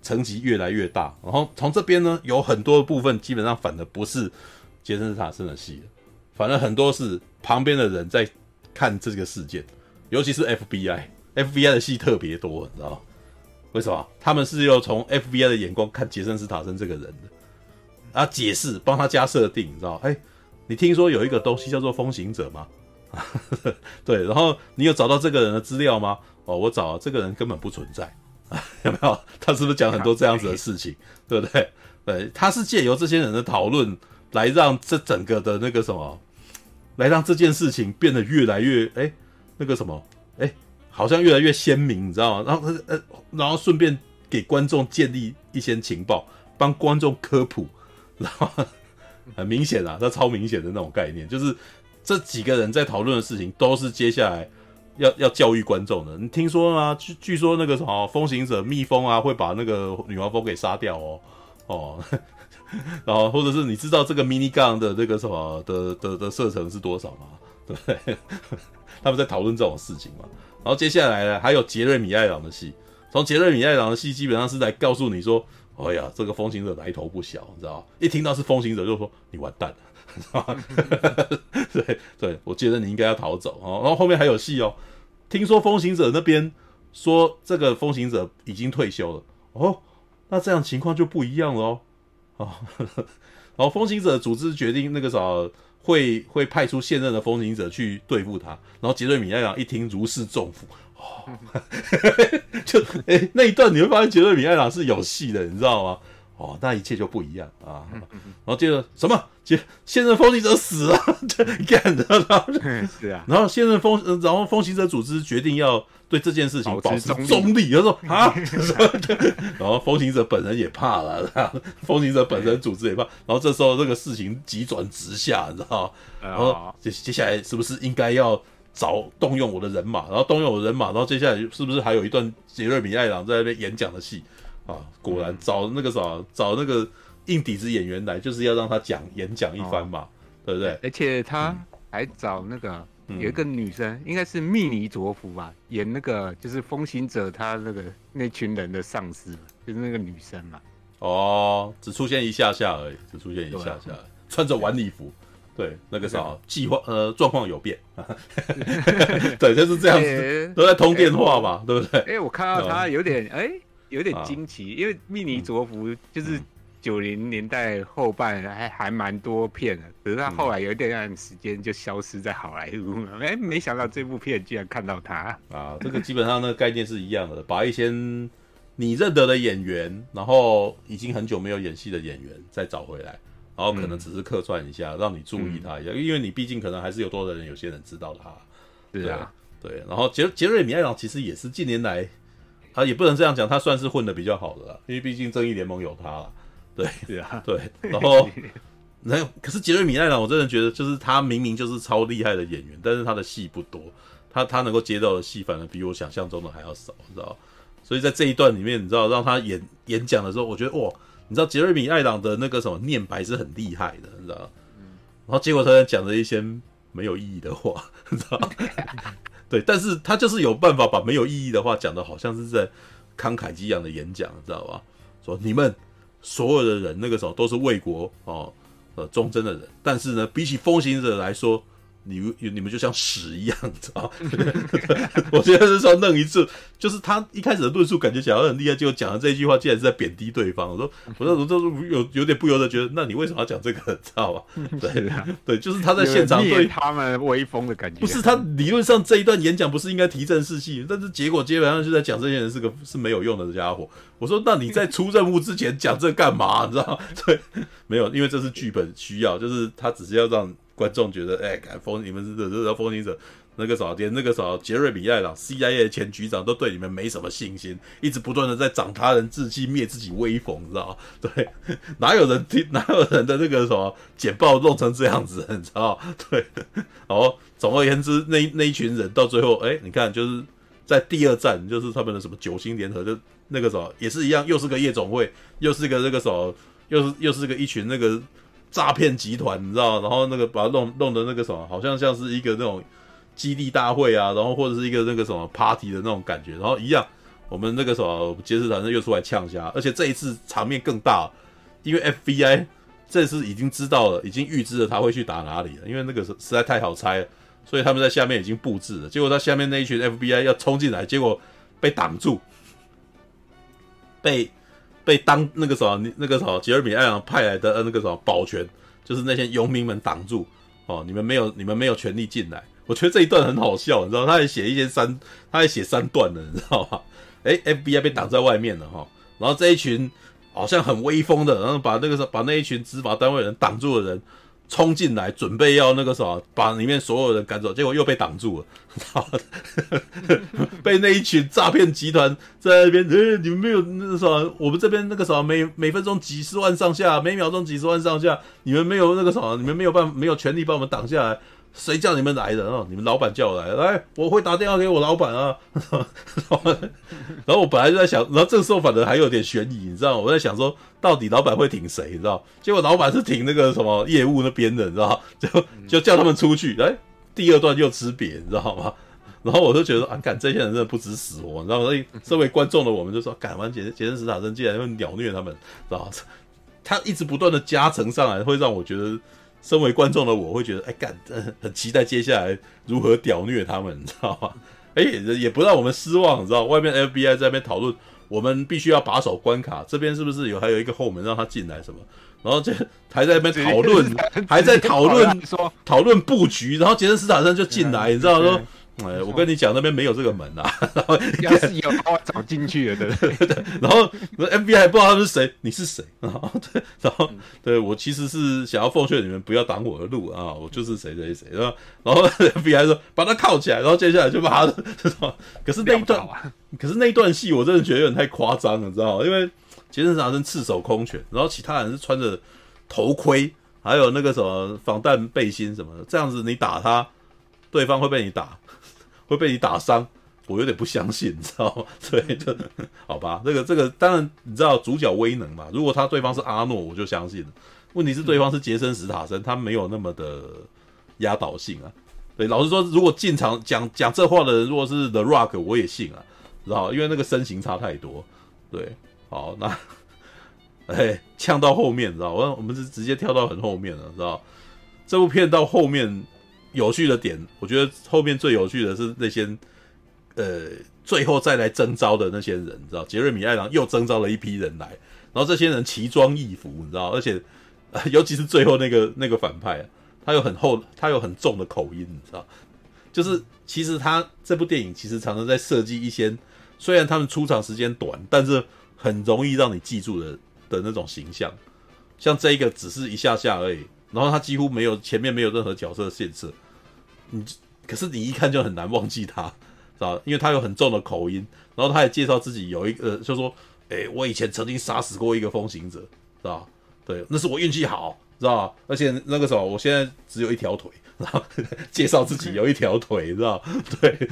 [0.01, 4.31] 层级越来越大，然后从这边呢，有很多的部分基本上反的不是
[4.84, 5.81] 杰森·斯坦森的戏，
[6.35, 8.30] 反而很多是旁边的人在
[8.73, 9.64] 看这个事件，
[10.09, 13.01] 尤其是 FBI，FBI 的戏特别多，你知道？
[13.73, 14.07] 为什么？
[14.19, 17.30] 他们是要从 FBI 的眼光看杰森·斯坦森这个人的，
[18.14, 19.99] 啊，解释，帮他加设定，你知道？
[20.03, 20.15] 哎，
[20.68, 22.68] 你听说有一个东西叫做风行者吗？
[24.05, 26.17] 对，然后你有找到这个人的资料吗？
[26.45, 28.15] 哦，我找这个人根本不存在，
[28.84, 29.19] 有没有？
[29.39, 30.95] 他是不是讲很多这样子的事情，
[31.27, 31.69] 对不对？
[32.05, 33.97] 对，他是借由这些人的讨论
[34.31, 36.21] 来让这整个的那个什么，
[36.95, 39.11] 来让这件事情变得越来越哎，
[39.57, 40.01] 那个什么
[40.38, 40.53] 哎，
[40.89, 42.45] 好像越来越鲜明，你知道吗？
[42.47, 43.01] 然后呃，
[43.31, 43.97] 然后顺便
[44.29, 46.25] 给观众建立一些情报，
[46.57, 47.67] 帮观众科普，
[48.17, 48.49] 然后
[49.35, 51.53] 很明显啊，他超明显的那种概念，就是。
[52.07, 54.49] 这几个人在讨论的事情，都是接下来
[54.95, 56.17] 要要教育观众的。
[56.17, 56.95] 你听说吗？
[56.97, 61.19] 据据说那个什么风行者蜜蜂啊，会把那个女王蜂给杀掉哦
[61.67, 62.03] 哦。
[63.03, 67.27] 然后或者是你知道这个 mini gun 的这个什么的的的射程是多少吗？
[67.67, 68.17] 对不对？
[69.03, 70.23] 他们在讨论这种事情嘛。
[70.63, 72.71] 然后接下来呢，还有杰瑞米艾朗的戏。
[73.11, 77.85] 从杰瑞米艾朗的戏，基本上是来告诉你说，哎呀，这个风行者来头不小，你知道？
[77.99, 79.75] 一听到是风行者，就说你完蛋了。
[81.73, 83.81] 对对，我觉得你应该要逃走哦。
[83.84, 84.76] 然后后面还有戏哦，
[85.30, 86.52] 听说风行者那边
[86.94, 89.23] 说这个风行者已经退休了
[89.53, 89.81] 哦，
[90.30, 91.80] 那这样情况就不一样了哦。
[92.38, 92.88] 哦，然
[93.65, 95.19] 后风行者组织决定那个啥
[95.81, 98.49] 会会派出现任的风行者去对付他。
[98.81, 101.30] 然后杰瑞米艾朗一听如释重负哦，
[102.65, 105.99] 就哎那一段你会发现杰瑞米艾朗是有戏的，你知道吗？
[106.38, 107.81] 哦，那一切就不一样啊！
[107.91, 108.01] 然
[108.45, 109.22] 后接着什么？
[109.43, 110.99] 接现任风行者死了，
[111.68, 112.53] 干的，然后
[112.99, 117.72] 是啊，然后现任风，然后风行者组织决定要对这件事情保持中立。
[117.72, 118.34] 他说 啊，
[119.57, 123.03] 然后风行者本人也怕了，风行者本人组织也怕。
[123.26, 125.91] 然后这时候这个事情急转直下，你知道吗？
[126.30, 128.39] 然后接接下来是不是应该要
[128.73, 130.09] 找动用我的人马？
[130.09, 134.22] 然后动用我的人马，然后接下来是不是还有一段杰瑞米艾朗在那边演讲的戏？
[134.68, 136.88] 啊，果然找那个啥，找那个
[137.26, 140.07] 硬底子演员来，就是要让他讲演讲一番嘛，哦、
[140.45, 140.80] 对不对？
[140.84, 141.56] 而且他
[141.89, 149.31] 还找那个、嗯、有一个女生，应该是密尼佐夫吧，演那个就是风行者他那个那群人的上司，
[149.65, 150.61] 就是那个女生嘛。
[150.99, 155.11] 哦，只出现一下下而已，只出现一下下，啊、穿着晚礼服，
[155.56, 157.77] 对，那个啥计划呃状况有变，
[159.39, 161.99] 对，就是这样子，欸、都在通电话嘛，欸、对不对？
[162.02, 163.49] 哎、欸，我看到他有点哎。
[163.89, 166.39] 欸有点惊奇，啊、因为密尼卓夫就是
[166.81, 173.19] 九零年代后半还还蛮多片的，可是他后来有一段时间就消失在好莱坞了。
[173.19, 175.77] 哎，没想到这部片居然看到他啊！
[175.81, 177.89] 这个基本上那个概念是一样的，把一些
[178.76, 183.19] 你认得的演员，然后已经很久没有演戏的演员再找回来，
[183.55, 188.31] 然后可能只是客串一下，让你注意他一下，因为你毕竟可能还是有多的人，有些人知道他。
[188.91, 189.84] 对啊，对。
[189.88, 192.07] 然后杰杰瑞米艾朗其实也是近年来，
[192.78, 196.32] 他也不能这样讲，他算是混得比较好的啦，因为毕竟正义联盟有他了。
[196.76, 197.60] 对对啊，对。
[197.90, 198.30] 然后，
[199.02, 203.82] 那可是杰瑞米艾朗，我真的觉得就是他明明就是超厉害的演员，但是他的戏不多，
[204.30, 207.36] 他他能够接到的戏反而比我想象中的还要少，你知道？
[207.84, 210.94] 所以在这一段里面，你知道让他演演讲的时候，我觉得哇，
[211.30, 214.52] 你知道杰瑞米艾朗的那个什么念白是很厉害的，你知道？
[215.26, 216.45] 然后结果他在讲了一些
[216.91, 218.40] 没有意义的话，你知道？
[219.49, 222.69] 对，但是他就是有办法把没有意义的话讲的好像是在
[223.18, 224.82] 慷慨激昂的演讲，知道吧？
[225.26, 225.74] 说你们
[226.22, 228.53] 所有的人那个时候都是为国哦
[228.95, 231.64] 呃忠贞的人，但是呢，比起风行者来说。
[232.07, 234.11] 你你们就像屎一样，知道
[235.31, 236.47] 我觉得是说弄一次，
[236.79, 240.69] 就是他一开始的论述感觉起来很厉害，结果讲的这一句话竟然是在贬低对方。
[240.69, 243.93] 我说，我说，我都有有点不由得觉得，那你为什么要讲这个？
[243.95, 244.43] 知道吧？
[244.79, 245.11] 对
[245.45, 247.99] 对，就是他在现场对他们威风的感觉。
[247.99, 253.89] 不是他理论上这一段演讲不是应该提振士气，但是结果基本上就在讲这些人是个是没有用的家伙。
[254.19, 256.65] 我说，那你在出任务之前讲这干嘛？
[256.65, 256.99] 你知道？
[257.25, 257.39] 对，
[257.88, 260.53] 没有，因为这是剧本需要，就是他只是要让。
[260.78, 263.18] 观众觉得，哎、欸，看风你们是这这风行者，
[263.56, 270.98] 那个啥，连那个啥杰瑞米艾朗 CIA 前局长都对你们没什么信心，一直不断的在长他人志气，灭自己威风，你知道吗？
[271.20, 271.49] 对，
[271.98, 276.16] 哪有人听，哪有人的那个什么简报弄成这样子，你知道吗？
[276.30, 276.45] 对，
[277.10, 280.44] 然后总而言之，那那一群人到最后，哎、你看，就是
[280.86, 283.18] 在第二站，就是他们的什么九星联合，就
[283.48, 286.54] 那个什么也是一样，又是个夜总会，又是个那个什么，
[286.90, 288.22] 又是又是个一群那个。
[288.69, 292.84] 诈骗集团，你知道，然后那个把它弄弄的那个什么，好像像是一个那种
[293.35, 297.06] 基地大会啊，然后或者是一个那个什么 party 的那种感觉，然后一样，
[297.49, 301.30] 我们那个什么杰斯坦森又出来呛虾，而且这一次场面更大，
[301.84, 302.65] 因为 FBI
[303.10, 307.27] 这次已经知道了，已经预知了他会去打哪里了，因为那个实在太好猜了，
[307.65, 311.39] 所以他们在下面已经布置了，结果他下面那一群 FBI 要冲进来，结果
[311.80, 312.39] 被挡住，
[314.22, 314.52] 被。
[315.07, 318.67] 被当那个什么，那个什么杰尔米艾尔派来的那个什么保全，
[319.05, 320.45] 就是那些游民们挡住
[320.85, 322.61] 哦，你们没有你们没有权利进来。
[322.85, 325.17] 我觉得这一段很好笑，你知道，他还写一些三，
[325.49, 326.99] 他还写三段的，你知道吗？
[327.43, 329.07] 诶 FBI 被挡在外面了哈，
[329.39, 330.11] 然后这一群
[330.51, 334.21] 好像很威风的，然后把那个时候把那一群执法单位人挡住的人。
[334.69, 338.65] 冲进来，准备要那个什么，把里面所有人赶走，结果又被挡住了，
[340.84, 351.39] 被那一群诈骗集团在那边，呃，你们没有那个什么，我们这边那个什么，每每分钟几十万上下，每秒钟几十万上下，你们没有那个什么，你们没有办法，没有权利把我们挡下来。
[351.73, 352.64] 谁叫你们来的？
[352.64, 355.56] 哦，你们老板叫我来的，来，我会打电话给我老板啊。
[357.45, 360.18] 然后我本来就在想，然后这个时候反正还有点悬疑，你知道吗？
[360.18, 362.10] 我在想说，到底老板会挺谁？
[362.11, 362.44] 你知道？
[362.61, 365.22] 结果老板是挺那个什么业务那边的，你知道？
[365.39, 365.48] 就
[365.88, 366.76] 就叫他们出去。
[366.81, 366.95] 哎，
[367.35, 368.91] 第二段又吃瘪，你知道吗？
[369.44, 371.85] 然后我就觉得啊，干这些人真的不知死活，你知道吗？
[371.85, 375.53] 所以身为观众的我们就说，干完杰杰森·斯塔森竟然会鸟虐他们，
[375.88, 376.10] 知道？
[376.84, 379.18] 他一直不断的加成上来，会让我觉得。
[379.61, 381.17] 身为观众的我会觉得，哎，干，
[381.61, 384.49] 很期待接下来如何屌虐他们，你知道吗？
[384.95, 387.93] 哎，也不让我们失望，你知道，外面 FBI 在那边讨论，
[388.27, 391.99] 我们必须要把守关卡，这边是不是有还有一个后门让他进来什么？
[392.43, 392.71] 然后这
[393.11, 394.15] 还在那边讨论，
[394.47, 398.61] 还在讨论说讨论布局，然后杰森斯坦森就进来，你知道说。
[399.06, 400.64] 哎，我跟你讲，那边没有这个门啊。
[400.94, 403.64] 然 后要是有，我找进去了，对不对？
[403.80, 404.07] 然后
[404.38, 406.03] FBI 还不知道他是谁，你是谁？
[406.19, 407.30] 然后对，然后
[407.64, 411.48] 对我其实是想要奉劝你们不要挡我的路啊，我就是谁谁谁。
[411.52, 414.74] 然后然后 FBI 说把他铐起来，然后接下来就把他，
[415.64, 416.28] 可是那一段，
[416.80, 419.26] 可是那一段戏我真的觉得有点太夸张了，你知道吗？
[419.26, 419.48] 因为
[419.91, 422.40] 杰森·查森赤手空拳，然后其他人是穿着
[422.90, 423.53] 头盔，
[423.84, 427.07] 还有那个什么防弹背心什么的，这样子你打他，
[427.69, 428.57] 对方会被你打。
[429.28, 430.08] 会被你打伤，
[430.48, 431.84] 我有点不相信，你知道吗？
[432.10, 432.56] 对，就
[433.06, 433.41] 好吧。
[433.44, 435.68] 这个这个，当然你知道主角威能嘛。
[435.74, 437.48] 如果他对方是阿诺，我就相信了。
[437.94, 440.44] 问题是对方是杰森·史塔森，他没有那么的
[441.18, 441.91] 压倒性啊。
[442.38, 446.24] 对，老实说，如果进场讲讲这话的人，如果是 The Rock，我也信啊，
[446.64, 448.24] 知道因为那个身形差太多。
[448.72, 448.95] 对，
[449.30, 449.78] 好，那
[450.88, 454.41] 哎，呛到后面，知道我我们是直接跳到很后面了，知道
[455.06, 456.24] 这部片到后面。
[456.78, 459.49] 有趣的点，我觉得后面最有趣的是那些，
[460.36, 460.70] 呃，
[461.04, 464.88] 最后再来征召的那些人，你知道，杰瑞米·艾朗又征召了一批人来，
[465.34, 467.41] 然后这些人奇装异服，你知道，而且，
[468.14, 469.84] 尤其是最后那个那个反派，
[470.24, 472.45] 他有很厚，他有很重的口音，你知道，
[473.12, 476.38] 就是其实他这部电影其实常常在设计一些，
[476.78, 478.64] 虽然他们出场时间短，但是
[478.95, 480.38] 很容易让你记住的
[480.70, 481.52] 的那种形象。
[482.20, 486.52] 像这一个只是一下下而已，然后他几乎没有前面没有任何角色的限制，
[487.32, 487.44] 你
[487.86, 489.44] 可是你一看就很难忘记他，
[489.98, 490.22] 知道？
[490.26, 491.45] 因为他有很重的口音，
[491.76, 493.54] 然后他也介绍自己有一个，就说，
[493.90, 496.08] 哎，我以前曾经杀死过一个风行者，知
[496.44, 496.68] 道？
[497.06, 498.76] 对，那是我运气好，知道？
[498.88, 500.91] 而且那个时候我现在只有一条腿。
[501.18, 501.41] 然后
[501.90, 503.60] 介绍自己有一条腿，知道？
[503.99, 504.30] 对，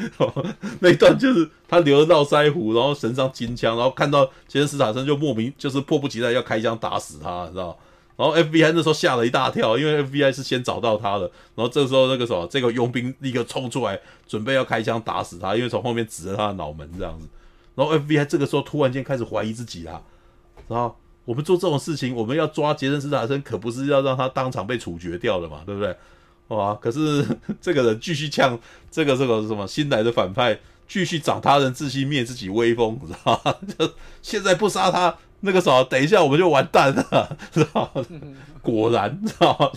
[0.80, 7.76] 那一段就是他留着络腮胡，然后身上金枪，然后看到杰森斯坦森就莫名就是迫不及待要开枪打死他，知道？
[8.18, 17.28] 然后 FBI 那时候吓了一大跳，因为 FBI 是先找到他的，然后这时候那个什么这个佣兵立刻冲出来准备要开枪打死他，因为从后面指着他的脑门这样子。
[17.76, 20.02] 然后 FBI 这个时候突然间开始怀疑自己啦，
[20.68, 25.96] 然后我们做这种事情，我们要抓杰森斯坦森，可不是要让他当场被处决掉的嘛，对不对？
[26.50, 26.76] 哇！
[26.76, 27.26] 可是
[27.60, 28.58] 这个人继续呛
[28.92, 33.56] 这个这个什么新来的反派，继续长他人志气，灭自己威风，知道吗？
[33.78, 38.06] 就现在不杀他，那个啥，等一下我们就完蛋了， 知道吗？
[38.62, 39.72] 果然，知道吗？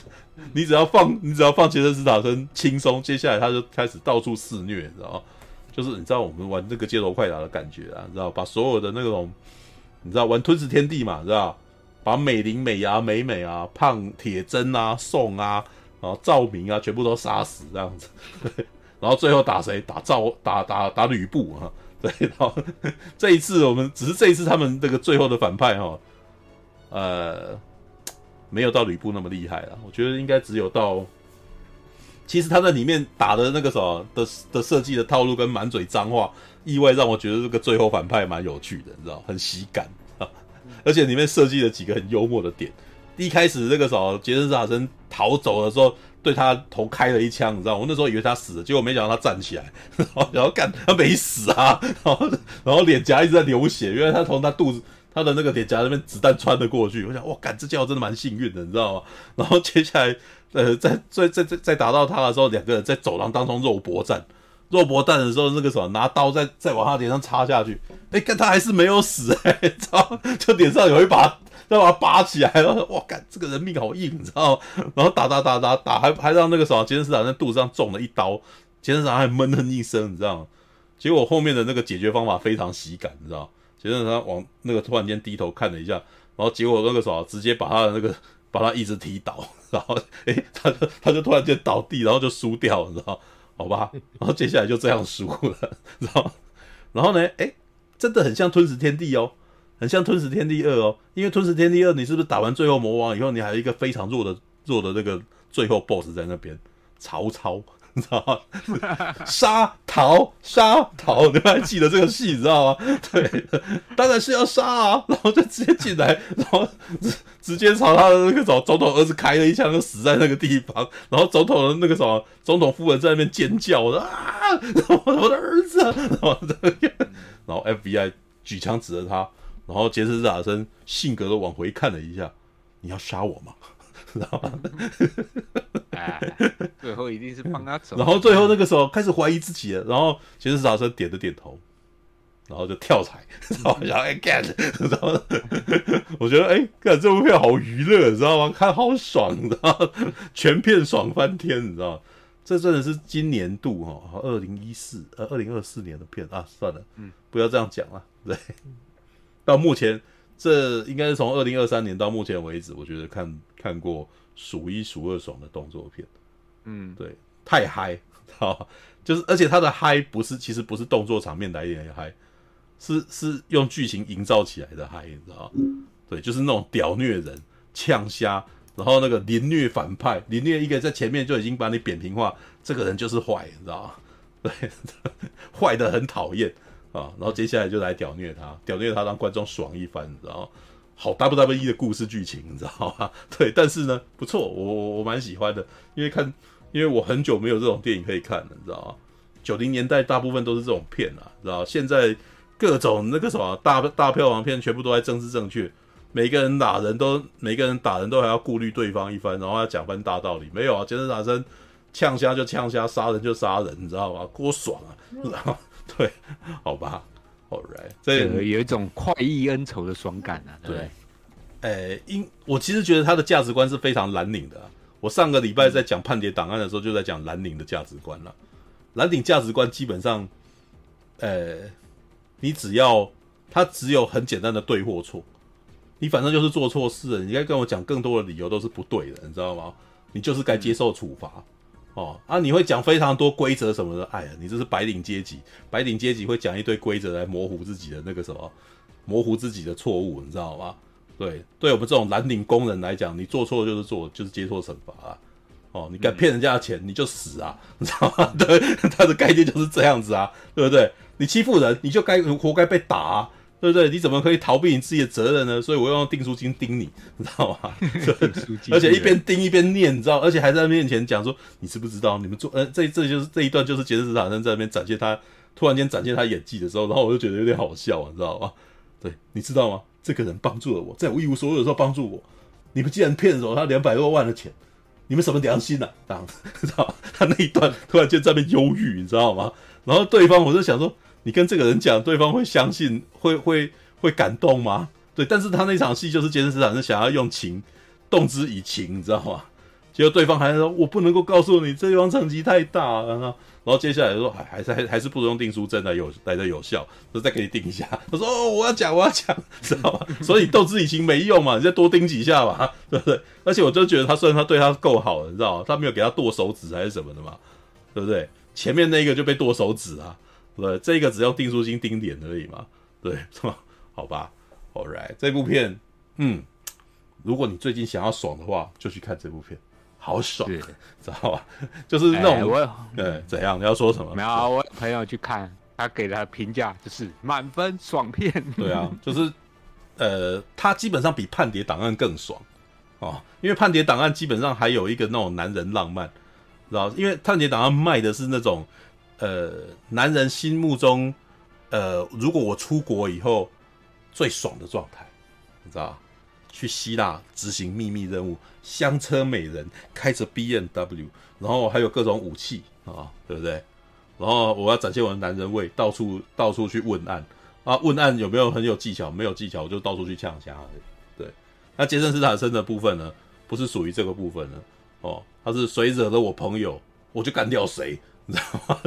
[0.52, 5.22] 你只要放，你只要放杰森斯坦森轻松，接下来他就开始到处肆虐，知道吗？
[5.72, 9.30] 就是你知道我们玩那个街头快打的感觉啊，知道把所有的那种，
[10.02, 11.56] 你知道玩吞食天地嘛，知道
[12.02, 15.64] 把美玲、美牙、美美啊、胖铁针啊、宋啊。
[16.01, 18.09] 然后赵明啊，全部都杀死这样子，
[18.44, 18.64] 对，
[19.01, 19.80] 然后最后打谁？
[19.80, 21.66] 打赵，打打打吕布啊，
[22.02, 22.12] 对。
[22.20, 22.54] 然后
[23.16, 25.98] 这一次我们只是这一次他们这个最后的反派哈，
[26.90, 27.58] 呃，
[28.50, 29.78] 没有到吕布那么厉害了。
[29.84, 31.04] 我觉得应该只有到，
[32.26, 36.30] 其实他在里面打的那个什么的的设计的套路跟满嘴脏话，
[36.64, 39.88] 意外让我觉得这个最后反派蛮有趣的，你知道，很喜感
[40.18, 40.28] 啊，
[40.84, 42.72] 而且里面设计了几个很幽默的点。
[43.16, 45.92] 一开始那个时候，杰森·斯坦森逃走的时候，
[46.23, 47.81] 对他头开了一枪，你知道吗？
[47.81, 49.73] 我那时候以为他死了，结果没想到他站起来，
[50.32, 52.28] 然后干他没死啊，然 后
[52.65, 54.82] 然后脸颊一直在流血，因为他从他肚子
[55.15, 57.05] 他的那个脸颊那边子弹穿了过去。
[57.05, 59.03] 我想，哇，干这家伙真的蛮幸运的，你知道吗？
[59.36, 60.15] 然后接下来，
[60.53, 64.24] 呃，在在在在在打到他的时候，两个人在走廊当中肉搏战，
[64.70, 67.81] 肉搏战的时候，那个什么拿刀再再往他脸上插下去，
[68.11, 70.20] 哎，看他还是没有死， 哎，你知道吗？
[70.39, 71.39] 就脸上有一把。
[71.69, 74.59] 要把他拔起来，然后说：“哇，干这个人命好硬，你知道？”
[74.97, 78.40] 然后打打打打打，还还让那个什么杰森斯坦在肚子上中了一刀，
[78.81, 80.47] 杰森斯坦还闷哼一声，你知道吗？
[80.99, 83.49] 结果后面的那个解决方法非常喜感，你知道吗？
[83.77, 85.93] 杰森斯坦往那个突然间低头看了一下，
[86.36, 88.15] 然后结果那个什么直接把他的那个
[88.51, 93.19] 把他一直踢倒，然后诶，他就他就突然间倒地，然后就输掉了，你知道吗？
[93.59, 96.30] 好吧，然后接下来就这样输了，然后？
[96.93, 97.56] 然后呢，诶，
[97.98, 99.32] 真的很像吞食天地哦。
[99.80, 105.22] 很像吞食天地二哦，因为吞食天地二，你是不是打完最后魔王以后，你还有一个非常弱的弱的那个
[105.52, 106.59] 最后 BOSS 在那边，
[106.98, 107.62] 曹操，
[107.98, 109.14] 你知道吗？
[109.26, 112.76] 杀逃杀逃，你们还记得这个戏，你知道吗？
[113.10, 113.44] 对，
[113.96, 116.66] 当然是要杀啊，然后就直接进来，然后
[117.00, 117.12] 直
[117.42, 124.08] 直接朝他的那个什么总统儿子开了一枪，就死在那个地方，然后总统的那个什么总统夫人在那边尖叫，我说啊，
[125.04, 126.38] 我的儿子，然后
[127.46, 128.12] 然后 FBI
[128.44, 129.28] 举枪指着他。
[129.66, 132.32] 然后杰森·斯坦森性格的往回看了一下，
[132.80, 133.52] 你要杀我吗？
[134.12, 134.52] 知道吗？
[135.90, 136.20] 哎，
[136.80, 137.97] 最后一定是帮他走。
[137.97, 139.85] 然后最后那个时候开始怀疑自己了。
[139.85, 141.59] 然后杰森·斯坦森点了点头，
[142.48, 143.24] 然后就跳彩，
[143.62, 144.43] 然后想哎干，
[144.90, 145.20] 然后
[146.18, 148.55] 我觉得哎，看这部片好娱乐，你知道吗？
[148.56, 149.90] 看好爽，你知道吗？
[150.32, 152.01] 全片爽翻天，你知道吗？
[152.44, 158.36] 这真的是今年度哈，二零一四呃二零二四年的片啊，算了，嗯，不要这样讲了，对。
[159.44, 160.01] 到目前，
[160.39, 166.06] 这应该是从二零二三年到目前为止，我觉得看看过数一数二爽的动作片。
[166.65, 167.98] 嗯，对，太嗨，
[168.39, 168.69] 好，
[169.05, 172.15] 就是而且他的嗨不是，其实不是动作场面来的嗨，
[172.78, 175.85] 是是用剧情营造起来的嗨，你知道吗？
[176.09, 177.43] 对，就是那种屌虐人、
[177.74, 178.44] 呛虾，
[178.77, 182.32] 然后那个凌虐反派，凌虐一个在前面就已经把你扁平化，
[182.62, 183.94] 这个人就是坏，你知道吗？
[184.40, 184.70] 对，
[185.52, 186.55] 坏的很讨厌。
[186.93, 190.51] 啊，然后接下来就来屌虐他，屌虐他让观众爽一番，然后
[190.94, 193.10] 好 WWE 的故事剧情，你知道吗？
[193.36, 196.32] 对，但是呢，不错，我我我蛮喜欢的，因为看，
[196.73, 198.94] 因为我很久没有这种电影可以看了，你知道吗？
[199.43, 201.65] 九零年代大部分都是这种片啊，知道吗？
[201.66, 202.16] 现在
[202.59, 205.70] 各种那个什么大大票房片全部都在政治正确，
[206.12, 211.44] 每个人打人都每个人打人都还要顾虑对方一番，然后要讲番大道理，没有啊，杰森打生
[211.93, 214.28] 呛虾就呛虾，杀人就杀人，你知道吗？
[214.36, 214.90] 多爽啊，
[215.23, 215.59] 知道吗？
[215.97, 216.12] 对，
[216.62, 217.02] 好吧
[217.51, 220.90] ，All right，这有一种快意恩仇的爽感啊，对不对？
[221.62, 224.70] 诶，因我其实觉得他的价值观是非常蓝领的、啊。
[225.01, 228.35] 我上个礼拜在讲《判谍档案》的时候，就在讲蓝领的价值观了。
[228.94, 230.28] 蓝领价值观基本上，
[231.19, 231.56] 呃，
[232.40, 233.10] 你只要
[233.51, 235.23] 他只有很简单的对或错，
[235.98, 239.73] 你反正就是做错事了，你应该跟我讲更多的理由都是不对的，你知道吗？
[240.12, 241.32] 你就是该接受处罚。
[241.36, 241.43] 嗯
[241.98, 242.38] 哦啊！
[242.38, 248.52] 你会讲非常多规则什么的，哎呀，你这是白领阶级，白领阶级会讲一堆规则来模糊自己的那个什么，
[249.04, 250.76] 模糊自己的错误，你知道吗？
[251.18, 255.18] 对，对我们这种蓝领工人来讲，你做错就是做，就是接受惩罚啊。
[255.72, 258.32] 哦，你敢骗人家的钱，你就死啊， 你知道吗？
[258.38, 258.60] 对，
[258.90, 260.92] 他的概念就是这样子啊，对不对？
[261.16, 263.30] 你欺负人，你就该活该被打啊。
[263.60, 263.89] 对不对？
[263.90, 265.60] 你怎么可以逃避你自己的责任呢？
[265.60, 267.74] 所以我用订书机钉你， 你知道吗？
[268.70, 270.18] 而且一边钉一边念，你知道？
[270.18, 272.18] 而且还在面前讲说：“你知不知道？
[272.18, 272.48] 你们做……
[272.55, 275.18] 呃，这这就是这一段，就是杰森·斯坦森在那边展现他
[275.56, 278.52] 突然间展现他演技的时候，然后我就觉得有点好笑，你知道吗？
[279.02, 279.80] 对，你知道吗？
[280.05, 282.22] 这个人帮助了我，在我一无所有的时候帮助我。
[282.74, 284.52] 你们既然骗走他两百多万的钱，
[285.09, 285.90] 你们什么良心啊？
[286.06, 286.94] 这样子，知道吗？
[287.12, 289.52] 他那一段突然间在那边忧郁，你知道吗？
[289.85, 290.94] 然后对方，我就想说。
[291.28, 294.88] 你跟这个人讲，对方会相信，会会会感动吗？
[295.14, 297.62] 对，但是他那场戏就是杰森斯坦是想要用情
[298.09, 299.44] 动之以情，你知道吗？
[299.92, 303.34] 结果对方还是说：“我不能够告诉你，这地方层级太大了。”然
[303.66, 310.06] 后接下来说：“还还是还还是不如用订书针来有来的有效，就再给你订一下。”他说：“哦，我要讲，我要讲， 知道吗？
[310.22, 313.20] 所以动之以情没用嘛，你再多钉几下嘛，对不对？
[313.44, 315.64] 而且我就觉得他虽然他对他够好了，你知道吗？
[315.68, 317.36] 他没有给他剁手指还是什么的嘛，
[317.92, 318.26] 对不对？
[318.55, 320.16] 前面那个就被剁手指啊。”
[320.59, 322.66] 对，这个只要订书机钉点而已嘛，
[323.01, 323.56] 对， 是吧？
[323.94, 324.28] 好吧
[324.74, 325.78] ，All right，这部片，
[326.16, 326.43] 嗯，
[327.22, 329.56] 如果你最近想要爽的话，就去看这部片，
[329.98, 330.51] 好爽，
[331.01, 331.47] 知道吧？
[331.86, 333.56] 就是那种，欸、我对，怎样？
[333.56, 334.12] 你要说什么？
[334.16, 338.32] 没有，我朋友去看，他给的评价就是满分爽片。
[338.56, 339.32] 对啊，就是，
[339.97, 342.40] 呃，他基本上比《判谍档案》更爽
[342.98, 346.10] 哦，因为《判谍档案》基本上还有一个那种男人浪漫，
[346.68, 346.89] 知道？
[346.97, 348.66] 因为《叛谍档案》卖的是那种。
[349.19, 349.53] 呃，
[349.89, 351.12] 男人心目中，
[351.70, 353.51] 呃，如果我出国以后
[354.12, 355.07] 最爽的状态，
[355.65, 355.99] 你知道
[356.51, 361.09] 去希腊执行秘密任务，香车美人，开着 BMW，
[361.39, 363.62] 然后还有各种武器啊，对不对？
[364.19, 367.24] 然后我要展现我的男人味，到处到处去问案
[367.65, 369.11] 啊，问案有没有很有技巧？
[369.11, 370.57] 没有技巧，我就到处去呛虾。
[371.16, 371.28] 对，
[371.77, 373.12] 那杰森·斯坦森的部分呢，
[373.47, 374.59] 不是属于这个部分呢。
[375.01, 376.81] 哦，他是谁惹了我朋友，
[377.12, 377.99] 我就干掉谁。
[378.28, 378.80] 你知道吗？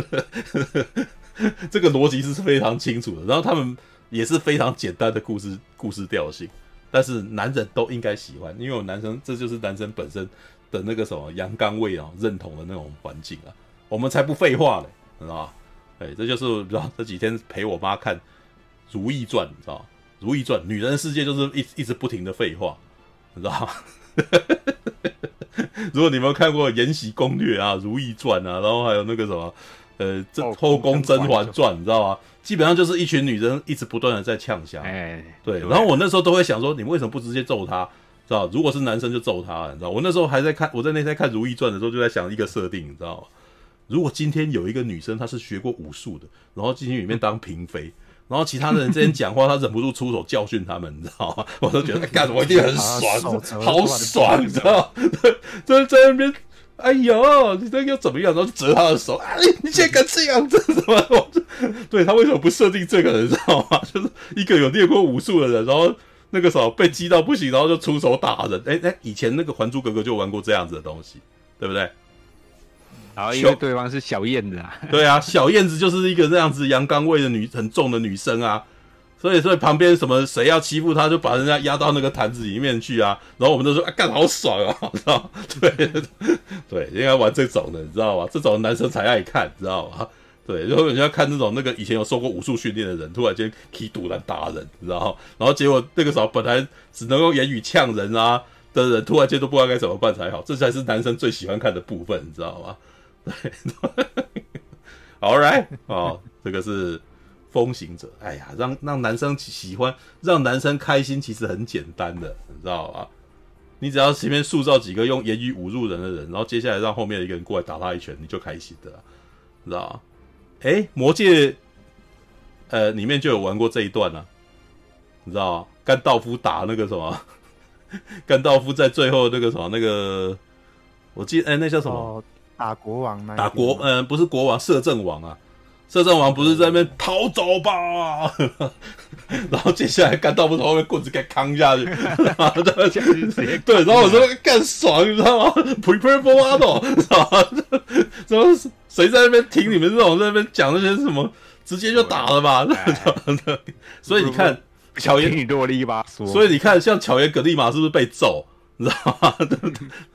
[1.72, 3.76] 这个逻辑是非常清楚的，然后他们
[4.12, 6.48] 也是非常简单的故事故事调性，
[6.92, 10.30] 但是男人都应该喜欢，因为我男生这就是男生本身
[10.70, 13.50] 的那个什么阳刚味啊，认同的那种环境啊，
[13.90, 14.88] 我们才不废话嘞，
[15.18, 15.54] 你知道吗？
[16.00, 18.16] 哎，这就是你知道这几天陪我妈看
[18.92, 19.86] 《如懿传》，你知道吗？
[20.26, 22.78] 《如懿传》女人世界就是一一直不停的废话，
[23.34, 23.74] 你知道吗？
[25.94, 29.54] 如果你们看过《延禧攻略》啊，《如懿传》啊，然后还有那个什么，
[29.98, 30.26] 呃，
[30.56, 32.18] 《后宫甄嬛传》，你知道吗？
[32.42, 34.82] 基本上就是一群女人一直不断的在呛声。
[34.82, 35.60] 哎，对。
[35.60, 37.88] 然后我那时候都会想说，你们为什么不直接揍他？
[38.28, 38.50] 知道？
[38.52, 39.90] 如果是男生就揍他，你知道？
[39.90, 43.24] 我那时候还在看，我在那天看《如懿传》的时候就在想一个设定，你知道吗？
[43.88, 46.26] 如果今天有一个女生，她是学过武术的，
[46.56, 47.92] 然后进去里面当嫔妃。
[48.32, 51.46] 然后其他的人之间讲话，他忍不住出手教训他们，你知道吗？
[51.60, 55.04] 我都觉得 干什么一定很爽，好爽，你知道吗？
[55.66, 56.34] 在在那边，
[56.78, 58.34] 哎呦，你这又怎么样？
[58.34, 61.06] 然后就折他的手， 哎，你竟然敢这样子，什么？
[61.10, 61.30] 我
[61.90, 63.82] 对他为什么不设定这个人，你知道吗？
[63.94, 65.94] 就是一个有练过武术的人，然后
[66.30, 68.64] 那个时候被激到不行，然后就出手打人。
[68.66, 71.20] 哎哎，以前那个《还珠格格》就玩过这样子的东西，
[71.60, 71.90] 对不对？
[73.22, 78.64] 然后因为对方是小燕子啊， 对啊，小燕子就是一个这样子阳刚味的女，很重的女生啊，
[79.22, 85.30] 所以所以旁边什么谁要欺负她，就把人家压到那个坛子里面去啊，然后我们都说啊，干好爽啊， 知道？
[85.60, 85.72] 对
[86.68, 88.28] 对，应该玩这种的，你知道吧？
[88.32, 90.08] 这种男生才爱看，知道吧？
[90.48, 95.16] 对，然后人家看那种那个以前有受过武术训练的人，突然间踢肚来打人，你知道？
[95.38, 98.42] 然后结果那个时候本来只能够言语呛人啊
[98.74, 102.76] 的人，突然间都不知道该怎么办才好，这才是男生最喜欢看的部分，你知道吗？
[103.24, 103.34] 对，
[105.22, 107.00] All right，哦，这个是
[107.52, 108.12] 风行者。
[108.20, 113.08] 哎呀，让让男生喜欢，让男生开心，其实很简单的，你知道吧？
[113.80, 119.04] 你只要前面塑造几个用言语侮辱人的人，然后接下来让后面的一个人过来打他一拳，你就开心的了，
[119.66, 120.02] 知道吧？
[120.62, 121.56] 哎，魔戒，
[122.70, 124.26] 呃，里面就有玩过这一段啊，
[125.24, 125.68] 你知道吗？
[125.84, 127.22] 甘道夫打那个什么？
[128.26, 130.38] 甘道夫在最后那个什么那个，
[131.16, 131.96] 我记得，哎，那叫什么？
[131.96, 132.24] 哦
[132.62, 135.36] 打国王那打国，嗯、呃，不是国王，摄政王啊，
[135.90, 138.32] 摄政王不是在那边逃走吧？
[139.50, 141.86] 然后接下来干到不头后面棍子给扛下去，
[143.66, 145.52] 对，然后我说干爽，你知道吗
[145.82, 147.44] ？Prepare for battle，知道吗？
[148.28, 148.46] 怎么
[148.88, 151.34] 谁在那边听你们这种在那边讲那些什么，
[151.66, 152.68] 直接就打了吧？
[154.04, 154.56] 所以你看，
[154.98, 156.28] 巧言你啰里吧嗦。
[156.28, 158.46] 所以你看，像巧言葛利玛是不是被揍？
[158.78, 159.36] 你知道吗？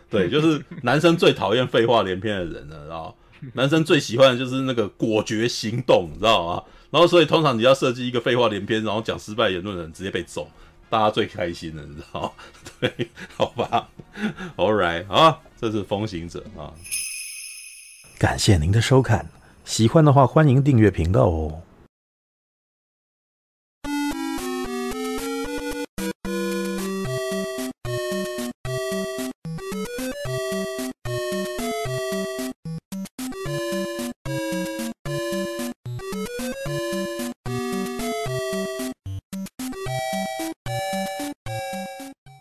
[0.09, 3.17] 对，就是男生最讨厌废话连篇的人了，知道
[3.55, 6.63] 男生最喜欢的就是那个果决行动，你知道吗？
[6.91, 10.49] 然后，所以通常你要设计一个废话连篇，然后讲失败言论的人直接被揍，
[10.89, 12.33] 大家最开心的，你知道？
[12.81, 13.89] 对，好吧
[14.57, 16.73] ，All right，啊，这是风行者啊。
[18.19, 19.29] 感谢您的收看，
[19.65, 21.66] 喜欢的话欢迎订阅频道哦。